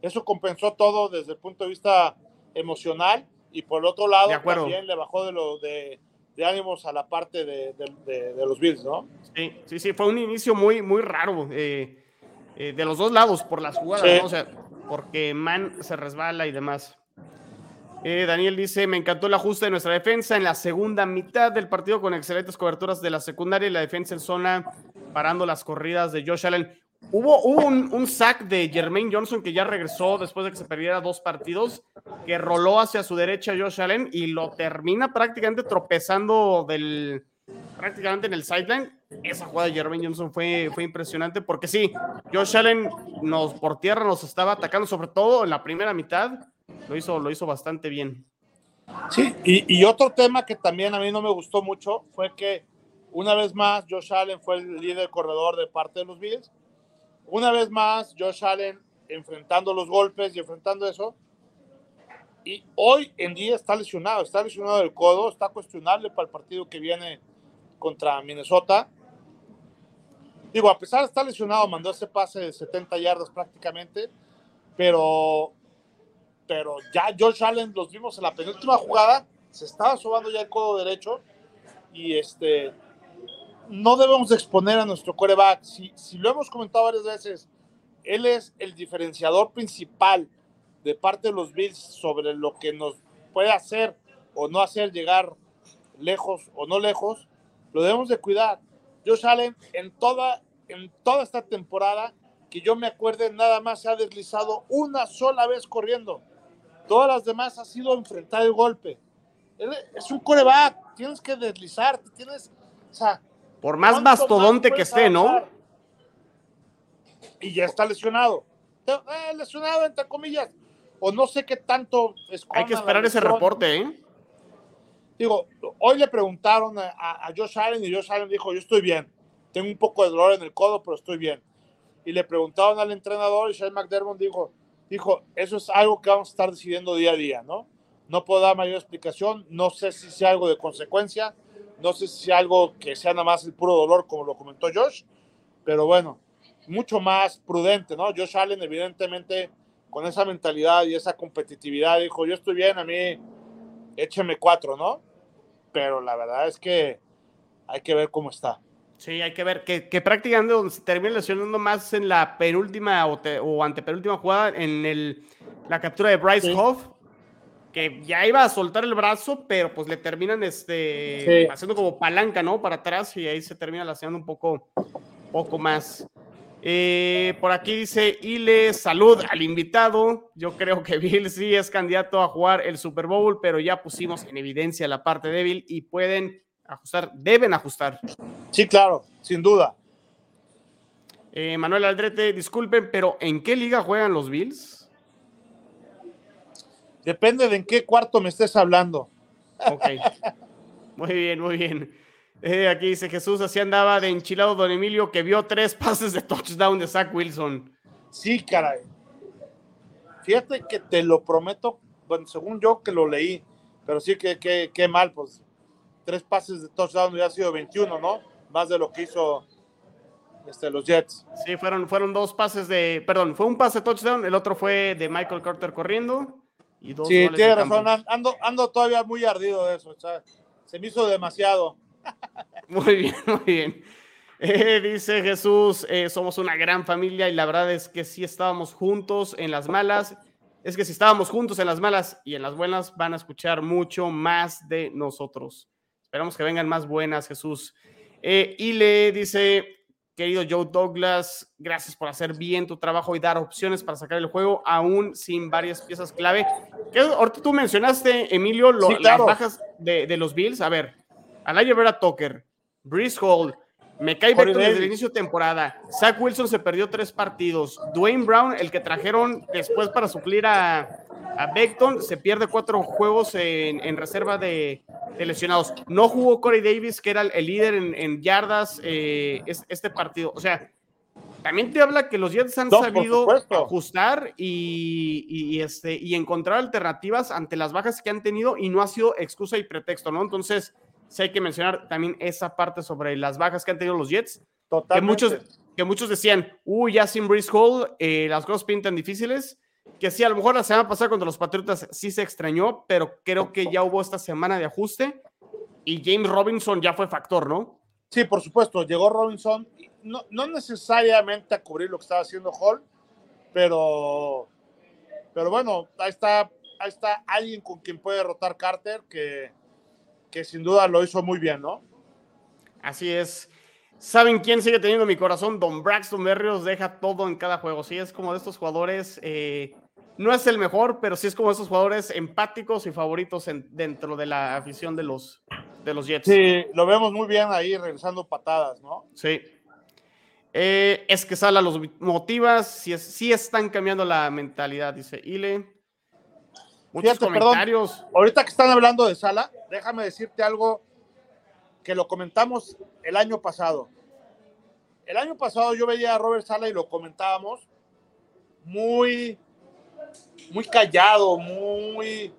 Eso 0.00 0.24
compensó 0.24 0.72
todo 0.72 1.08
desde 1.08 1.32
el 1.32 1.38
punto 1.38 1.64
de 1.64 1.70
vista 1.70 2.16
emocional 2.54 3.26
y 3.52 3.62
por 3.62 3.80
el 3.80 3.86
otro 3.86 4.08
lado 4.08 4.28
De 4.28 4.38
también 4.38 4.86
le 4.86 4.94
bajó 4.96 5.24
de, 5.24 5.32
lo, 5.32 5.58
de, 5.58 6.00
de 6.36 6.44
ánimos 6.44 6.84
a 6.86 6.92
la 6.92 7.06
parte 7.06 7.44
de, 7.44 7.72
de- 7.74 7.92
de- 8.06 8.34
de 8.34 8.46
los 8.46 8.58
Bills, 8.58 8.84
¿no? 8.84 9.06
Sí, 9.34 9.52
sí, 9.66 9.78
sí, 9.78 9.92
fue 9.92 10.06
un 10.08 10.18
inicio 10.18 10.54
muy, 10.54 10.82
muy 10.82 11.02
raro 11.02 11.48
eh, 11.52 12.02
eh, 12.56 12.72
de 12.72 12.84
los 12.84 12.98
dos 12.98 13.12
lados 13.12 13.42
por 13.44 13.60
las 13.62 13.76
jugadas, 13.78 14.06
Sí. 14.10 14.18
¿no? 14.18 14.26
O 14.26 14.28
sea, 14.28 14.46
porque 14.88 15.34
Man 15.34 15.82
se 15.82 15.94
resbala 15.96 16.46
y 16.46 16.52
demás. 16.52 16.98
Eh, 18.04 18.24
Daniel 18.26 18.56
dice, 18.56 18.86
me 18.86 18.96
encantó 18.96 19.28
el 19.28 19.34
ajuste 19.34 19.66
de 19.66 19.70
nuestra 19.70 19.92
defensa 19.92 20.36
en 20.36 20.42
la 20.42 20.54
segunda 20.54 21.06
mitad 21.06 21.52
del 21.52 21.68
partido 21.68 22.00
con 22.00 22.14
excelentes 22.14 22.56
coberturas 22.56 23.00
de 23.00 23.10
la 23.10 23.20
secundaria 23.20 23.68
y 23.68 23.70
la 23.70 23.80
defensa 23.80 24.14
en 24.14 24.20
zona 24.20 24.64
parando 25.12 25.46
las 25.46 25.62
corridas 25.62 26.10
de 26.12 26.24
Josh 26.26 26.46
Allen. 26.46 26.72
Hubo, 27.10 27.42
un 27.42 28.06
sack 28.06 28.42
de 28.42 28.68
Jermaine 28.68 29.10
Johnson 29.12 29.42
que 29.42 29.52
ya 29.52 29.64
regresó 29.64 30.18
después 30.18 30.44
de 30.44 30.50
que 30.50 30.56
se 30.56 30.64
perdiera 30.64 31.00
dos 31.00 31.20
partidos 31.20 31.82
que 32.26 32.38
roló 32.38 32.80
hacia 32.80 33.02
su 33.02 33.16
derecha 33.16 33.54
Josh 33.58 33.80
Allen 33.80 34.08
y 34.12 34.28
lo 34.28 34.50
termina 34.50 35.12
prácticamente 35.12 35.64
tropezando 35.64 36.64
del 36.68 37.24
prácticamente 37.76 38.26
en 38.26 38.34
el 38.34 38.44
sideline. 38.44 38.92
Esa 39.22 39.46
jugada 39.46 39.68
de 39.68 39.74
Jermaine 39.74 40.06
Johnson 40.06 40.32
fue, 40.32 40.70
fue 40.72 40.84
impresionante 40.84 41.42
porque 41.42 41.68
sí, 41.68 41.92
Josh 42.32 42.56
Allen 42.56 42.88
nos 43.22 43.54
por 43.54 43.78
tierra 43.80 44.04
nos 44.04 44.24
estaba 44.24 44.52
atacando, 44.52 44.86
sobre 44.86 45.08
todo 45.08 45.44
en 45.44 45.50
la 45.50 45.62
primera 45.62 45.92
mitad. 45.92 46.38
Lo 46.88 46.96
hizo, 46.96 47.18
lo 47.18 47.30
hizo 47.30 47.46
bastante 47.46 47.88
bien. 47.88 48.24
Sí, 49.10 49.34
y, 49.44 49.78
y 49.78 49.84
otro 49.84 50.10
tema 50.10 50.44
que 50.44 50.56
también 50.56 50.94
a 50.94 51.00
mí 51.00 51.10
no 51.12 51.22
me 51.22 51.30
gustó 51.30 51.62
mucho 51.62 52.04
fue 52.14 52.34
que 52.34 52.64
una 53.12 53.34
vez 53.34 53.54
más 53.54 53.84
Josh 53.88 54.12
Allen 54.12 54.40
fue 54.40 54.56
el 54.56 54.80
líder 54.80 55.10
corredor 55.10 55.56
de 55.56 55.66
parte 55.66 56.00
de 56.00 56.06
los 56.06 56.18
Bills. 56.18 56.50
Una 57.26 57.52
vez 57.52 57.70
más 57.70 58.14
Josh 58.18 58.44
Allen 58.44 58.80
enfrentando 59.08 59.74
los 59.74 59.88
golpes 59.88 60.34
y 60.34 60.38
enfrentando 60.38 60.88
eso. 60.88 61.14
Y 62.44 62.64
hoy 62.74 63.12
en 63.16 63.34
día 63.34 63.54
está 63.54 63.76
lesionado, 63.76 64.22
está 64.22 64.42
lesionado 64.42 64.78
del 64.78 64.92
codo, 64.92 65.28
está 65.30 65.48
cuestionable 65.48 66.10
para 66.10 66.26
el 66.26 66.32
partido 66.32 66.68
que 66.68 66.80
viene 66.80 67.20
contra 67.78 68.20
Minnesota. 68.22 68.88
Digo, 70.52 70.68
a 70.68 70.78
pesar 70.78 71.00
de 71.00 71.06
estar 71.06 71.24
lesionado, 71.24 71.68
mandó 71.68 71.90
ese 71.90 72.06
pase 72.06 72.40
de 72.40 72.52
70 72.52 72.98
yardas 72.98 73.30
prácticamente, 73.30 74.10
pero, 74.76 75.52
pero 76.52 76.76
ya 76.92 77.06
Josh 77.18 77.42
Allen 77.42 77.72
los 77.74 77.90
vimos 77.90 78.18
en 78.18 78.24
la 78.24 78.34
penúltima 78.34 78.76
jugada, 78.76 79.26
se 79.50 79.64
estaba 79.64 79.96
sobando 79.96 80.30
ya 80.30 80.42
el 80.42 80.50
codo 80.50 80.76
derecho 80.84 81.20
y 81.94 82.18
este 82.18 82.74
no 83.70 83.96
debemos 83.96 84.30
exponer 84.32 84.78
a 84.78 84.84
nuestro 84.84 85.16
coreback. 85.16 85.62
Si, 85.62 85.92
si 85.94 86.18
lo 86.18 86.30
hemos 86.30 86.50
comentado 86.50 86.84
varias 86.84 87.04
veces, 87.04 87.48
él 88.04 88.26
es 88.26 88.52
el 88.58 88.74
diferenciador 88.74 89.52
principal 89.52 90.28
de 90.84 90.94
parte 90.94 91.28
de 91.28 91.34
los 91.34 91.54
Bills 91.54 91.78
sobre 91.78 92.34
lo 92.34 92.58
que 92.58 92.74
nos 92.74 92.96
puede 93.32 93.50
hacer 93.50 93.96
o 94.34 94.48
no 94.48 94.60
hacer 94.60 94.92
llegar 94.92 95.32
lejos 95.98 96.50
o 96.54 96.66
no 96.66 96.78
lejos, 96.78 97.28
lo 97.72 97.80
debemos 97.80 98.08
de 98.08 98.18
cuidar. 98.18 98.60
Josh 99.06 99.24
Allen 99.24 99.56
en 99.72 99.90
toda, 99.90 100.42
en 100.68 100.92
toda 101.02 101.22
esta 101.22 101.40
temporada, 101.40 102.12
que 102.50 102.60
yo 102.60 102.76
me 102.76 102.88
acuerde, 102.88 103.32
nada 103.32 103.60
más 103.62 103.80
se 103.80 103.88
ha 103.88 103.96
deslizado 103.96 104.66
una 104.68 105.06
sola 105.06 105.46
vez 105.46 105.66
corriendo. 105.66 106.20
Todas 106.88 107.08
las 107.08 107.24
demás 107.24 107.58
ha 107.58 107.64
sido 107.64 107.94
enfrentar 107.94 108.42
el 108.42 108.52
golpe. 108.52 108.98
Él 109.58 109.70
es 109.94 110.10
un 110.10 110.18
coreback, 110.20 110.94
tienes 110.94 111.20
que 111.20 111.36
deslizarte, 111.36 112.10
tienes, 112.10 112.50
o 112.90 112.94
sea, 112.94 113.20
Por 113.60 113.76
más 113.76 113.92
¿cuánto 113.92 114.10
mastodonte 114.10 114.70
que 114.72 114.82
esté, 114.82 115.08
¿no? 115.08 115.42
Y 117.40 117.52
ya 117.54 117.64
está 117.64 117.84
lesionado. 117.86 118.44
Eh, 118.86 119.36
lesionado, 119.36 119.84
entre 119.86 120.06
comillas. 120.06 120.50
O 121.00 121.10
no 121.12 121.26
sé 121.26 121.44
qué 121.44 121.56
tanto 121.56 122.14
Hay 122.50 122.64
que 122.64 122.74
esperar 122.74 123.04
ese 123.04 123.20
reporte, 123.20 123.76
¿eh? 123.76 124.00
Digo, 125.18 125.46
hoy 125.78 125.98
le 125.98 126.08
preguntaron 126.08 126.78
a, 126.78 126.88
a- 126.98 127.26
a 127.28 127.32
Josh 127.36 127.58
Allen 127.58 127.84
y 127.84 127.92
Josh 127.94 128.10
Allen 128.10 128.28
dijo, 128.28 128.52
yo 128.52 128.58
estoy 128.58 128.80
bien. 128.80 129.12
Tengo 129.52 129.68
un 129.68 129.76
poco 129.76 130.02
de 130.04 130.10
dolor 130.10 130.32
en 130.32 130.42
el 130.42 130.52
codo, 130.54 130.82
pero 130.82 130.96
estoy 130.96 131.18
bien. 131.18 131.42
Y 132.04 132.12
le 132.12 132.24
preguntaron 132.24 132.78
al 132.80 132.90
entrenador 132.90 133.50
y 133.50 133.54
Shane 133.54 133.70
McDermott 133.72 134.18
dijo, 134.18 134.52
dijo, 134.92 135.22
eso 135.34 135.56
es 135.56 135.70
algo 135.70 136.02
que 136.02 136.10
vamos 136.10 136.28
a 136.28 136.32
estar 136.32 136.50
decidiendo 136.50 136.94
día 136.94 137.12
a 137.12 137.16
día, 137.16 137.42
¿no? 137.42 137.66
No 138.08 138.26
puedo 138.26 138.42
dar 138.42 138.58
mayor 138.58 138.74
explicación, 138.74 139.46
no 139.48 139.70
sé 139.70 139.90
si 139.90 140.10
sea 140.10 140.28
algo 140.28 140.50
de 140.50 140.58
consecuencia, 140.58 141.34
no 141.80 141.94
sé 141.94 142.06
si 142.06 142.24
sea 142.24 142.36
algo 142.36 142.74
que 142.78 142.94
sea 142.94 143.14
nada 143.14 143.24
más 143.24 143.42
el 143.46 143.54
puro 143.54 143.74
dolor, 143.74 144.06
como 144.06 144.24
lo 144.24 144.36
comentó 144.36 144.68
Josh, 144.72 145.04
pero 145.64 145.86
bueno, 145.86 146.18
mucho 146.66 147.00
más 147.00 147.38
prudente, 147.38 147.96
¿no? 147.96 148.04
Josh 148.14 148.36
Allen, 148.36 148.62
evidentemente, 148.62 149.50
con 149.88 150.04
esa 150.04 150.26
mentalidad 150.26 150.84
y 150.84 150.94
esa 150.94 151.16
competitividad, 151.16 151.98
dijo, 151.98 152.26
yo 152.26 152.34
estoy 152.34 152.54
bien, 152.54 152.78
a 152.78 152.84
mí 152.84 153.18
écheme 153.96 154.38
cuatro, 154.38 154.76
¿no? 154.76 155.00
Pero 155.72 156.02
la 156.02 156.16
verdad 156.16 156.48
es 156.48 156.58
que 156.58 157.00
hay 157.66 157.80
que 157.80 157.94
ver 157.94 158.10
cómo 158.10 158.28
está. 158.28 158.60
Sí, 159.02 159.20
hay 159.20 159.34
que 159.34 159.42
ver 159.42 159.64
que, 159.64 159.88
que 159.88 160.00
prácticamente 160.00 160.52
donde 160.54 160.70
se 160.70 160.80
termina 160.80 161.14
lesionando 161.16 161.58
más 161.58 161.92
en 161.92 162.08
la 162.08 162.38
penúltima 162.38 163.04
o, 163.06 163.18
te- 163.18 163.40
o 163.40 163.64
antepenúltima 163.64 164.16
jugada 164.16 164.50
en 164.50 164.86
el, 164.86 165.24
la 165.68 165.80
captura 165.80 166.10
de 166.10 166.18
Bryce 166.18 166.46
Sí. 166.46 166.54
Hoff, 166.56 166.86
que 167.72 168.00
ya 168.04 168.24
iba 168.28 168.44
a 168.44 168.48
soltar 168.48 168.84
el 168.84 168.94
brazo, 168.94 169.44
pero 169.48 169.74
pues 169.74 169.88
le 169.88 169.96
terminan 169.96 170.44
este, 170.44 171.24
Sí. 171.46 171.48
haciendo 171.50 171.74
como 171.74 171.98
palanca, 171.98 172.44
¿no? 172.44 172.62
Para 172.62 172.76
atrás 172.76 173.16
y 173.16 173.26
ahí 173.26 173.42
se 173.42 173.56
termina 173.56 173.84
lacionando 173.84 174.20
un 174.20 174.24
poco, 174.24 174.68
poco 175.32 175.58
más. 175.58 176.06
Eh, 176.64 177.34
por 177.40 177.50
aquí 177.50 177.74
dice 177.74 178.16
Ile, 178.22 178.72
salud 178.72 179.20
al 179.28 179.42
invitado. 179.42 180.30
Yo 180.36 180.56
creo 180.56 180.84
que 180.84 180.98
Bill 180.98 181.28
sí 181.28 181.56
es 181.56 181.70
candidato 181.70 182.22
a 182.22 182.28
jugar 182.28 182.64
el 182.64 182.78
Super 182.78 183.08
Bowl, 183.08 183.40
pero 183.42 183.58
ya 183.58 183.82
pusimos 183.82 184.22
en 184.26 184.36
evidencia 184.36 184.86
la 184.86 185.02
parte 185.02 185.26
débil 185.26 185.64
y 185.66 185.80
pueden 185.80 186.40
ajustar, 186.66 187.10
deben 187.14 187.54
ajustar. 187.54 188.00
Sí, 188.50 188.66
claro, 188.66 189.04
sin 189.20 189.42
duda. 189.42 189.74
Eh, 191.32 191.56
Manuel 191.56 191.84
Aldrete, 191.84 192.32
disculpen, 192.32 192.90
pero 192.90 193.16
¿en 193.20 193.42
qué 193.42 193.56
liga 193.56 193.82
juegan 193.82 194.12
los 194.12 194.28
Bills? 194.28 194.90
Depende 197.04 197.48
de 197.48 197.56
en 197.56 197.64
qué 197.64 197.84
cuarto 197.84 198.20
me 198.20 198.28
estés 198.28 198.54
hablando. 198.54 199.08
Ok. 199.70 199.84
Muy 200.96 201.14
bien, 201.14 201.40
muy 201.40 201.56
bien. 201.56 201.90
Eh, 202.42 202.68
aquí 202.68 202.88
dice 202.88 203.08
Jesús, 203.08 203.40
así 203.40 203.58
andaba 203.58 203.98
de 203.98 204.08
enchilado 204.08 204.54
Don 204.54 204.70
Emilio, 204.70 205.10
que 205.10 205.22
vio 205.22 205.46
tres 205.46 205.74
pases 205.76 206.12
de 206.12 206.20
touchdown 206.20 206.78
de 206.78 206.86
Zach 206.86 207.12
Wilson. 207.14 207.72
Sí, 208.10 208.44
caray. 208.44 208.80
Fíjate 210.22 210.62
que 210.68 210.80
te 210.80 211.02
lo 211.02 211.24
prometo, 211.24 211.80
bueno, 212.06 212.26
según 212.26 212.60
yo 212.60 212.82
que 212.82 212.92
lo 212.92 213.08
leí, 213.08 213.42
pero 213.86 214.00
sí 214.00 214.16
que, 214.16 214.38
que, 214.38 214.70
que 214.72 214.86
mal, 214.86 215.12
pues 215.12 215.40
tres 216.04 216.22
pases 216.22 216.62
de 216.62 216.68
touchdown 216.68 217.12
hubiera 217.12 217.30
sido 217.30 217.52
21, 217.52 217.98
¿no? 217.98 218.20
Más 218.50 218.68
de 218.68 218.78
lo 218.78 218.92
que 218.92 219.02
hizo 219.02 219.44
este, 220.46 220.70
los 220.70 220.84
Jets. 220.84 221.24
Sí, 221.46 221.56
fueron, 221.56 221.88
fueron 221.88 222.12
dos 222.12 222.34
pases 222.34 222.68
de, 222.68 223.02
perdón, 223.06 223.34
fue 223.36 223.46
un 223.46 223.56
pase 223.56 223.78
de 223.78 223.84
touchdown, 223.84 224.24
el 224.24 224.34
otro 224.34 224.54
fue 224.54 224.94
de 224.98 225.08
Michael 225.08 225.40
Carter 225.42 225.72
corriendo 225.72 226.38
y 226.80 226.94
dos 226.94 227.08
Sí, 227.08 227.28
tiene 227.34 227.54
campo. 227.54 227.74
razón, 227.76 227.88
an- 227.88 228.04
ando, 228.08 228.34
ando 228.42 228.68
todavía 228.70 229.04
muy 229.04 229.24
ardido 229.24 229.66
de 229.66 229.76
eso, 229.76 229.94
sea, 229.98 230.22
se 230.64 230.78
me 230.78 230.88
hizo 230.88 231.06
demasiado. 231.06 231.76
Muy 232.68 232.96
bien, 232.96 233.14
muy 233.26 233.40
bien. 233.44 233.84
Eh, 234.40 234.80
dice 234.80 235.22
Jesús, 235.22 235.86
eh, 235.88 236.08
somos 236.10 236.36
una 236.38 236.56
gran 236.56 236.84
familia 236.84 237.28
y 237.28 237.34
la 237.34 237.44
verdad 237.46 237.70
es 237.70 237.88
que 237.88 238.02
si 238.04 238.24
estábamos 238.24 238.74
juntos 238.74 239.36
en 239.38 239.50
las 239.52 239.68
malas. 239.68 240.16
Es 240.64 240.76
que 240.76 240.84
si 240.84 240.92
estábamos 240.92 241.28
juntos 241.28 241.58
en 241.58 241.66
las 241.66 241.80
malas 241.80 242.20
y 242.24 242.34
en 242.36 242.42
las 242.42 242.54
buenas, 242.56 242.96
van 242.96 243.12
a 243.12 243.16
escuchar 243.16 243.62
mucho 243.62 244.10
más 244.10 244.66
de 244.68 244.90
nosotros. 244.94 245.68
Esperamos 246.12 246.36
que 246.36 246.42
vengan 246.42 246.68
más 246.68 246.86
buenas, 246.86 247.26
Jesús. 247.26 247.74
Eh, 248.20 248.54
y 248.58 248.74
le 248.74 249.12
dice, 249.12 249.64
querido 250.14 250.42
Joe 250.46 250.68
Douglas, 250.70 251.50
gracias 251.56 251.96
por 251.96 252.06
hacer 252.06 252.34
bien 252.36 252.66
tu 252.66 252.76
trabajo 252.76 253.16
y 253.16 253.18
dar 253.18 253.38
opciones 253.38 253.82
para 253.82 253.96
sacar 253.96 254.18
el 254.18 254.26
juego, 254.26 254.62
aún 254.66 255.16
sin 255.16 255.48
varias 255.48 255.80
piezas 255.80 256.12
clave. 256.12 256.46
¿Qué, 256.92 257.00
ahorita 257.00 257.40
tú 257.40 257.54
mencionaste, 257.54 258.36
Emilio, 258.36 258.72
lo- 258.72 258.88
Sí, 258.88 258.96
claro. 258.96 259.24
las 259.26 259.38
bajas 259.40 259.60
de, 259.78 260.06
de 260.06 260.16
los 260.18 260.34
Bills. 260.34 260.60
A 260.60 260.68
ver, 260.68 260.96
Alaya 261.46 261.72
Vera 261.74 261.98
Tucker, 261.98 262.44
Breeze 262.82 263.18
Hall, 263.18 263.54
Corey 263.96 264.14
Becton 264.34 264.52
desde 264.52 264.76
el 264.80 264.84
inicio 264.84 265.08
de 265.08 265.14
temporada. 265.14 265.80
Zach 265.98 266.20
Wilson 266.20 266.46
se 266.46 266.58
perdió 266.58 266.90
tres 266.90 267.10
partidos. 267.10 267.80
Dwayne 267.94 268.24
Brown, 268.26 268.54
el 268.58 268.70
que 268.70 268.80
trajeron 268.80 269.46
después 269.54 269.88
para 269.88 270.08
suplir 270.08 270.44
a, 270.44 270.80
a 271.38 271.46
Becton, 271.54 272.02
se 272.02 272.18
pierde 272.18 272.48
cuatro 272.48 272.82
juegos 272.82 273.34
en, 273.34 273.80
en 273.82 273.96
reserva 273.96 274.36
de, 274.36 274.84
de 275.18 275.26
lesionados. 275.26 275.72
No 275.88 276.08
jugó 276.08 276.40
Corey 276.40 276.60
Davis, 276.60 277.00
que 277.00 277.10
era 277.10 277.22
el, 277.22 277.46
líder 277.46 277.74
en, 277.74 277.94
en 277.94 278.22
yardas 278.22 278.80
eh, 278.82 279.42
es- 279.46 279.64
este 279.68 279.90
partido. 279.90 280.32
O 280.34 280.40
sea, 280.40 280.70
también 281.42 281.72
te 281.72 281.80
habla 281.80 282.08
que 282.08 282.18
los 282.18 282.32
Jets 282.32 282.56
han 282.58 282.68
No, 282.68 282.80
sabido 282.80 283.26
ajustar 283.50 284.32
y, 284.36 285.26
y- 285.28 285.56
y, 285.56 285.60
este, 285.60 285.94
y 285.94 286.14
encontrar 286.14 286.58
alternativas 286.58 287.30
ante 287.30 287.56
las 287.56 287.72
bajas 287.72 288.00
que 288.00 288.10
han 288.10 288.22
tenido 288.22 288.56
y 288.56 288.68
no 288.68 288.80
ha 288.80 288.86
sido 288.88 289.14
excusa 289.18 289.58
y 289.58 289.64
pretexto, 289.64 290.12
¿no? 290.12 290.22
Entonces, 290.22 290.74
sí 291.08 291.22
hay 291.22 291.32
que 291.32 291.40
mencionar 291.40 291.88
también 291.88 292.16
esa 292.20 292.54
parte 292.56 292.82
sobre 292.82 293.16
las 293.16 293.38
bajas 293.38 293.64
que 293.64 293.72
han 293.72 293.78
tenido 293.78 293.96
los 293.96 294.08
Jets, 294.08 294.38
que 294.38 294.44
Totalmente. 294.68 295.06
muchos, 295.26 295.60
que 295.76 295.84
muchos 295.84 296.08
decían, 296.08 296.56
uy, 296.64 296.94
ya 296.94 297.06
sin 297.06 297.26
Breeze 297.28 297.50
Hall, 297.52 297.90
eh, 297.98 298.26
las 298.30 298.46
cosas 298.46 298.64
pintan 298.64 298.94
difíciles, 298.96 299.58
que 299.98 300.10
sí, 300.10 300.24
a 300.24 300.28
lo 300.28 300.36
mejor 300.36 300.54
la 300.54 300.64
semana 300.64 300.88
pasada 300.88 301.10
contra 301.10 301.26
los 301.26 301.38
Patriotas 301.38 301.88
sí 301.90 302.10
se 302.10 302.22
extrañó, 302.22 302.84
pero 302.86 303.20
creo 303.24 303.52
que 303.52 303.70
ya 303.70 303.82
hubo 303.82 304.00
esta 304.00 304.18
semana 304.18 304.58
de 304.58 304.64
ajuste 304.64 305.22
y 305.84 306.02
James 306.04 306.28
Robinson 306.28 306.80
ya 306.80 306.94
fue 306.94 307.08
factor, 307.08 307.48
¿no? 307.48 307.78
Sí, 308.10 308.24
por 308.24 308.40
supuesto, 308.40 308.82
llegó 308.82 309.08
Robinson, 309.08 309.66
no, 310.02 310.24
no 310.30 310.46
necesariamente 310.46 311.54
a 311.54 311.62
cubrir 311.62 311.90
lo 311.90 311.98
que 311.98 312.02
estaba 312.02 312.20
haciendo 312.20 312.50
Hall, 312.50 312.82
pero, 313.52 314.48
pero 315.32 315.50
bueno, 315.50 315.88
ahí 315.98 316.10
está, 316.10 316.50
ahí 316.78 316.88
está 316.88 317.24
alguien 317.26 317.60
con 317.60 317.78
quien 317.80 317.98
puede 317.98 318.18
derrotar 318.18 318.56
Carter, 318.56 319.02
que, 319.08 319.52
que 320.30 320.44
sin 320.44 320.62
duda 320.62 320.88
lo 320.88 321.02
hizo 321.02 321.22
muy 321.22 321.38
bien, 321.38 321.62
¿no? 321.62 321.82
Así 322.82 323.10
es. 323.10 323.48
¿Saben 324.02 324.40
quién 324.40 324.60
sigue 324.62 324.80
teniendo 324.80 325.06
mi 325.06 325.14
corazón? 325.14 325.60
Don 325.60 325.80
Braxton 325.84 326.24
Berrios 326.24 326.64
deja 326.64 326.98
todo 326.98 327.28
en 327.28 327.36
cada 327.36 327.58
juego. 327.58 327.84
Sí, 327.84 327.96
es 327.98 328.12
como 328.12 328.32
de 328.32 328.38
estos 328.38 328.58
jugadores 328.58 329.20
eh, 329.22 329.76
no 330.18 330.34
es 330.34 330.44
el 330.48 330.58
mejor, 330.58 330.98
pero 331.00 331.14
sí 331.14 331.28
es 331.28 331.36
como 331.36 331.52
esos 331.52 331.68
jugadores 331.68 332.10
empáticos 332.10 332.84
y 332.88 332.90
favoritos 332.90 333.46
en- 333.46 333.64
dentro 333.70 334.16
de 334.16 334.26
la 334.26 334.56
afición 334.56 334.96
de 334.96 335.04
los, 335.04 335.44
de 335.84 335.94
los 335.94 336.08
Jets. 336.08 336.26
Sí, 336.26 336.66
lo 336.74 336.84
vemos 336.84 337.12
muy 337.12 337.28
bien 337.28 337.46
ahí 337.52 337.76
regresando 337.76 338.26
patadas, 338.26 338.80
¿no? 338.82 339.06
Sí. 339.14 339.40
Eh, 340.52 341.04
es 341.08 341.24
que 341.24 341.36
Sala 341.36 341.62
los 341.62 341.80
motivas, 342.00 342.66
sí, 342.66 342.92
es- 342.92 343.04
sí 343.04 343.32
están 343.32 343.68
cambiando 343.70 344.04
la 344.04 344.28
mentalidad, 344.32 344.92
dice 344.94 345.20
Ile. 345.22 345.58
Muchos 346.92 347.12
Fíjate, 347.12 347.26
perdón. 347.26 347.40
comentarios. 347.40 348.04
Ahorita 348.12 348.42
que 348.42 348.50
están 348.50 348.68
hablando 348.70 349.06
de 349.06 349.14
Sala, 349.14 349.48
déjame 349.70 350.02
decirte 350.02 350.42
algo 350.42 350.82
que 351.82 351.94
lo 351.94 352.06
comentamos 352.08 352.76
el 353.02 353.16
año 353.16 353.40
pasado. 353.40 353.88
El 355.06 355.16
año 355.16 355.36
pasado 355.36 355.74
yo 355.74 355.86
veía 355.86 356.14
a 356.14 356.18
Robert 356.18 356.46
Sala 356.46 356.68
y 356.68 356.72
lo 356.72 356.88
comentábamos 356.88 357.68
muy, 358.64 359.38
muy 360.50 360.64
callado, 360.64 361.38
muy, 361.38 362.32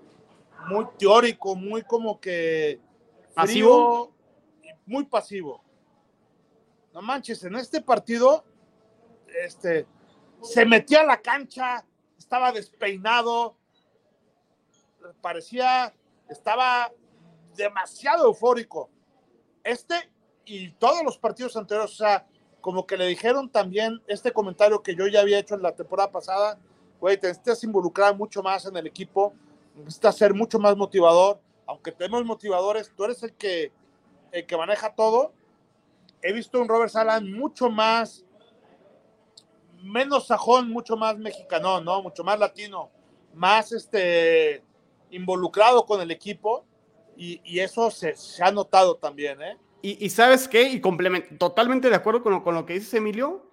muy 0.67 0.87
teórico, 0.97 1.55
muy 1.55 1.83
como 1.83 2.19
que 2.19 2.79
¿Pasivo? 3.33 4.11
frío, 4.61 4.73
muy 4.85 5.05
pasivo. 5.05 5.61
No 6.93 7.01
manches, 7.01 7.43
en 7.43 7.55
este 7.55 7.81
partido, 7.81 8.45
este, 9.43 9.87
se 10.41 10.65
metía 10.65 11.01
a 11.01 11.05
la 11.05 11.21
cancha, 11.21 11.83
estaba 12.17 12.51
despeinado, 12.51 13.57
parecía, 15.21 15.93
estaba 16.29 16.91
demasiado 17.55 18.25
eufórico. 18.25 18.89
Este 19.63 19.95
y 20.45 20.71
todos 20.71 21.03
los 21.03 21.17
partidos 21.17 21.55
anteriores, 21.55 21.91
o 21.91 21.95
sea, 21.95 22.25
como 22.59 22.85
que 22.85 22.97
le 22.97 23.07
dijeron 23.07 23.49
también 23.49 24.01
este 24.07 24.31
comentario 24.31 24.83
que 24.83 24.95
yo 24.95 25.07
ya 25.07 25.21
había 25.21 25.39
hecho 25.39 25.55
en 25.55 25.61
la 25.61 25.75
temporada 25.75 26.11
pasada, 26.11 26.59
güey, 26.99 27.17
te 27.17 27.27
necesitas 27.27 27.63
involucrar 27.63 28.15
mucho 28.15 28.41
más 28.41 28.65
en 28.65 28.75
el 28.77 28.87
equipo, 28.87 29.33
necesitas 29.75 30.17
ser 30.17 30.33
mucho 30.33 30.59
más 30.59 30.75
motivador, 30.75 31.39
aunque 31.65 31.91
tenemos 31.91 32.25
motivadores, 32.25 32.91
tú 32.95 33.05
eres 33.05 33.23
el 33.23 33.33
que, 33.33 33.71
el 34.31 34.45
que 34.45 34.57
maneja 34.57 34.93
todo. 34.93 35.33
He 36.21 36.31
visto 36.31 36.59
un 36.59 36.67
Robert 36.67 36.91
Sala 36.91 37.19
mucho 37.19 37.69
más, 37.69 38.25
menos 39.81 40.27
sajón, 40.27 40.69
mucho 40.69 40.95
más 40.95 41.17
mexicano, 41.17 41.81
¿no? 41.81 42.01
Mucho 42.01 42.23
más 42.23 42.39
latino, 42.39 42.89
más 43.33 43.71
este, 43.71 44.63
involucrado 45.09 45.85
con 45.85 46.01
el 46.01 46.11
equipo 46.11 46.65
y, 47.23 47.41
y 47.43 47.59
eso 47.59 47.89
se, 47.91 48.15
se 48.15 48.43
ha 48.43 48.51
notado 48.51 48.95
también, 48.95 49.41
¿eh? 49.41 49.57
Y, 49.81 50.05
y 50.05 50.09
sabes 50.09 50.47
qué, 50.47 50.63
y 50.63 50.79
complemento, 50.81 51.35
totalmente 51.37 51.89
de 51.89 51.95
acuerdo 51.95 52.23
con 52.23 52.33
lo, 52.33 52.43
con 52.43 52.55
lo 52.55 52.65
que 52.65 52.73
dices, 52.73 52.93
Emilio, 52.93 53.49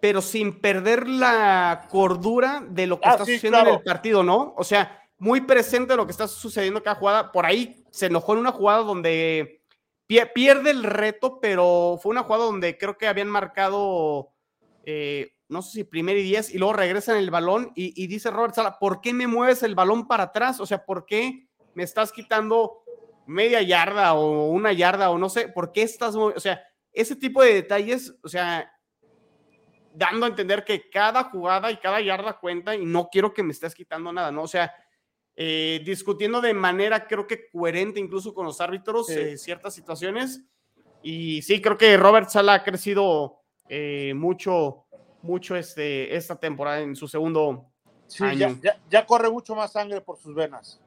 pero 0.00 0.20
sin 0.20 0.60
perder 0.60 1.06
la 1.08 1.86
cordura 1.90 2.64
de 2.68 2.86
lo 2.86 3.00
que 3.00 3.08
Ah, 3.08 3.12
está 3.12 3.24
sí, 3.24 3.34
sucediendo 3.34 3.68
en 3.70 3.74
el 3.76 3.82
partido, 3.82 4.22
¿no? 4.22 4.54
O 4.56 4.64
sea, 4.64 4.98
muy 5.18 5.42
presente 5.42 5.94
lo 5.94 6.06
que 6.06 6.10
está 6.12 6.26
sucediendo 6.26 6.82
cada 6.82 6.96
jugada. 6.96 7.30
Por 7.32 7.46
ahí 7.46 7.84
se 7.90 8.06
enojó 8.06 8.32
en 8.32 8.40
una 8.40 8.50
jugada 8.50 8.82
donde 8.82 9.62
pie- 10.08 10.32
pierde 10.34 10.70
el 10.70 10.82
reto, 10.82 11.38
pero 11.40 11.98
fue 12.02 12.10
una 12.10 12.24
jugada 12.24 12.46
donde 12.46 12.76
creo 12.78 12.98
que 12.98 13.06
habían 13.06 13.28
marcado, 13.28 14.32
eh, 14.84 15.34
no 15.48 15.62
sé 15.62 15.70
si 15.70 15.84
primer 15.84 16.16
y 16.16 16.22
diez, 16.22 16.52
y 16.52 16.58
luego 16.58 16.72
regresan 16.72 17.16
el 17.18 17.30
balón 17.30 17.72
y, 17.76 17.92
y 18.02 18.06
dice 18.08 18.30
Robert 18.30 18.54
Sala, 18.54 18.78
¿por 18.80 19.00
qué 19.02 19.12
me 19.12 19.26
mueves 19.28 19.62
el 19.62 19.74
balón 19.76 20.08
para 20.08 20.24
atrás? 20.24 20.58
O 20.60 20.66
sea, 20.66 20.84
¿por 20.84 21.04
qué 21.06 21.46
me 21.74 21.84
estás 21.84 22.10
quitando 22.10 22.81
media 23.32 23.60
yarda 23.62 24.14
o 24.14 24.46
una 24.50 24.72
yarda 24.72 25.10
o 25.10 25.18
no 25.18 25.28
sé, 25.28 25.48
¿por 25.48 25.72
qué 25.72 25.82
estás, 25.82 26.14
o 26.14 26.38
sea, 26.38 26.62
ese 26.92 27.16
tipo 27.16 27.42
de 27.42 27.54
detalles, 27.54 28.14
o 28.22 28.28
sea, 28.28 28.70
dando 29.94 30.26
a 30.26 30.28
entender 30.28 30.64
que 30.64 30.88
cada 30.90 31.24
jugada 31.24 31.70
y 31.70 31.76
cada 31.78 32.00
yarda 32.00 32.38
cuenta 32.38 32.74
y 32.76 32.84
no 32.86 33.08
quiero 33.10 33.34
que 33.34 33.42
me 33.42 33.52
estés 33.52 33.74
quitando 33.74 34.12
nada, 34.12 34.30
¿no? 34.32 34.42
O 34.42 34.48
sea, 34.48 34.72
eh, 35.36 35.80
discutiendo 35.84 36.40
de 36.40 36.54
manera 36.54 37.06
creo 37.06 37.26
que 37.26 37.48
coherente 37.50 37.98
incluso 38.00 38.34
con 38.34 38.44
los 38.46 38.60
árbitros 38.60 39.06
Sí. 39.06 39.14
eh, 39.18 39.38
ciertas 39.38 39.74
situaciones 39.74 40.42
y 41.02 41.40
sí, 41.42 41.60
creo 41.60 41.76
que 41.78 41.96
Robert 41.96 42.28
Sala 42.28 42.54
ha 42.54 42.64
crecido 42.64 43.38
eh, 43.68 44.12
mucho, 44.14 44.84
mucho 45.22 45.56
este, 45.56 46.14
esta 46.14 46.36
temporada 46.36 46.80
en 46.80 46.94
su 46.94 47.08
segundo 47.08 47.72
Sí, 48.06 48.22
año. 48.24 48.38
ya, 48.62 48.72
ya- 48.74 48.80
ya 48.90 49.06
corre 49.06 49.30
mucho 49.30 49.54
más 49.54 49.72
sangre 49.72 50.02
por 50.02 50.18
sus 50.18 50.34
venas. 50.34 50.78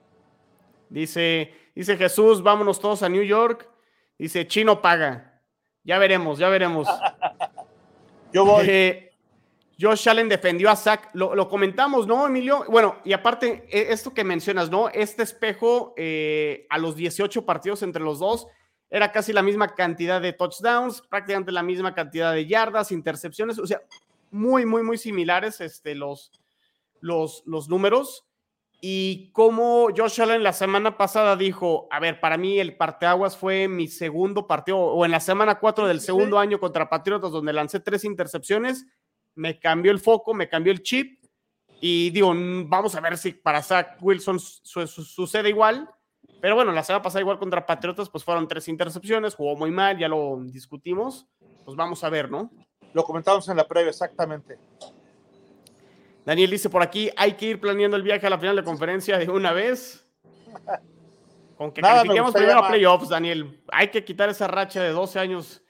Dice, 0.89 1.53
dice 1.73 1.97
Jesús, 1.97 2.41
vámonos 2.41 2.79
todos 2.79 3.03
a 3.03 3.09
New 3.09 3.23
York. 3.23 3.69
Dice, 4.17 4.47
Chino 4.47 4.81
paga. 4.81 5.41
Ya 5.83 5.97
veremos, 5.99 6.39
ya 6.39 6.49
veremos. 6.49 6.88
Yo 8.33 8.45
voy. 8.45 8.65
Eh, 8.67 9.05
Josh 9.79 10.07
Allen 10.07 10.29
defendió 10.29 10.69
a 10.69 10.75
Zach. 10.75 11.09
Lo, 11.13 11.36
lo 11.36 11.49
comentamos, 11.49 12.07
¿no, 12.07 12.25
Emilio? 12.25 12.65
Bueno, 12.69 12.97
y 13.03 13.13
aparte, 13.13 13.67
e- 13.69 13.91
esto 13.91 14.13
que 14.13 14.23
mencionas, 14.23 14.69
¿no? 14.69 14.89
Este 14.89 15.23
espejo 15.23 15.93
eh, 15.97 16.65
a 16.69 16.77
los 16.77 16.95
18 16.95 17.45
partidos 17.45 17.83
entre 17.83 18.01
los 18.01 18.19
dos 18.19 18.47
era 18.89 19.11
casi 19.11 19.33
la 19.33 19.41
misma 19.41 19.73
cantidad 19.73 20.21
de 20.21 20.33
touchdowns, 20.33 21.01
prácticamente 21.01 21.51
la 21.51 21.63
misma 21.63 21.93
cantidad 21.93 22.33
de 22.33 22.45
yardas, 22.45 22.91
intercepciones, 22.91 23.59
o 23.59 23.65
sea, 23.65 23.81
muy, 24.31 24.65
muy, 24.65 24.83
muy 24.83 24.97
similares 24.97 25.59
este, 25.59 25.95
los, 25.95 26.31
los, 27.01 27.43
los 27.45 27.67
números. 27.67 28.24
Y 28.88 29.31
como 29.31 29.88
Josh 29.97 30.21
Allen 30.21 30.43
la 30.43 30.53
semana 30.53 30.95
pasada 30.95 31.36
dijo, 31.36 31.88
a 31.89 31.99
ver, 31.99 32.19
para 32.19 32.38
mí 32.38 32.59
el 32.59 32.77
parteaguas 32.77 33.36
fue 33.36 33.67
mi 33.67 33.88
segundo 33.88 34.45
partido, 34.45 34.77
o 34.77 35.03
en 35.05 35.09
la 35.09 35.19
semana 35.19 35.55
4 35.59 35.88
del 35.88 35.99
segundo 36.01 36.38
año 36.38 36.59
contra 36.59 36.88
Patriotas, 36.88 37.31
donde 37.31 37.51
lancé 37.51 37.79
tres 37.79 38.03
intercepciones, 38.03 38.86
me 39.33 39.57
cambió 39.57 39.91
el 39.91 39.97
foco, 39.99 40.36
me 40.36 40.47
cambió 40.47 40.71
el 40.71 40.83
chip. 40.83 41.19
Y 41.81 42.11
digo, 42.11 42.31
mm, 42.36 42.69
vamos 42.69 42.93
a 42.93 43.01
ver 43.01 43.17
si 43.17 43.31
para 43.31 43.63
Zach 43.63 43.97
Wilson 44.01 44.39
su- 44.39 44.86
su- 44.86 45.03
sucede 45.03 45.49
igual. 45.49 45.89
Pero 46.39 46.53
bueno, 46.53 46.71
la 46.71 46.83
semana 46.83 47.01
pasada 47.01 47.21
igual 47.21 47.39
contra 47.39 47.65
Patriotas, 47.65 48.07
pues 48.11 48.23
fueron 48.23 48.47
tres 48.47 48.67
intercepciones, 48.67 49.33
jugó 49.33 49.55
muy 49.55 49.71
mal, 49.71 49.97
ya 49.97 50.07
lo 50.07 50.38
discutimos. 50.43 51.25
Pues 51.63 51.75
vamos 51.75 52.03
a 52.03 52.09
ver, 52.09 52.29
¿no? 52.29 52.51
Lo 52.93 53.03
comentamos 53.03 53.49
en 53.49 53.57
la 53.57 53.67
previa, 53.67 53.89
exactamente. 53.89 54.59
Daniel 56.26 56.49
dice 56.49 56.69
por 56.69 56.82
aquí, 56.82 57.09
hay 57.15 57.34
que 57.34 57.45
ir 57.45 57.59
planeando 57.61 57.95
el 57.97 58.03
viaje 58.03 58.26
a 58.26 58.30
la 58.30 58.39
final 58.39 58.55
de 58.55 58.63
conferencia 58.63 59.17
de 59.17 59.30
una 59.30 59.51
vez. 59.53 60.05
Con 61.55 61.71
que 61.71 61.82
Nada, 61.82 61.97
califiquemos 61.97 62.34
primero 62.34 62.59
a 62.59 62.67
playoffs, 62.67 63.09
Daniel. 63.09 63.61
Hay 63.71 63.89
que 63.89 64.03
quitar 64.03 64.30
esa 64.30 64.47
racha 64.47 64.82
de 64.82 64.89
12 64.89 65.19
años. 65.19 65.61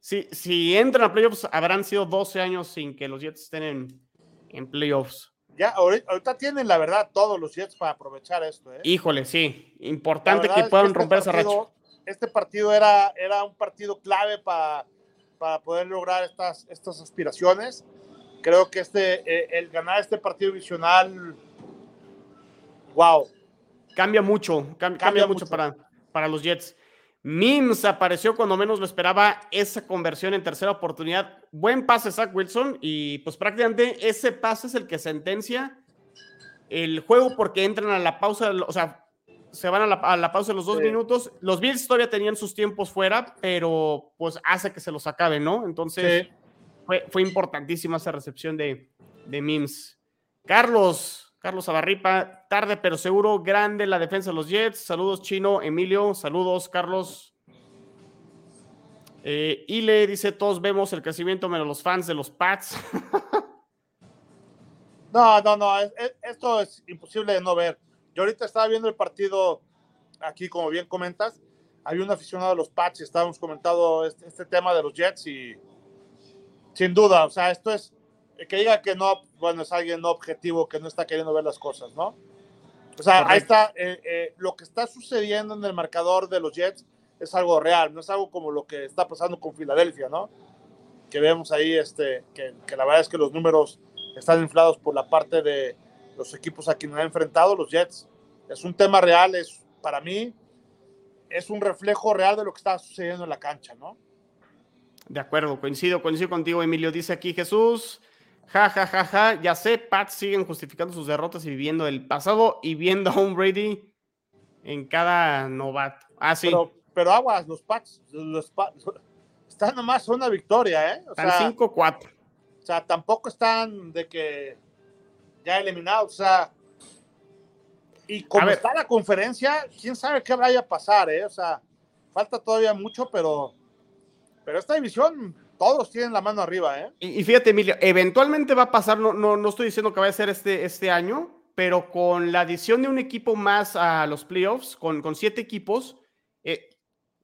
Si, 0.00 0.22
si 0.32 0.76
entran 0.76 1.04
a 1.10 1.12
playoffs, 1.12 1.46
habrán 1.52 1.84
sido 1.84 2.06
12 2.06 2.40
años 2.40 2.68
sin 2.68 2.96
que 2.96 3.06
los 3.06 3.20
Jets 3.20 3.42
estén 3.42 3.62
en, 3.62 4.00
en 4.48 4.66
playoffs. 4.70 5.32
Ya, 5.56 5.68
ahorita, 5.70 6.38
tienen 6.38 6.66
la 6.66 6.78
verdad 6.78 7.10
todos 7.12 7.38
los 7.38 7.54
Jets 7.54 7.76
para 7.76 7.92
aprovechar 7.92 8.42
esto, 8.42 8.72
¿eh? 8.72 8.80
Híjole, 8.82 9.24
sí. 9.26 9.76
Importante 9.80 10.48
que 10.48 10.60
es 10.60 10.68
puedan 10.68 10.86
este 10.86 10.98
romper 10.98 11.18
esa 11.18 11.32
racha. 11.32 11.44
partido- 11.44 11.72
Este 12.06 12.26
partido 12.28 12.72
era, 12.72 13.12
era 13.16 13.44
un 13.44 13.54
partido 13.54 14.00
clave 14.00 14.38
para, 14.38 14.86
para 15.38 15.60
poder 15.60 15.86
lograr 15.86 16.24
estas, 16.24 16.66
estas 16.70 17.00
aspiraciones. 17.02 17.84
Creo 18.42 18.70
que 18.70 18.80
este, 18.80 19.20
eh, 19.26 19.48
el 19.52 19.68
ganar 19.68 20.00
este 20.00 20.16
partido 20.18 20.52
divisional, 20.52 21.34
wow. 22.94 23.26
Cambia 23.94 24.22
mucho, 24.22 24.62
cam- 24.78 24.96
cambia, 24.96 25.26
mucho, 25.26 25.40
mucho. 25.44 25.46
Para, 25.50 25.76
para 26.12 26.28
los 26.28 26.42
Jets. 26.42 26.76
Mims 27.22 27.84
apareció 27.84 28.34
cuando 28.34 28.56
menos 28.56 28.78
lo 28.78 28.86
esperaba 28.86 29.40
esa 29.50 29.86
conversión 29.86 30.32
en 30.32 30.42
tercera 30.42 30.70
oportunidad. 30.70 31.38
Buen 31.52 31.84
pase 31.84 32.10
Zach 32.10 32.30
Wilson 32.34 32.78
y 32.80 33.18
pues 33.18 33.36
prácticamente 33.36 34.08
ese 34.08 34.32
pase 34.32 34.68
es 34.68 34.74
el 34.74 34.86
que 34.86 34.98
sentencia 34.98 35.78
el 36.70 37.00
juego 37.00 37.36
porque 37.36 37.64
entran 37.64 37.90
a 37.90 37.98
la 37.98 38.18
pausa, 38.20 38.52
o 38.66 38.72
sea, 38.72 39.04
se 39.50 39.68
van 39.68 39.82
a 39.82 39.86
la, 39.86 39.96
a 39.96 40.16
la 40.16 40.32
pausa 40.32 40.52
de 40.52 40.56
los 40.56 40.64
dos 40.64 40.78
Sí. 40.78 40.84
minutos. 40.84 41.30
Los 41.40 41.60
Bills 41.60 41.86
todavía 41.86 42.08
tenían 42.08 42.36
sus 42.36 42.54
tiempos 42.54 42.88
fuera, 42.90 43.34
pero 43.42 44.12
pues 44.16 44.38
hace 44.44 44.72
que 44.72 44.80
se 44.80 44.92
los 44.92 45.06
acabe, 45.06 45.40
¿no? 45.40 45.66
Entonces 45.66 46.22
Sí. 46.28 46.32
Fue, 47.10 47.22
importantísima 47.22 47.98
esa 47.98 48.12
recepción 48.12 48.56
de, 48.56 48.90
de 49.26 49.42
Mims. 49.42 49.98
Carlos, 50.46 51.34
Carlos 51.38 51.68
Abarripa, 51.68 52.46
tarde 52.48 52.76
pero 52.76 52.96
seguro, 52.98 53.42
grande 53.42 53.86
la 53.86 53.98
defensa 53.98 54.30
de 54.30 54.36
los 54.36 54.48
Jets. 54.48 54.78
Saludos, 54.80 55.22
Chino, 55.22 55.62
Emilio, 55.62 56.14
saludos, 56.14 56.68
Carlos. 56.68 57.34
Eh, 59.22 59.64
Ile 59.68 60.06
dice: 60.06 60.32
Todos 60.32 60.60
vemos 60.60 60.92
el 60.92 61.02
crecimiento 61.02 61.48
menos 61.48 61.66
los 61.66 61.82
fans 61.82 62.06
de 62.06 62.14
los 62.14 62.30
Pats. 62.30 62.76
No, 65.12 65.40
no, 65.40 65.56
no, 65.56 65.78
es- 65.80 65.92
es- 65.98 66.14
esto 66.22 66.60
es 66.60 66.84
imposible 66.86 67.32
de 67.32 67.40
no 67.40 67.54
ver. 67.56 67.78
Yo 68.14 68.22
ahorita 68.22 68.44
estaba 68.44 68.68
viendo 68.68 68.88
el 68.88 68.94
partido 68.94 69.60
aquí, 70.20 70.48
como 70.48 70.68
bien 70.70 70.86
comentas, 70.86 71.42
había 71.82 72.04
un 72.04 72.10
aficionado 72.12 72.50
de 72.50 72.56
los 72.56 72.68
Pats 72.70 73.00
y 73.00 73.02
estábamos 73.02 73.36
comentando 73.38 74.04
este, 74.06 74.26
este 74.28 74.44
tema 74.44 74.72
de 74.72 74.82
los 74.84 74.92
Jets 74.94 75.26
y 75.26 75.54
sin 76.72 76.94
duda, 76.94 77.24
o 77.24 77.30
sea, 77.30 77.50
esto 77.50 77.72
es, 77.72 77.92
que 78.48 78.56
diga 78.56 78.80
que 78.82 78.94
no, 78.94 79.22
bueno, 79.38 79.62
es 79.62 79.72
alguien 79.72 80.00
no 80.00 80.10
objetivo, 80.10 80.68
que 80.68 80.80
no 80.80 80.88
está 80.88 81.06
queriendo 81.06 81.32
ver 81.32 81.44
las 81.44 81.58
cosas, 81.58 81.94
¿no? 81.94 82.14
O 82.98 83.02
sea, 83.02 83.28
ahí 83.28 83.38
está, 83.38 83.72
eh, 83.76 84.00
eh, 84.04 84.34
lo 84.38 84.56
que 84.56 84.64
está 84.64 84.86
sucediendo 84.86 85.54
en 85.54 85.64
el 85.64 85.72
marcador 85.72 86.28
de 86.28 86.40
los 86.40 86.52
Jets 86.52 86.84
es 87.18 87.34
algo 87.34 87.60
real, 87.60 87.92
no 87.94 88.00
es 88.00 88.10
algo 88.10 88.30
como 88.30 88.50
lo 88.50 88.66
que 88.66 88.84
está 88.84 89.06
pasando 89.08 89.38
con 89.38 89.54
Filadelfia, 89.54 90.08
¿no? 90.08 90.30
Que 91.10 91.20
vemos 91.20 91.52
ahí, 91.52 91.72
este, 91.74 92.24
que, 92.34 92.54
que 92.66 92.76
la 92.76 92.84
verdad 92.84 93.00
es 93.00 93.08
que 93.08 93.18
los 93.18 93.32
números 93.32 93.78
están 94.16 94.42
inflados 94.42 94.78
por 94.78 94.94
la 94.94 95.08
parte 95.08 95.42
de 95.42 95.76
los 96.16 96.34
equipos 96.34 96.68
a 96.68 96.74
quienes 96.74 96.98
han 96.98 97.06
enfrentado 97.06 97.56
los 97.56 97.70
Jets. 97.70 98.08
Es 98.48 98.64
un 98.64 98.74
tema 98.74 99.00
real, 99.00 99.34
es 99.34 99.62
para 99.80 100.00
mí 100.00 100.34
es 101.30 101.48
un 101.48 101.60
reflejo 101.60 102.12
real 102.12 102.36
de 102.36 102.44
lo 102.44 102.52
que 102.52 102.58
está 102.58 102.78
sucediendo 102.78 103.24
en 103.24 103.30
la 103.30 103.38
cancha, 103.38 103.74
¿no? 103.74 103.96
De 105.10 105.18
acuerdo, 105.18 105.60
coincido, 105.60 106.00
coincido 106.02 106.30
contigo, 106.30 106.62
Emilio. 106.62 106.92
Dice 106.92 107.12
aquí 107.12 107.34
Jesús, 107.34 108.00
ja, 108.46 108.70
ja, 108.70 108.86
ja, 108.86 109.04
ja, 109.04 109.42
ya 109.42 109.56
sé, 109.56 109.76
Pats 109.76 110.14
siguen 110.14 110.44
justificando 110.44 110.94
sus 110.94 111.08
derrotas 111.08 111.44
y 111.44 111.50
viviendo 111.50 111.88
el 111.88 112.06
pasado 112.06 112.60
y 112.62 112.76
viendo 112.76 113.10
a 113.10 113.18
un 113.18 113.34
Brady 113.34 113.92
en 114.62 114.86
cada 114.86 115.48
novato. 115.48 116.06
Ah, 116.20 116.36
sí. 116.36 116.46
Pero, 116.46 116.72
pero 116.94 117.10
aguas, 117.10 117.48
los 117.48 117.60
Pats, 117.60 118.00
los 118.12 118.52
Pats 118.52 118.84
están 119.48 119.74
nomás 119.74 120.06
una 120.06 120.28
victoria, 120.28 120.94
¿eh? 120.94 121.02
O 121.08 121.10
Están 121.10 121.28
sea, 121.28 121.50
5-4. 121.50 122.06
o 122.62 122.64
sea, 122.64 122.86
tampoco 122.86 123.30
están 123.30 123.92
de 123.92 124.06
que 124.06 124.56
ya 125.44 125.58
eliminados, 125.58 126.14
o 126.14 126.16
sea, 126.18 126.52
y 128.06 128.22
como 128.22 128.48
está 128.48 128.72
la 128.74 128.86
conferencia, 128.86 129.66
quién 129.80 129.96
sabe 129.96 130.22
qué 130.22 130.36
vaya 130.36 130.60
a 130.60 130.68
pasar, 130.68 131.10
¿eh? 131.10 131.24
O 131.24 131.30
sea, 131.30 131.60
falta 132.14 132.38
todavía 132.38 132.74
mucho, 132.74 133.10
pero, 133.10 133.56
pero 134.44 134.58
esta 134.58 134.74
división, 134.74 135.34
todos 135.58 135.90
tienen 135.90 136.12
la 136.12 136.20
mano 136.20 136.42
arriba, 136.42 136.80
¿eh? 136.80 136.92
Y, 137.00 137.20
y 137.20 137.24
fíjate, 137.24 137.50
Emilio, 137.50 137.76
eventualmente 137.80 138.54
va 138.54 138.64
a 138.64 138.70
pasar, 138.70 138.98
no, 138.98 139.12
no, 139.12 139.36
no 139.36 139.48
estoy 139.48 139.66
diciendo 139.66 139.92
que 139.92 140.00
vaya 140.00 140.10
a 140.10 140.14
ser 140.14 140.28
este, 140.28 140.64
este 140.64 140.90
año, 140.90 141.42
pero 141.54 141.90
con 141.90 142.32
la 142.32 142.40
adición 142.40 142.82
de 142.82 142.88
un 142.88 142.98
equipo 142.98 143.36
más 143.36 143.76
a 143.76 144.06
los 144.06 144.24
playoffs, 144.24 144.76
con, 144.76 145.02
con 145.02 145.14
siete 145.14 145.40
equipos, 145.40 145.96
eh, 146.42 146.70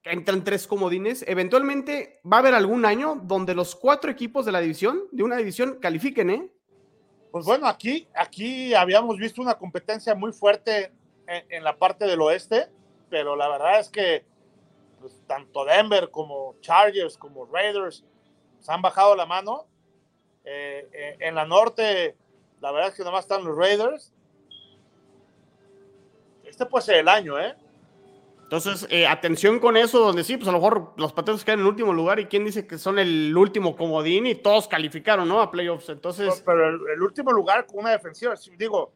entran 0.05 0.45
tres 0.45 0.67
comodines, 0.67 1.25
eventualmente 1.27 2.21
va 2.31 2.37
a 2.37 2.41
haber 2.41 2.55
algún 2.55 2.85
año 2.85 3.21
donde 3.25 3.55
los 3.55 3.75
cuatro 3.75 4.11
equipos 4.11 4.45
de 4.45 4.53
la 4.53 4.61
división, 4.61 5.05
de 5.11 5.23
una 5.23 5.37
división, 5.37 5.79
califiquen, 5.81 6.31
¿eh? 6.31 6.51
Pues 7.33 7.45
bueno, 7.45 7.67
aquí, 7.67 8.09
aquí 8.14 8.75
habíamos 8.75 9.17
visto 9.19 9.43
una 9.43 9.55
competencia 9.55 10.14
muy 10.14 10.33
fuerte 10.33 10.93
en, 11.27 11.45
en 11.49 11.64
la 11.64 11.77
parte 11.77 12.05
del 12.05 12.21
oeste, 12.21 12.69
pero 13.09 13.37
la 13.37 13.49
verdad 13.49 13.81
es 13.81 13.89
que 13.89 14.25
pues, 15.01 15.22
tanto 15.26 15.64
Denver 15.64 16.11
como 16.11 16.57
Chargers 16.61 17.16
como 17.16 17.47
Raiders 17.47 18.05
se 18.61 18.72
han 18.72 18.82
bajado 18.82 19.14
la 19.14 19.26
mano. 19.26 19.66
Eh, 20.44 20.88
eh, 20.92 21.16
en 21.20 21.34
la 21.34 21.44
norte, 21.44 22.16
la 22.61 22.70
verdad 22.70 22.90
es 22.90 22.94
que 22.94 23.05
nomás 23.05 23.24
están 23.24 23.44
los 23.44 23.57
Raiders. 23.57 24.12
Este 26.44 26.66
puede 26.66 26.84
ser 26.84 26.97
el 26.97 27.09
año, 27.09 27.38
¿eh? 27.38 27.55
Entonces, 28.44 28.86
eh, 28.90 29.09
atención 29.09 29.59
con 29.59 29.76
eso, 29.76 29.99
donde 29.99 30.22
sí, 30.22 30.36
pues 30.36 30.49
a 30.49 30.53
lo 30.53 30.59
mejor 30.59 30.92
los 30.97 31.12
patriotas 31.12 31.44
quedan 31.44 31.61
en 31.61 31.66
último 31.66 31.92
lugar 31.92 32.20
y 32.20 32.26
quién 32.26 32.44
dice 32.44 32.64
que 32.64 32.78
son 32.78 33.01
el 33.01 33.36
último 33.36 33.76
comodín 33.76 34.24
y 34.26 34.36
todos 34.36 34.68
calificaron, 34.68 35.28
¿no? 35.28 35.40
A 35.40 35.51
playoffs. 35.51 35.88
Entonces, 35.88 36.44
Pero 36.47 36.68
el, 36.68 36.80
el 36.94 37.03
último 37.03 37.32
lugar 37.32 37.66
con 37.66 37.80
una 37.80 37.90
defensiva, 37.90 38.34
digo, 38.57 38.92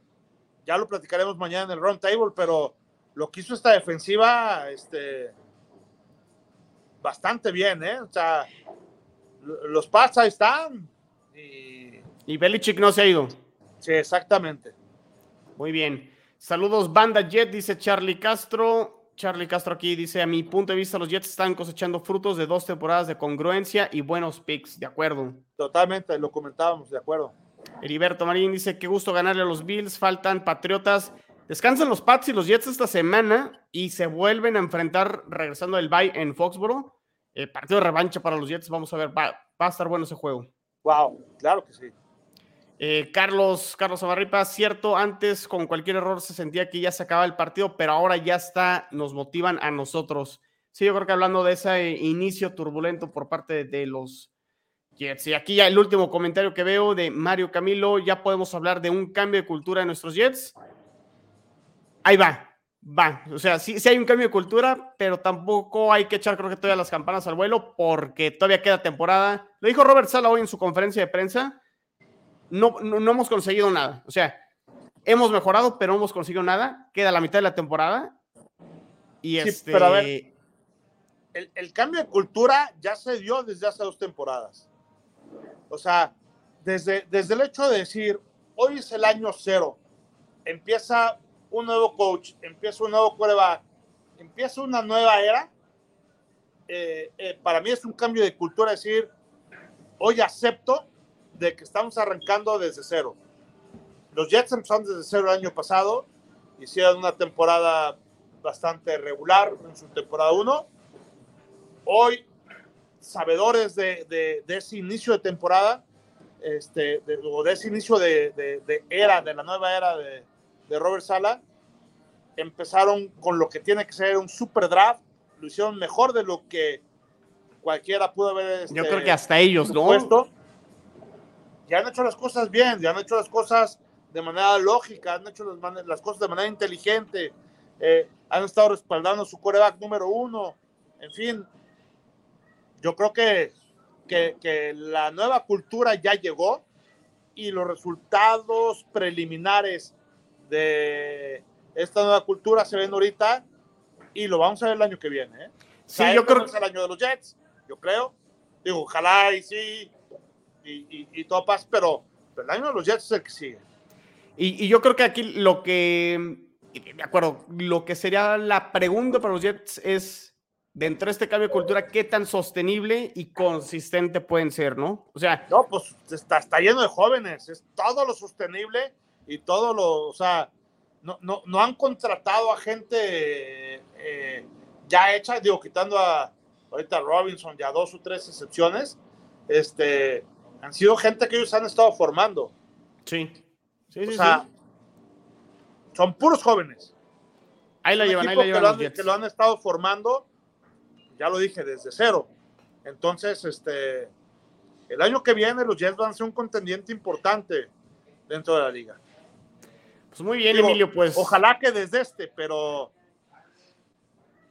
ya 0.65 0.79
lo 0.79 0.87
platicaremos 0.87 1.37
mañana 1.37 1.65
en 1.65 1.79
el 1.79 1.81
round 1.81 1.99
table, 1.99 2.33
pero 2.35 2.77
lo 3.15 3.29
que 3.29 3.41
hizo 3.41 3.55
esta 3.55 3.73
defensiva, 3.73 4.71
este, 4.71 5.33
bastante 7.03 7.51
bien, 7.53 7.83
¿eh? 7.83 8.01
O 8.01 8.13
sea, 8.13 8.47
lo- 9.43 9.67
los 9.69 9.87
Pats 9.87 10.19
ahí 10.19 10.29
están. 10.29 10.89
Y, 11.35 12.01
y 12.27 12.37
Belichick 12.37 12.79
no 12.79 12.93
se 12.93 13.03
ha 13.03 13.07
ido. 13.07 13.29
sí, 13.79 13.93
exactamente. 13.93 14.73
Muy 15.57 15.73
bien. 15.73 16.11
Saludos, 16.39 16.91
Banda 16.93 17.21
Jet, 17.29 17.51
dice 17.51 17.77
Charlie 17.77 18.19
Castro. 18.19 18.97
Charlie 19.15 19.47
Castro 19.47 19.75
aquí 19.75 19.95
dice, 19.95 20.23
a 20.23 20.27
mi 20.27 20.43
punto 20.43 20.73
de 20.73 20.79
vista, 20.79 20.99
los 20.99 21.09
Jets 21.11 21.29
están 21.29 21.55
cosechando 21.55 22.01
frutos 22.01 22.39
de 22.39 22.47
dos 22.47 22.65
temporadas 22.65 23.07
de 23.07 23.19
congruencia 23.19 23.91
y 23.93 24.01
buenos 24.01 24.41
picks. 24.41 24.81
De 24.81 24.87
acuerdo. 24.87 25.35
Totalmente, 25.57 26.19
lo 26.19 26.31
comentábamos, 26.31 26.89
de 26.89 26.97
acuerdo. 26.97 27.35
Heriberto 27.83 28.25
Marín 28.25 28.51
dice, 28.53 28.79
qué 28.79 28.87
gusto 28.87 29.13
ganarle 29.13 29.43
a 29.43 29.45
los 29.45 29.67
Bills. 29.67 29.99
Faltan 29.99 30.43
Patriotas. 30.43 31.13
Descansan 31.51 31.89
los 31.89 32.01
Pats 32.01 32.29
y 32.29 32.33
los 32.33 32.47
Jets 32.47 32.69
esta 32.69 32.87
semana 32.87 33.67
y 33.73 33.91
se 33.91 34.07
vuelven 34.07 34.55
a 34.55 34.61
enfrentar 34.61 35.25
regresando 35.27 35.79
del 35.79 35.89
bye 35.89 36.13
en 36.15 36.37
Foxboro. 36.37 37.03
Eh, 37.35 37.49
partido 37.49 37.81
de 37.81 37.87
revancha 37.87 38.21
para 38.21 38.37
los 38.37 38.49
Jets. 38.49 38.69
Vamos 38.69 38.93
a 38.93 38.97
ver, 38.97 39.09
va, 39.09 39.33
va 39.61 39.67
a 39.67 39.69
estar 39.69 39.89
bueno 39.89 40.05
ese 40.05 40.15
juego. 40.15 40.47
Wow, 40.85 41.27
claro 41.41 41.65
que 41.65 41.73
sí. 41.73 41.87
Eh, 42.79 43.11
Carlos, 43.13 43.75
Carlos 43.77 44.01
Amarripa, 44.05 44.45
cierto, 44.45 44.97
antes 44.97 45.49
con 45.49 45.67
cualquier 45.67 45.97
error 45.97 46.21
se 46.21 46.35
sentía 46.35 46.71
que 46.71 46.79
ya 46.79 46.93
se 46.93 47.03
acababa 47.03 47.27
el 47.27 47.35
partido, 47.35 47.77
pero 47.77 47.95
ahora 47.95 48.17
ya 48.17 48.37
está, 48.37 48.87
nos 48.93 49.13
motivan 49.13 49.59
a 49.61 49.73
nosotros. 49.73 50.41
Sí, 50.71 50.85
yo 50.85 50.95
creo 50.95 51.05
que 51.05 51.15
hablando 51.15 51.43
de 51.43 51.55
ese 51.55 51.91
inicio 51.97 52.55
turbulento 52.55 53.11
por 53.11 53.29
parte 53.29 53.55
de, 53.55 53.65
de 53.65 53.87
los 53.87 54.31
Jets. 54.93 55.27
Y 55.27 55.35
aquí 55.35 55.57
ya 55.57 55.67
el 55.67 55.77
último 55.77 56.11
comentario 56.11 56.55
que 56.55 56.63
veo 56.63 56.95
de 56.95 57.11
Mario 57.11 57.51
Camilo, 57.51 57.99
ya 57.99 58.23
podemos 58.23 58.55
hablar 58.55 58.81
de 58.81 58.91
un 58.91 59.13
cambio 59.13 59.41
de 59.41 59.49
cultura 59.49 59.81
en 59.81 59.89
nuestros 59.89 60.15
Jets. 60.15 60.55
Ahí 62.05 62.17
va, 62.17 62.49
va. 62.83 63.23
O 63.33 63.39
sea, 63.39 63.59
sí, 63.59 63.79
sí 63.79 63.89
hay 63.89 63.99
un 63.99 64.05
cambio 64.05 64.29
de 64.29 64.33
cultura, 64.33 64.95
pero 64.99 65.21
tampoco 65.21 65.93
hay 65.93 66.07
que 66.07 66.17
echar, 66.17 66.37
creo 66.37 66.49
que 66.49 66.57
todavía 66.57 66.77
las 66.77 66.91
campanas 66.91 67.27
al 67.27 67.35
vuelo, 67.35 67.75
porque 67.77 68.31
todavía 68.31 68.63
queda 68.63 68.83
temporada. 68.83 69.49
Lo 69.61 69.69
dijo 69.69 69.85
Robert 69.85 70.09
Sala 70.09 70.29
hoy 70.29 70.41
en 70.41 70.49
su 70.49 70.59
conferencia 70.59 71.03
de 71.03 71.09
prensa 71.09 71.61
no, 72.51 72.77
no, 72.81 73.01
no 73.01 73.11
hemos 73.13 73.29
conseguido 73.29 73.71
nada. 73.71 74.03
O 74.07 74.11
sea, 74.11 74.39
hemos 75.05 75.31
mejorado, 75.31 75.79
pero 75.79 75.93
no 75.93 75.99
hemos 75.99 76.13
conseguido 76.13 76.43
nada. 76.43 76.91
Queda 76.93 77.13
la 77.13 77.21
mitad 77.21 77.39
de 77.39 77.43
la 77.43 77.55
temporada. 77.55 78.17
Y 79.23 79.41
Sí, 79.41 79.49
este. 79.49 79.73
pero 79.73 79.87
a 79.87 79.91
ver. 79.91 80.35
El, 81.33 81.53
el 81.55 81.73
cambio 81.73 82.01
de 82.01 82.09
cultura 82.09 82.75
ya 82.81 82.97
se 82.97 83.19
dio 83.21 83.45
desde 83.45 83.69
hace 83.69 83.85
dos 83.85 83.99
temporadas. 83.99 84.69
O 85.69 85.79
sea, 85.79 86.13
desde, 86.65 87.07
desde 87.09 87.35
el 87.35 87.43
hecho 87.43 87.69
de 87.69 87.79
decir, 87.79 88.21
hoy 88.57 88.79
es 88.79 88.91
el 88.91 89.05
año 89.05 89.33
cero, 89.33 89.79
empieza 90.45 91.19
un 91.51 91.67
nuevo 91.67 91.97
coach, 91.97 92.35
empieza 92.43 92.85
un 92.85 92.91
nuevo 92.93 93.17
quarterback, 93.17 93.63
empieza 94.19 94.63
una 94.63 94.83
nueva 94.83 95.21
era, 95.21 95.51
eh, 96.69 97.11
eh, 97.19 97.39
para 97.43 97.61
mí 97.61 97.71
es 97.71 97.85
un 97.85 97.93
cambio 97.93 98.23
de 98.23 98.37
cultura 98.37 98.71
decir, 98.73 99.09
hoy 99.99 100.21
acepto 100.21 100.87
de 101.35 101.57
que 101.57 101.65
estamos 101.65 101.99
arrancando 101.99 102.59
desde 102.59 102.83
cero. 102.83 103.17
Los 104.15 104.29
Jets 104.29 104.53
empezaron 104.53 104.85
desde 104.85 105.03
cero 105.03 105.33
el 105.33 105.39
año 105.39 105.53
pasado, 105.55 106.07
hicieron 106.61 106.99
una 106.99 107.17
temporada 107.17 107.97
bastante 108.43 108.97
regular 108.99 109.53
en 109.69 109.77
su 109.77 109.87
temporada 109.89 110.33
1. 110.33 110.67
Hoy, 111.85 112.25
sabedores 113.01 113.75
de, 113.75 114.07
de- 114.47 114.57
ese 114.57 114.77
inicio 114.77 115.13
de 115.15 115.19
temporada, 115.21 115.85
este, 116.43 117.01
de, 117.07 117.19
o 117.25 117.43
de 117.43 117.53
ese 117.53 117.69
inicio 117.69 117.99
de- 117.99 118.31
de 118.67 118.85
era, 118.91 119.21
de 119.23 119.35
la 119.35 119.43
nueva 119.43 119.77
era 119.77 119.97
de, 119.97 120.25
de 120.71 120.79
Robert 120.79 121.03
Sala, 121.03 121.43
empezaron 122.37 123.09
con 123.21 123.39
lo 123.39 123.49
que 123.49 123.59
tiene 123.59 123.85
que 123.87 123.93
ser 123.93 124.17
un 124.17 124.29
super 124.29 124.69
draft, 124.69 125.03
lo 125.41 125.49
hicieron 125.49 125.77
mejor 125.77 126.13
de 126.13 126.23
lo 126.23 126.47
que 126.49 126.81
cualquiera 127.61 128.15
pudo 128.15 128.31
haber. 128.31 128.69
Yo 128.69 128.83
este, 128.83 128.89
creo 128.89 129.05
que 129.05 129.11
hasta 129.11 129.39
ellos, 129.39 129.69
¿no? 129.71 129.83
supuesto. 129.83 130.29
Ya 131.69 131.79
han 131.79 131.89
hecho 131.89 132.05
las 132.05 132.17
cosas 132.17 132.51
bien, 132.51 132.81
ya 132.81 132.91
han 132.91 132.99
hecho 132.99 133.17
las 133.17 133.29
cosas 133.29 133.79
de 134.13 134.23
manera 134.23 134.59
lógica, 134.59 135.15
han 135.15 135.27
hecho 135.27 135.45
las, 135.45 135.87
las 135.87 136.01
cosas 136.01 136.21
de 136.21 136.29
manera 136.29 136.49
inteligente, 136.49 137.33
eh, 137.81 138.09
han 138.29 138.45
estado 138.45 138.71
respaldando 138.71 139.25
su 139.25 139.41
coreback 139.41 139.79
número 139.81 140.09
uno, 140.09 140.55
en 141.01 141.13
fin. 141.13 141.47
Yo 142.81 142.95
creo 142.95 143.13
que, 143.13 143.53
que, 144.07 144.37
que 144.41 144.73
la 144.75 145.11
nueva 145.11 145.45
cultura 145.45 145.97
ya 145.97 146.15
llegó 146.15 146.63
y 147.35 147.51
los 147.51 147.67
resultados 147.67 148.87
preliminares 148.93 149.95
de 150.51 151.43
esta 151.75 152.03
nueva 152.03 152.25
cultura 152.25 152.65
se 152.65 152.77
ven 152.77 152.93
ahorita 152.93 153.45
y 154.13 154.27
lo 154.27 154.39
vamos 154.39 154.63
a 154.63 154.67
ver 154.67 154.77
el 154.77 154.83
año 154.83 154.99
que 154.99 155.09
viene. 155.09 155.45
¿eh? 155.45 155.51
Sí, 155.87 156.05
yo 156.15 156.27
creo 156.27 156.41
que 156.41 156.51
es 156.51 156.55
el 156.55 156.65
año 156.65 156.83
de 156.83 156.89
los 156.89 156.99
Jets, 156.99 157.37
yo 157.69 157.77
creo. 157.77 158.13
Digo, 158.63 158.83
ojalá 158.83 159.33
y 159.33 159.43
sí, 159.43 159.91
y, 160.65 160.71
y, 160.71 161.09
y 161.13 161.25
todo 161.25 161.45
pasa, 161.47 161.67
pero, 161.71 162.05
pero 162.35 162.47
el 162.47 162.51
año 162.51 162.67
de 162.67 162.75
los 162.75 162.85
Jets 162.85 163.05
es 163.05 163.13
el 163.13 163.23
que 163.23 163.31
sigue. 163.31 163.59
Y, 164.37 164.65
y 164.65 164.69
yo 164.69 164.83
creo 164.83 164.97
que 164.97 165.05
aquí 165.05 165.23
lo 165.23 165.63
que. 165.63 166.37
De 166.73 167.03
acuerdo, 167.03 167.47
lo 167.59 167.85
que 167.85 167.97
sería 167.97 168.37
la 168.37 168.71
pregunta 168.71 169.19
para 169.19 169.35
los 169.35 169.43
Jets 169.43 169.79
es: 169.79 170.37
dentro 170.73 171.07
de 171.07 171.13
este 171.13 171.29
cambio 171.29 171.49
de 171.49 171.53
cultura, 171.53 171.87
¿qué 171.87 172.05
tan 172.05 172.27
sostenible 172.27 173.13
y 173.15 173.33
consistente 173.33 174.21
pueden 174.21 174.51
ser, 174.51 174.77
no? 174.77 175.11
O 175.13 175.19
sea, 175.19 175.47
No, 175.51 175.67
pues 175.69 175.97
está, 176.13 176.39
está 176.39 176.61
lleno 176.61 176.81
de 176.83 176.89
jóvenes, 176.89 177.49
es 177.49 177.65
todo 177.75 178.05
lo 178.05 178.15
sostenible 178.15 178.95
y 179.27 179.39
todo 179.39 179.73
lo, 179.75 180.09
o 180.09 180.13
sea, 180.13 180.51
no, 181.03 181.19
no, 181.21 181.43
no 181.47 181.61
han 181.61 181.75
contratado 181.75 182.53
a 182.53 182.57
gente 182.57 183.83
eh, 183.97 184.47
ya 184.89 185.15
hecha, 185.15 185.41
digo, 185.41 185.61
quitando 185.61 185.99
a 185.99 186.33
ahorita 186.71 186.99
a 186.99 187.01
Robinson, 187.01 187.57
ya 187.59 187.73
dos 187.73 187.95
o 187.95 188.01
tres 188.01 188.29
excepciones, 188.29 188.97
este, 189.49 190.25
han 190.63 190.73
sido 190.73 190.97
gente 190.97 191.29
que 191.29 191.37
ellos 191.37 191.53
han 191.55 191.67
estado 191.67 191.93
formando. 191.93 192.53
sí. 193.05 193.31
Sí, 193.93 193.99
O 193.99 194.05
sí, 194.05 194.17
sea, 194.17 194.45
sí. 194.47 194.53
son 195.95 196.15
puros 196.15 196.41
jóvenes. 196.45 196.95
Ahí 197.83 197.97
la 197.97 198.07
llevan, 198.07 198.29
ahí 198.29 198.37
la 198.37 198.43
que 198.43 198.47
llevan 198.47 198.63
lo, 198.63 198.69
han, 198.69 198.79
Jets. 198.79 198.97
que 198.97 199.03
lo 199.03 199.13
han 199.13 199.25
estado 199.25 199.59
formando, 199.59 200.27
ya 201.19 201.29
lo 201.29 201.39
dije, 201.39 201.65
desde 201.65 201.91
cero. 201.91 202.29
Entonces, 202.85 203.45
este, 203.45 204.09
el 204.89 205.03
año 205.03 205.25
que 205.25 205.35
viene 205.35 205.65
los 205.65 205.77
Jets 205.77 205.97
van 205.97 206.11
a 206.11 206.13
ser 206.13 206.25
un 206.25 206.31
contendiente 206.31 206.93
importante 206.93 207.69
dentro 208.29 208.55
de 208.55 208.63
la 208.63 208.71
liga. 208.71 209.01
Pues 210.11 210.21
muy 210.23 210.39
bien, 210.39 210.57
Digo, 210.57 210.69
Emilio, 210.69 210.93
pues. 210.93 211.17
Ojalá 211.17 211.59
que 211.59 211.73
desde 211.73 212.01
este, 212.01 212.29
pero 212.29 212.93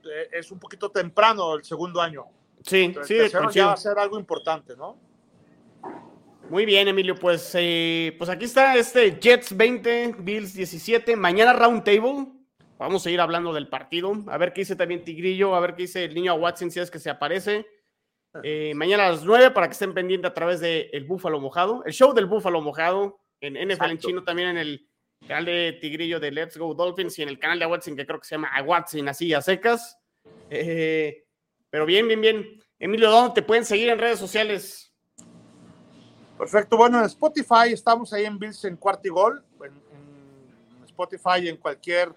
eh, 0.06 0.30
es 0.32 0.52
un 0.52 0.60
poquito 0.60 0.90
temprano 0.90 1.56
el 1.56 1.64
segundo 1.64 2.02
año. 2.02 2.26
Sí, 2.64 2.86
Entonces, 2.86 3.08
sí, 3.08 3.16
el 3.16 3.32
tercero 3.32 3.52
ya 3.52 3.66
va 3.68 3.74
a 3.74 3.78
ser 3.78 4.00
algo 4.00 4.20
importante, 4.20 4.76
¿no? 4.76 4.98
Muy 6.50 6.66
bien, 6.66 6.88
Emilio. 6.88 7.16
Pues, 7.16 7.52
eh, 7.54 8.16
pues 8.18 8.30
aquí 8.30 8.46
está 8.46 8.76
este 8.76 9.20
Jets 9.20 9.56
20, 9.56 10.16
Bills 10.20 10.54
17. 10.54 11.16
Mañana 11.16 11.54
round 11.54 11.84
table. 11.84 12.28
Vamos 12.78 13.06
a 13.06 13.12
ir 13.12 13.22
hablando 13.22 13.54
del 13.54 13.68
partido. 13.68 14.14
A 14.28 14.38
ver 14.38 14.54
qué 14.54 14.62
dice 14.62 14.76
también 14.76 15.04
Tigrillo. 15.04 15.56
A 15.56 15.60
ver 15.60 15.76
qué 15.76 15.84
dice 15.84 16.06
el 16.06 16.16
niño 16.16 16.34
Watson 16.36 16.72
si 16.72 16.80
es 16.80 16.90
que 16.90 17.00
se 17.00 17.10
aparece. 17.10 17.68
Eh, 18.44 18.74
mañana 18.76 19.08
a 19.08 19.12
las 19.12 19.24
9 19.24 19.52
para 19.52 19.68
que 19.68 19.74
estén 19.74 19.94
pendientes 19.94 20.30
a 20.30 20.34
través 20.34 20.60
de 20.60 20.90
El 20.94 21.04
Búfalo 21.04 21.40
Mojado. 21.40 21.84
El 21.86 21.94
show 21.94 22.14
del 22.14 22.26
Búfalo 22.26 22.62
Mojado 22.62 23.20
en 23.42 23.54
NFL 23.54 23.62
en 23.62 23.72
Exacto. 23.72 24.08
chino, 24.08 24.24
también 24.24 24.50
en 24.50 24.58
el 24.58 24.89
canal 25.28 25.46
de 25.46 25.78
Tigrillo 25.80 26.20
de 26.20 26.32
Let's 26.32 26.58
Go 26.58 26.74
Dolphins 26.74 27.18
y 27.20 27.24
en 27.24 27.30
el 27.30 27.40
canal 27.40 27.60
de 27.60 27.66
Watson 27.66 27.96
que 27.96 28.06
creo 28.06 28.20
que 28.20 28.28
se 28.28 28.36
llama 28.36 28.50
Watson, 28.64 29.08
así 29.08 29.34
a 29.34 29.42
secas. 29.42 29.98
Eh, 30.50 31.26
pero 31.70 31.86
bien, 31.86 32.08
bien, 32.08 32.22
bien. 32.22 32.64
Emilio, 32.80 33.12
¿dónde 33.12 33.34
te 33.34 33.42
pueden 33.42 33.66
seguir 33.66 33.90
en 33.90 34.00
redes 34.00 34.20
sociales? 34.20 34.94
Perfecto. 36.38 36.78
Bueno, 36.78 37.00
en 37.00 37.06
Spotify 37.06 37.74
estamos 37.74 38.14
ahí 38.14 38.26
en 38.26 38.40
Bills 38.40 38.64
en 38.66 38.78
cuarto 38.78 39.08
y 39.08 39.12
gol. 39.12 39.44
En, 39.62 39.74
en 39.74 40.86
Spotify 40.86 41.48
en 41.50 41.58
cualquier 41.58 42.14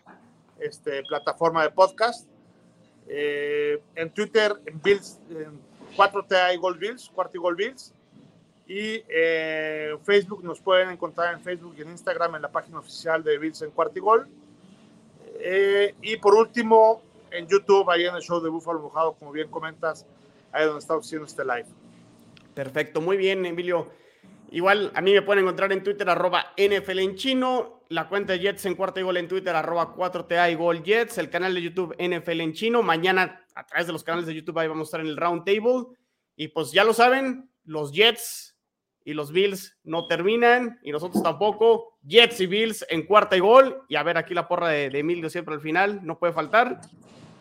este, 0.61 1.03
plataforma 1.03 1.65
de 1.65 1.71
podcast. 1.71 2.29
Eh, 3.09 3.83
en 3.95 4.11
Twitter, 4.11 4.55
en 4.67 4.81
Bills, 4.81 5.19
en 5.29 5.61
4TA 5.97 6.55
y 6.55 6.57
Gol 6.57 6.79
Bills, 6.79 7.11
cuarto 7.11 7.37
y 7.37 7.41
gol 7.41 7.57
Bills. 7.57 7.95
Y 8.73 9.05
eh, 9.07 9.99
Facebook 10.03 10.43
nos 10.43 10.59
pueden 10.59 10.89
encontrar 10.89 11.35
en 11.35 11.43
Facebook 11.43 11.75
y 11.77 11.83
en 11.83 11.91
Instagram 11.91 12.37
en 12.37 12.43
la 12.43 12.51
página 12.51 12.79
oficial 12.79 13.23
de 13.23 13.37
Bills 13.37 13.61
en 13.61 13.71
cuarto 13.71 13.99
y 13.99 14.01
gol. 14.01 14.27
Eh, 15.41 15.95
y 16.01 16.17
por 16.17 16.35
último, 16.35 17.03
en 17.31 17.47
YouTube, 17.47 17.91
ahí 17.91 18.07
en 18.07 18.15
el 18.15 18.23
show 18.23 18.41
de 18.41 18.49
Búfalo 18.49 18.81
Mojado, 18.81 19.13
como 19.13 19.31
bien 19.31 19.51
comentas, 19.51 20.07
ahí 20.53 20.65
donde 20.65 20.79
estamos 20.79 21.05
haciendo 21.05 21.27
este 21.27 21.45
live. 21.45 21.67
Perfecto, 22.55 23.03
muy 23.03 23.19
bien, 23.19 23.45
Emilio. 23.45 23.91
Igual 24.51 24.91
a 24.95 25.03
mí 25.03 25.13
me 25.13 25.21
pueden 25.21 25.45
encontrar 25.45 25.71
en 25.71 25.83
Twitter, 25.83 26.09
arroba 26.09 26.55
NFL 26.57 26.99
en 27.01 27.17
chino, 27.17 27.83
la 27.91 28.09
cuenta 28.09 28.33
de 28.33 28.39
Jets 28.39 28.65
en 28.65 28.75
cuarta 28.75 29.01
y 29.01 29.03
gol 29.03 29.19
en 29.19 29.29
Twitter, 29.29 29.55
arroba 29.55 29.95
4TA 29.95 30.51
y 30.51 30.55
gol 30.55 30.83
Jets, 30.83 31.19
el 31.19 31.29
canal 31.29 31.55
de 31.55 31.61
YouTube 31.61 31.95
NFL 31.99 32.41
en 32.41 32.55
chino. 32.55 32.83
Mañana, 32.83 33.45
a 33.55 33.67
través 33.67 33.87
de 33.87 33.93
los 33.93 34.03
canales 34.03 34.25
de 34.25 34.35
YouTube, 34.35 34.59
ahí 34.59 34.69
vamos 34.69 34.87
a 34.87 34.89
estar 34.89 35.01
en 35.01 35.09
el 35.09 35.19
round 35.19 35.45
table. 35.45 35.95
Y 36.37 36.49
pues 36.49 36.73
ya 36.73 36.85
lo 36.85 36.95
saben, 36.95 37.51
los 37.67 37.93
Jets 37.93 38.52
y 39.05 39.15
los 39.15 39.33
Bills 39.33 39.79
no 39.85 40.07
terminan, 40.07 40.79
y 40.83 40.93
nosotros 40.93 41.23
tampoco. 41.23 41.99
Jets 42.03 42.41
y 42.41 42.47
Bills 42.47 42.87
en 42.89 43.07
cuarta 43.07 43.37
y 43.37 43.41
gol. 43.41 43.83
Y 43.89 43.97
a 43.97 44.03
ver 44.03 44.17
aquí 44.17 44.35
la 44.35 44.49
porra 44.49 44.69
de, 44.69 44.91
de 44.91 44.99
Emilio 44.99 45.31
siempre 45.31 45.55
al 45.55 45.61
final, 45.61 46.01
no 46.03 46.19
puede 46.19 46.33
faltar. 46.33 46.81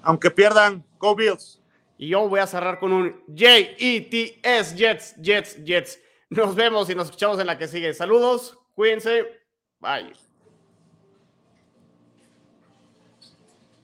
Aunque 0.03 0.31
pierdan, 0.31 0.85
Go 0.97 1.15
Bills. 1.15 1.61
Y 1.97 2.09
yo 2.09 2.27
voy 2.27 2.39
a 2.39 2.47
cerrar 2.47 2.79
con 2.79 2.93
un 2.93 3.23
J-E-T-S, 3.27 4.75
Jets, 4.75 5.15
Jets, 5.21 5.63
Jets. 5.63 5.99
Nos 6.29 6.55
vemos 6.55 6.89
y 6.89 6.95
nos 6.95 7.05
escuchamos 7.05 7.39
en 7.39 7.45
la 7.45 7.57
que 7.57 7.67
sigue. 7.67 7.93
Saludos, 7.93 8.57
cuídense, 8.73 9.27
bye. 9.79 10.30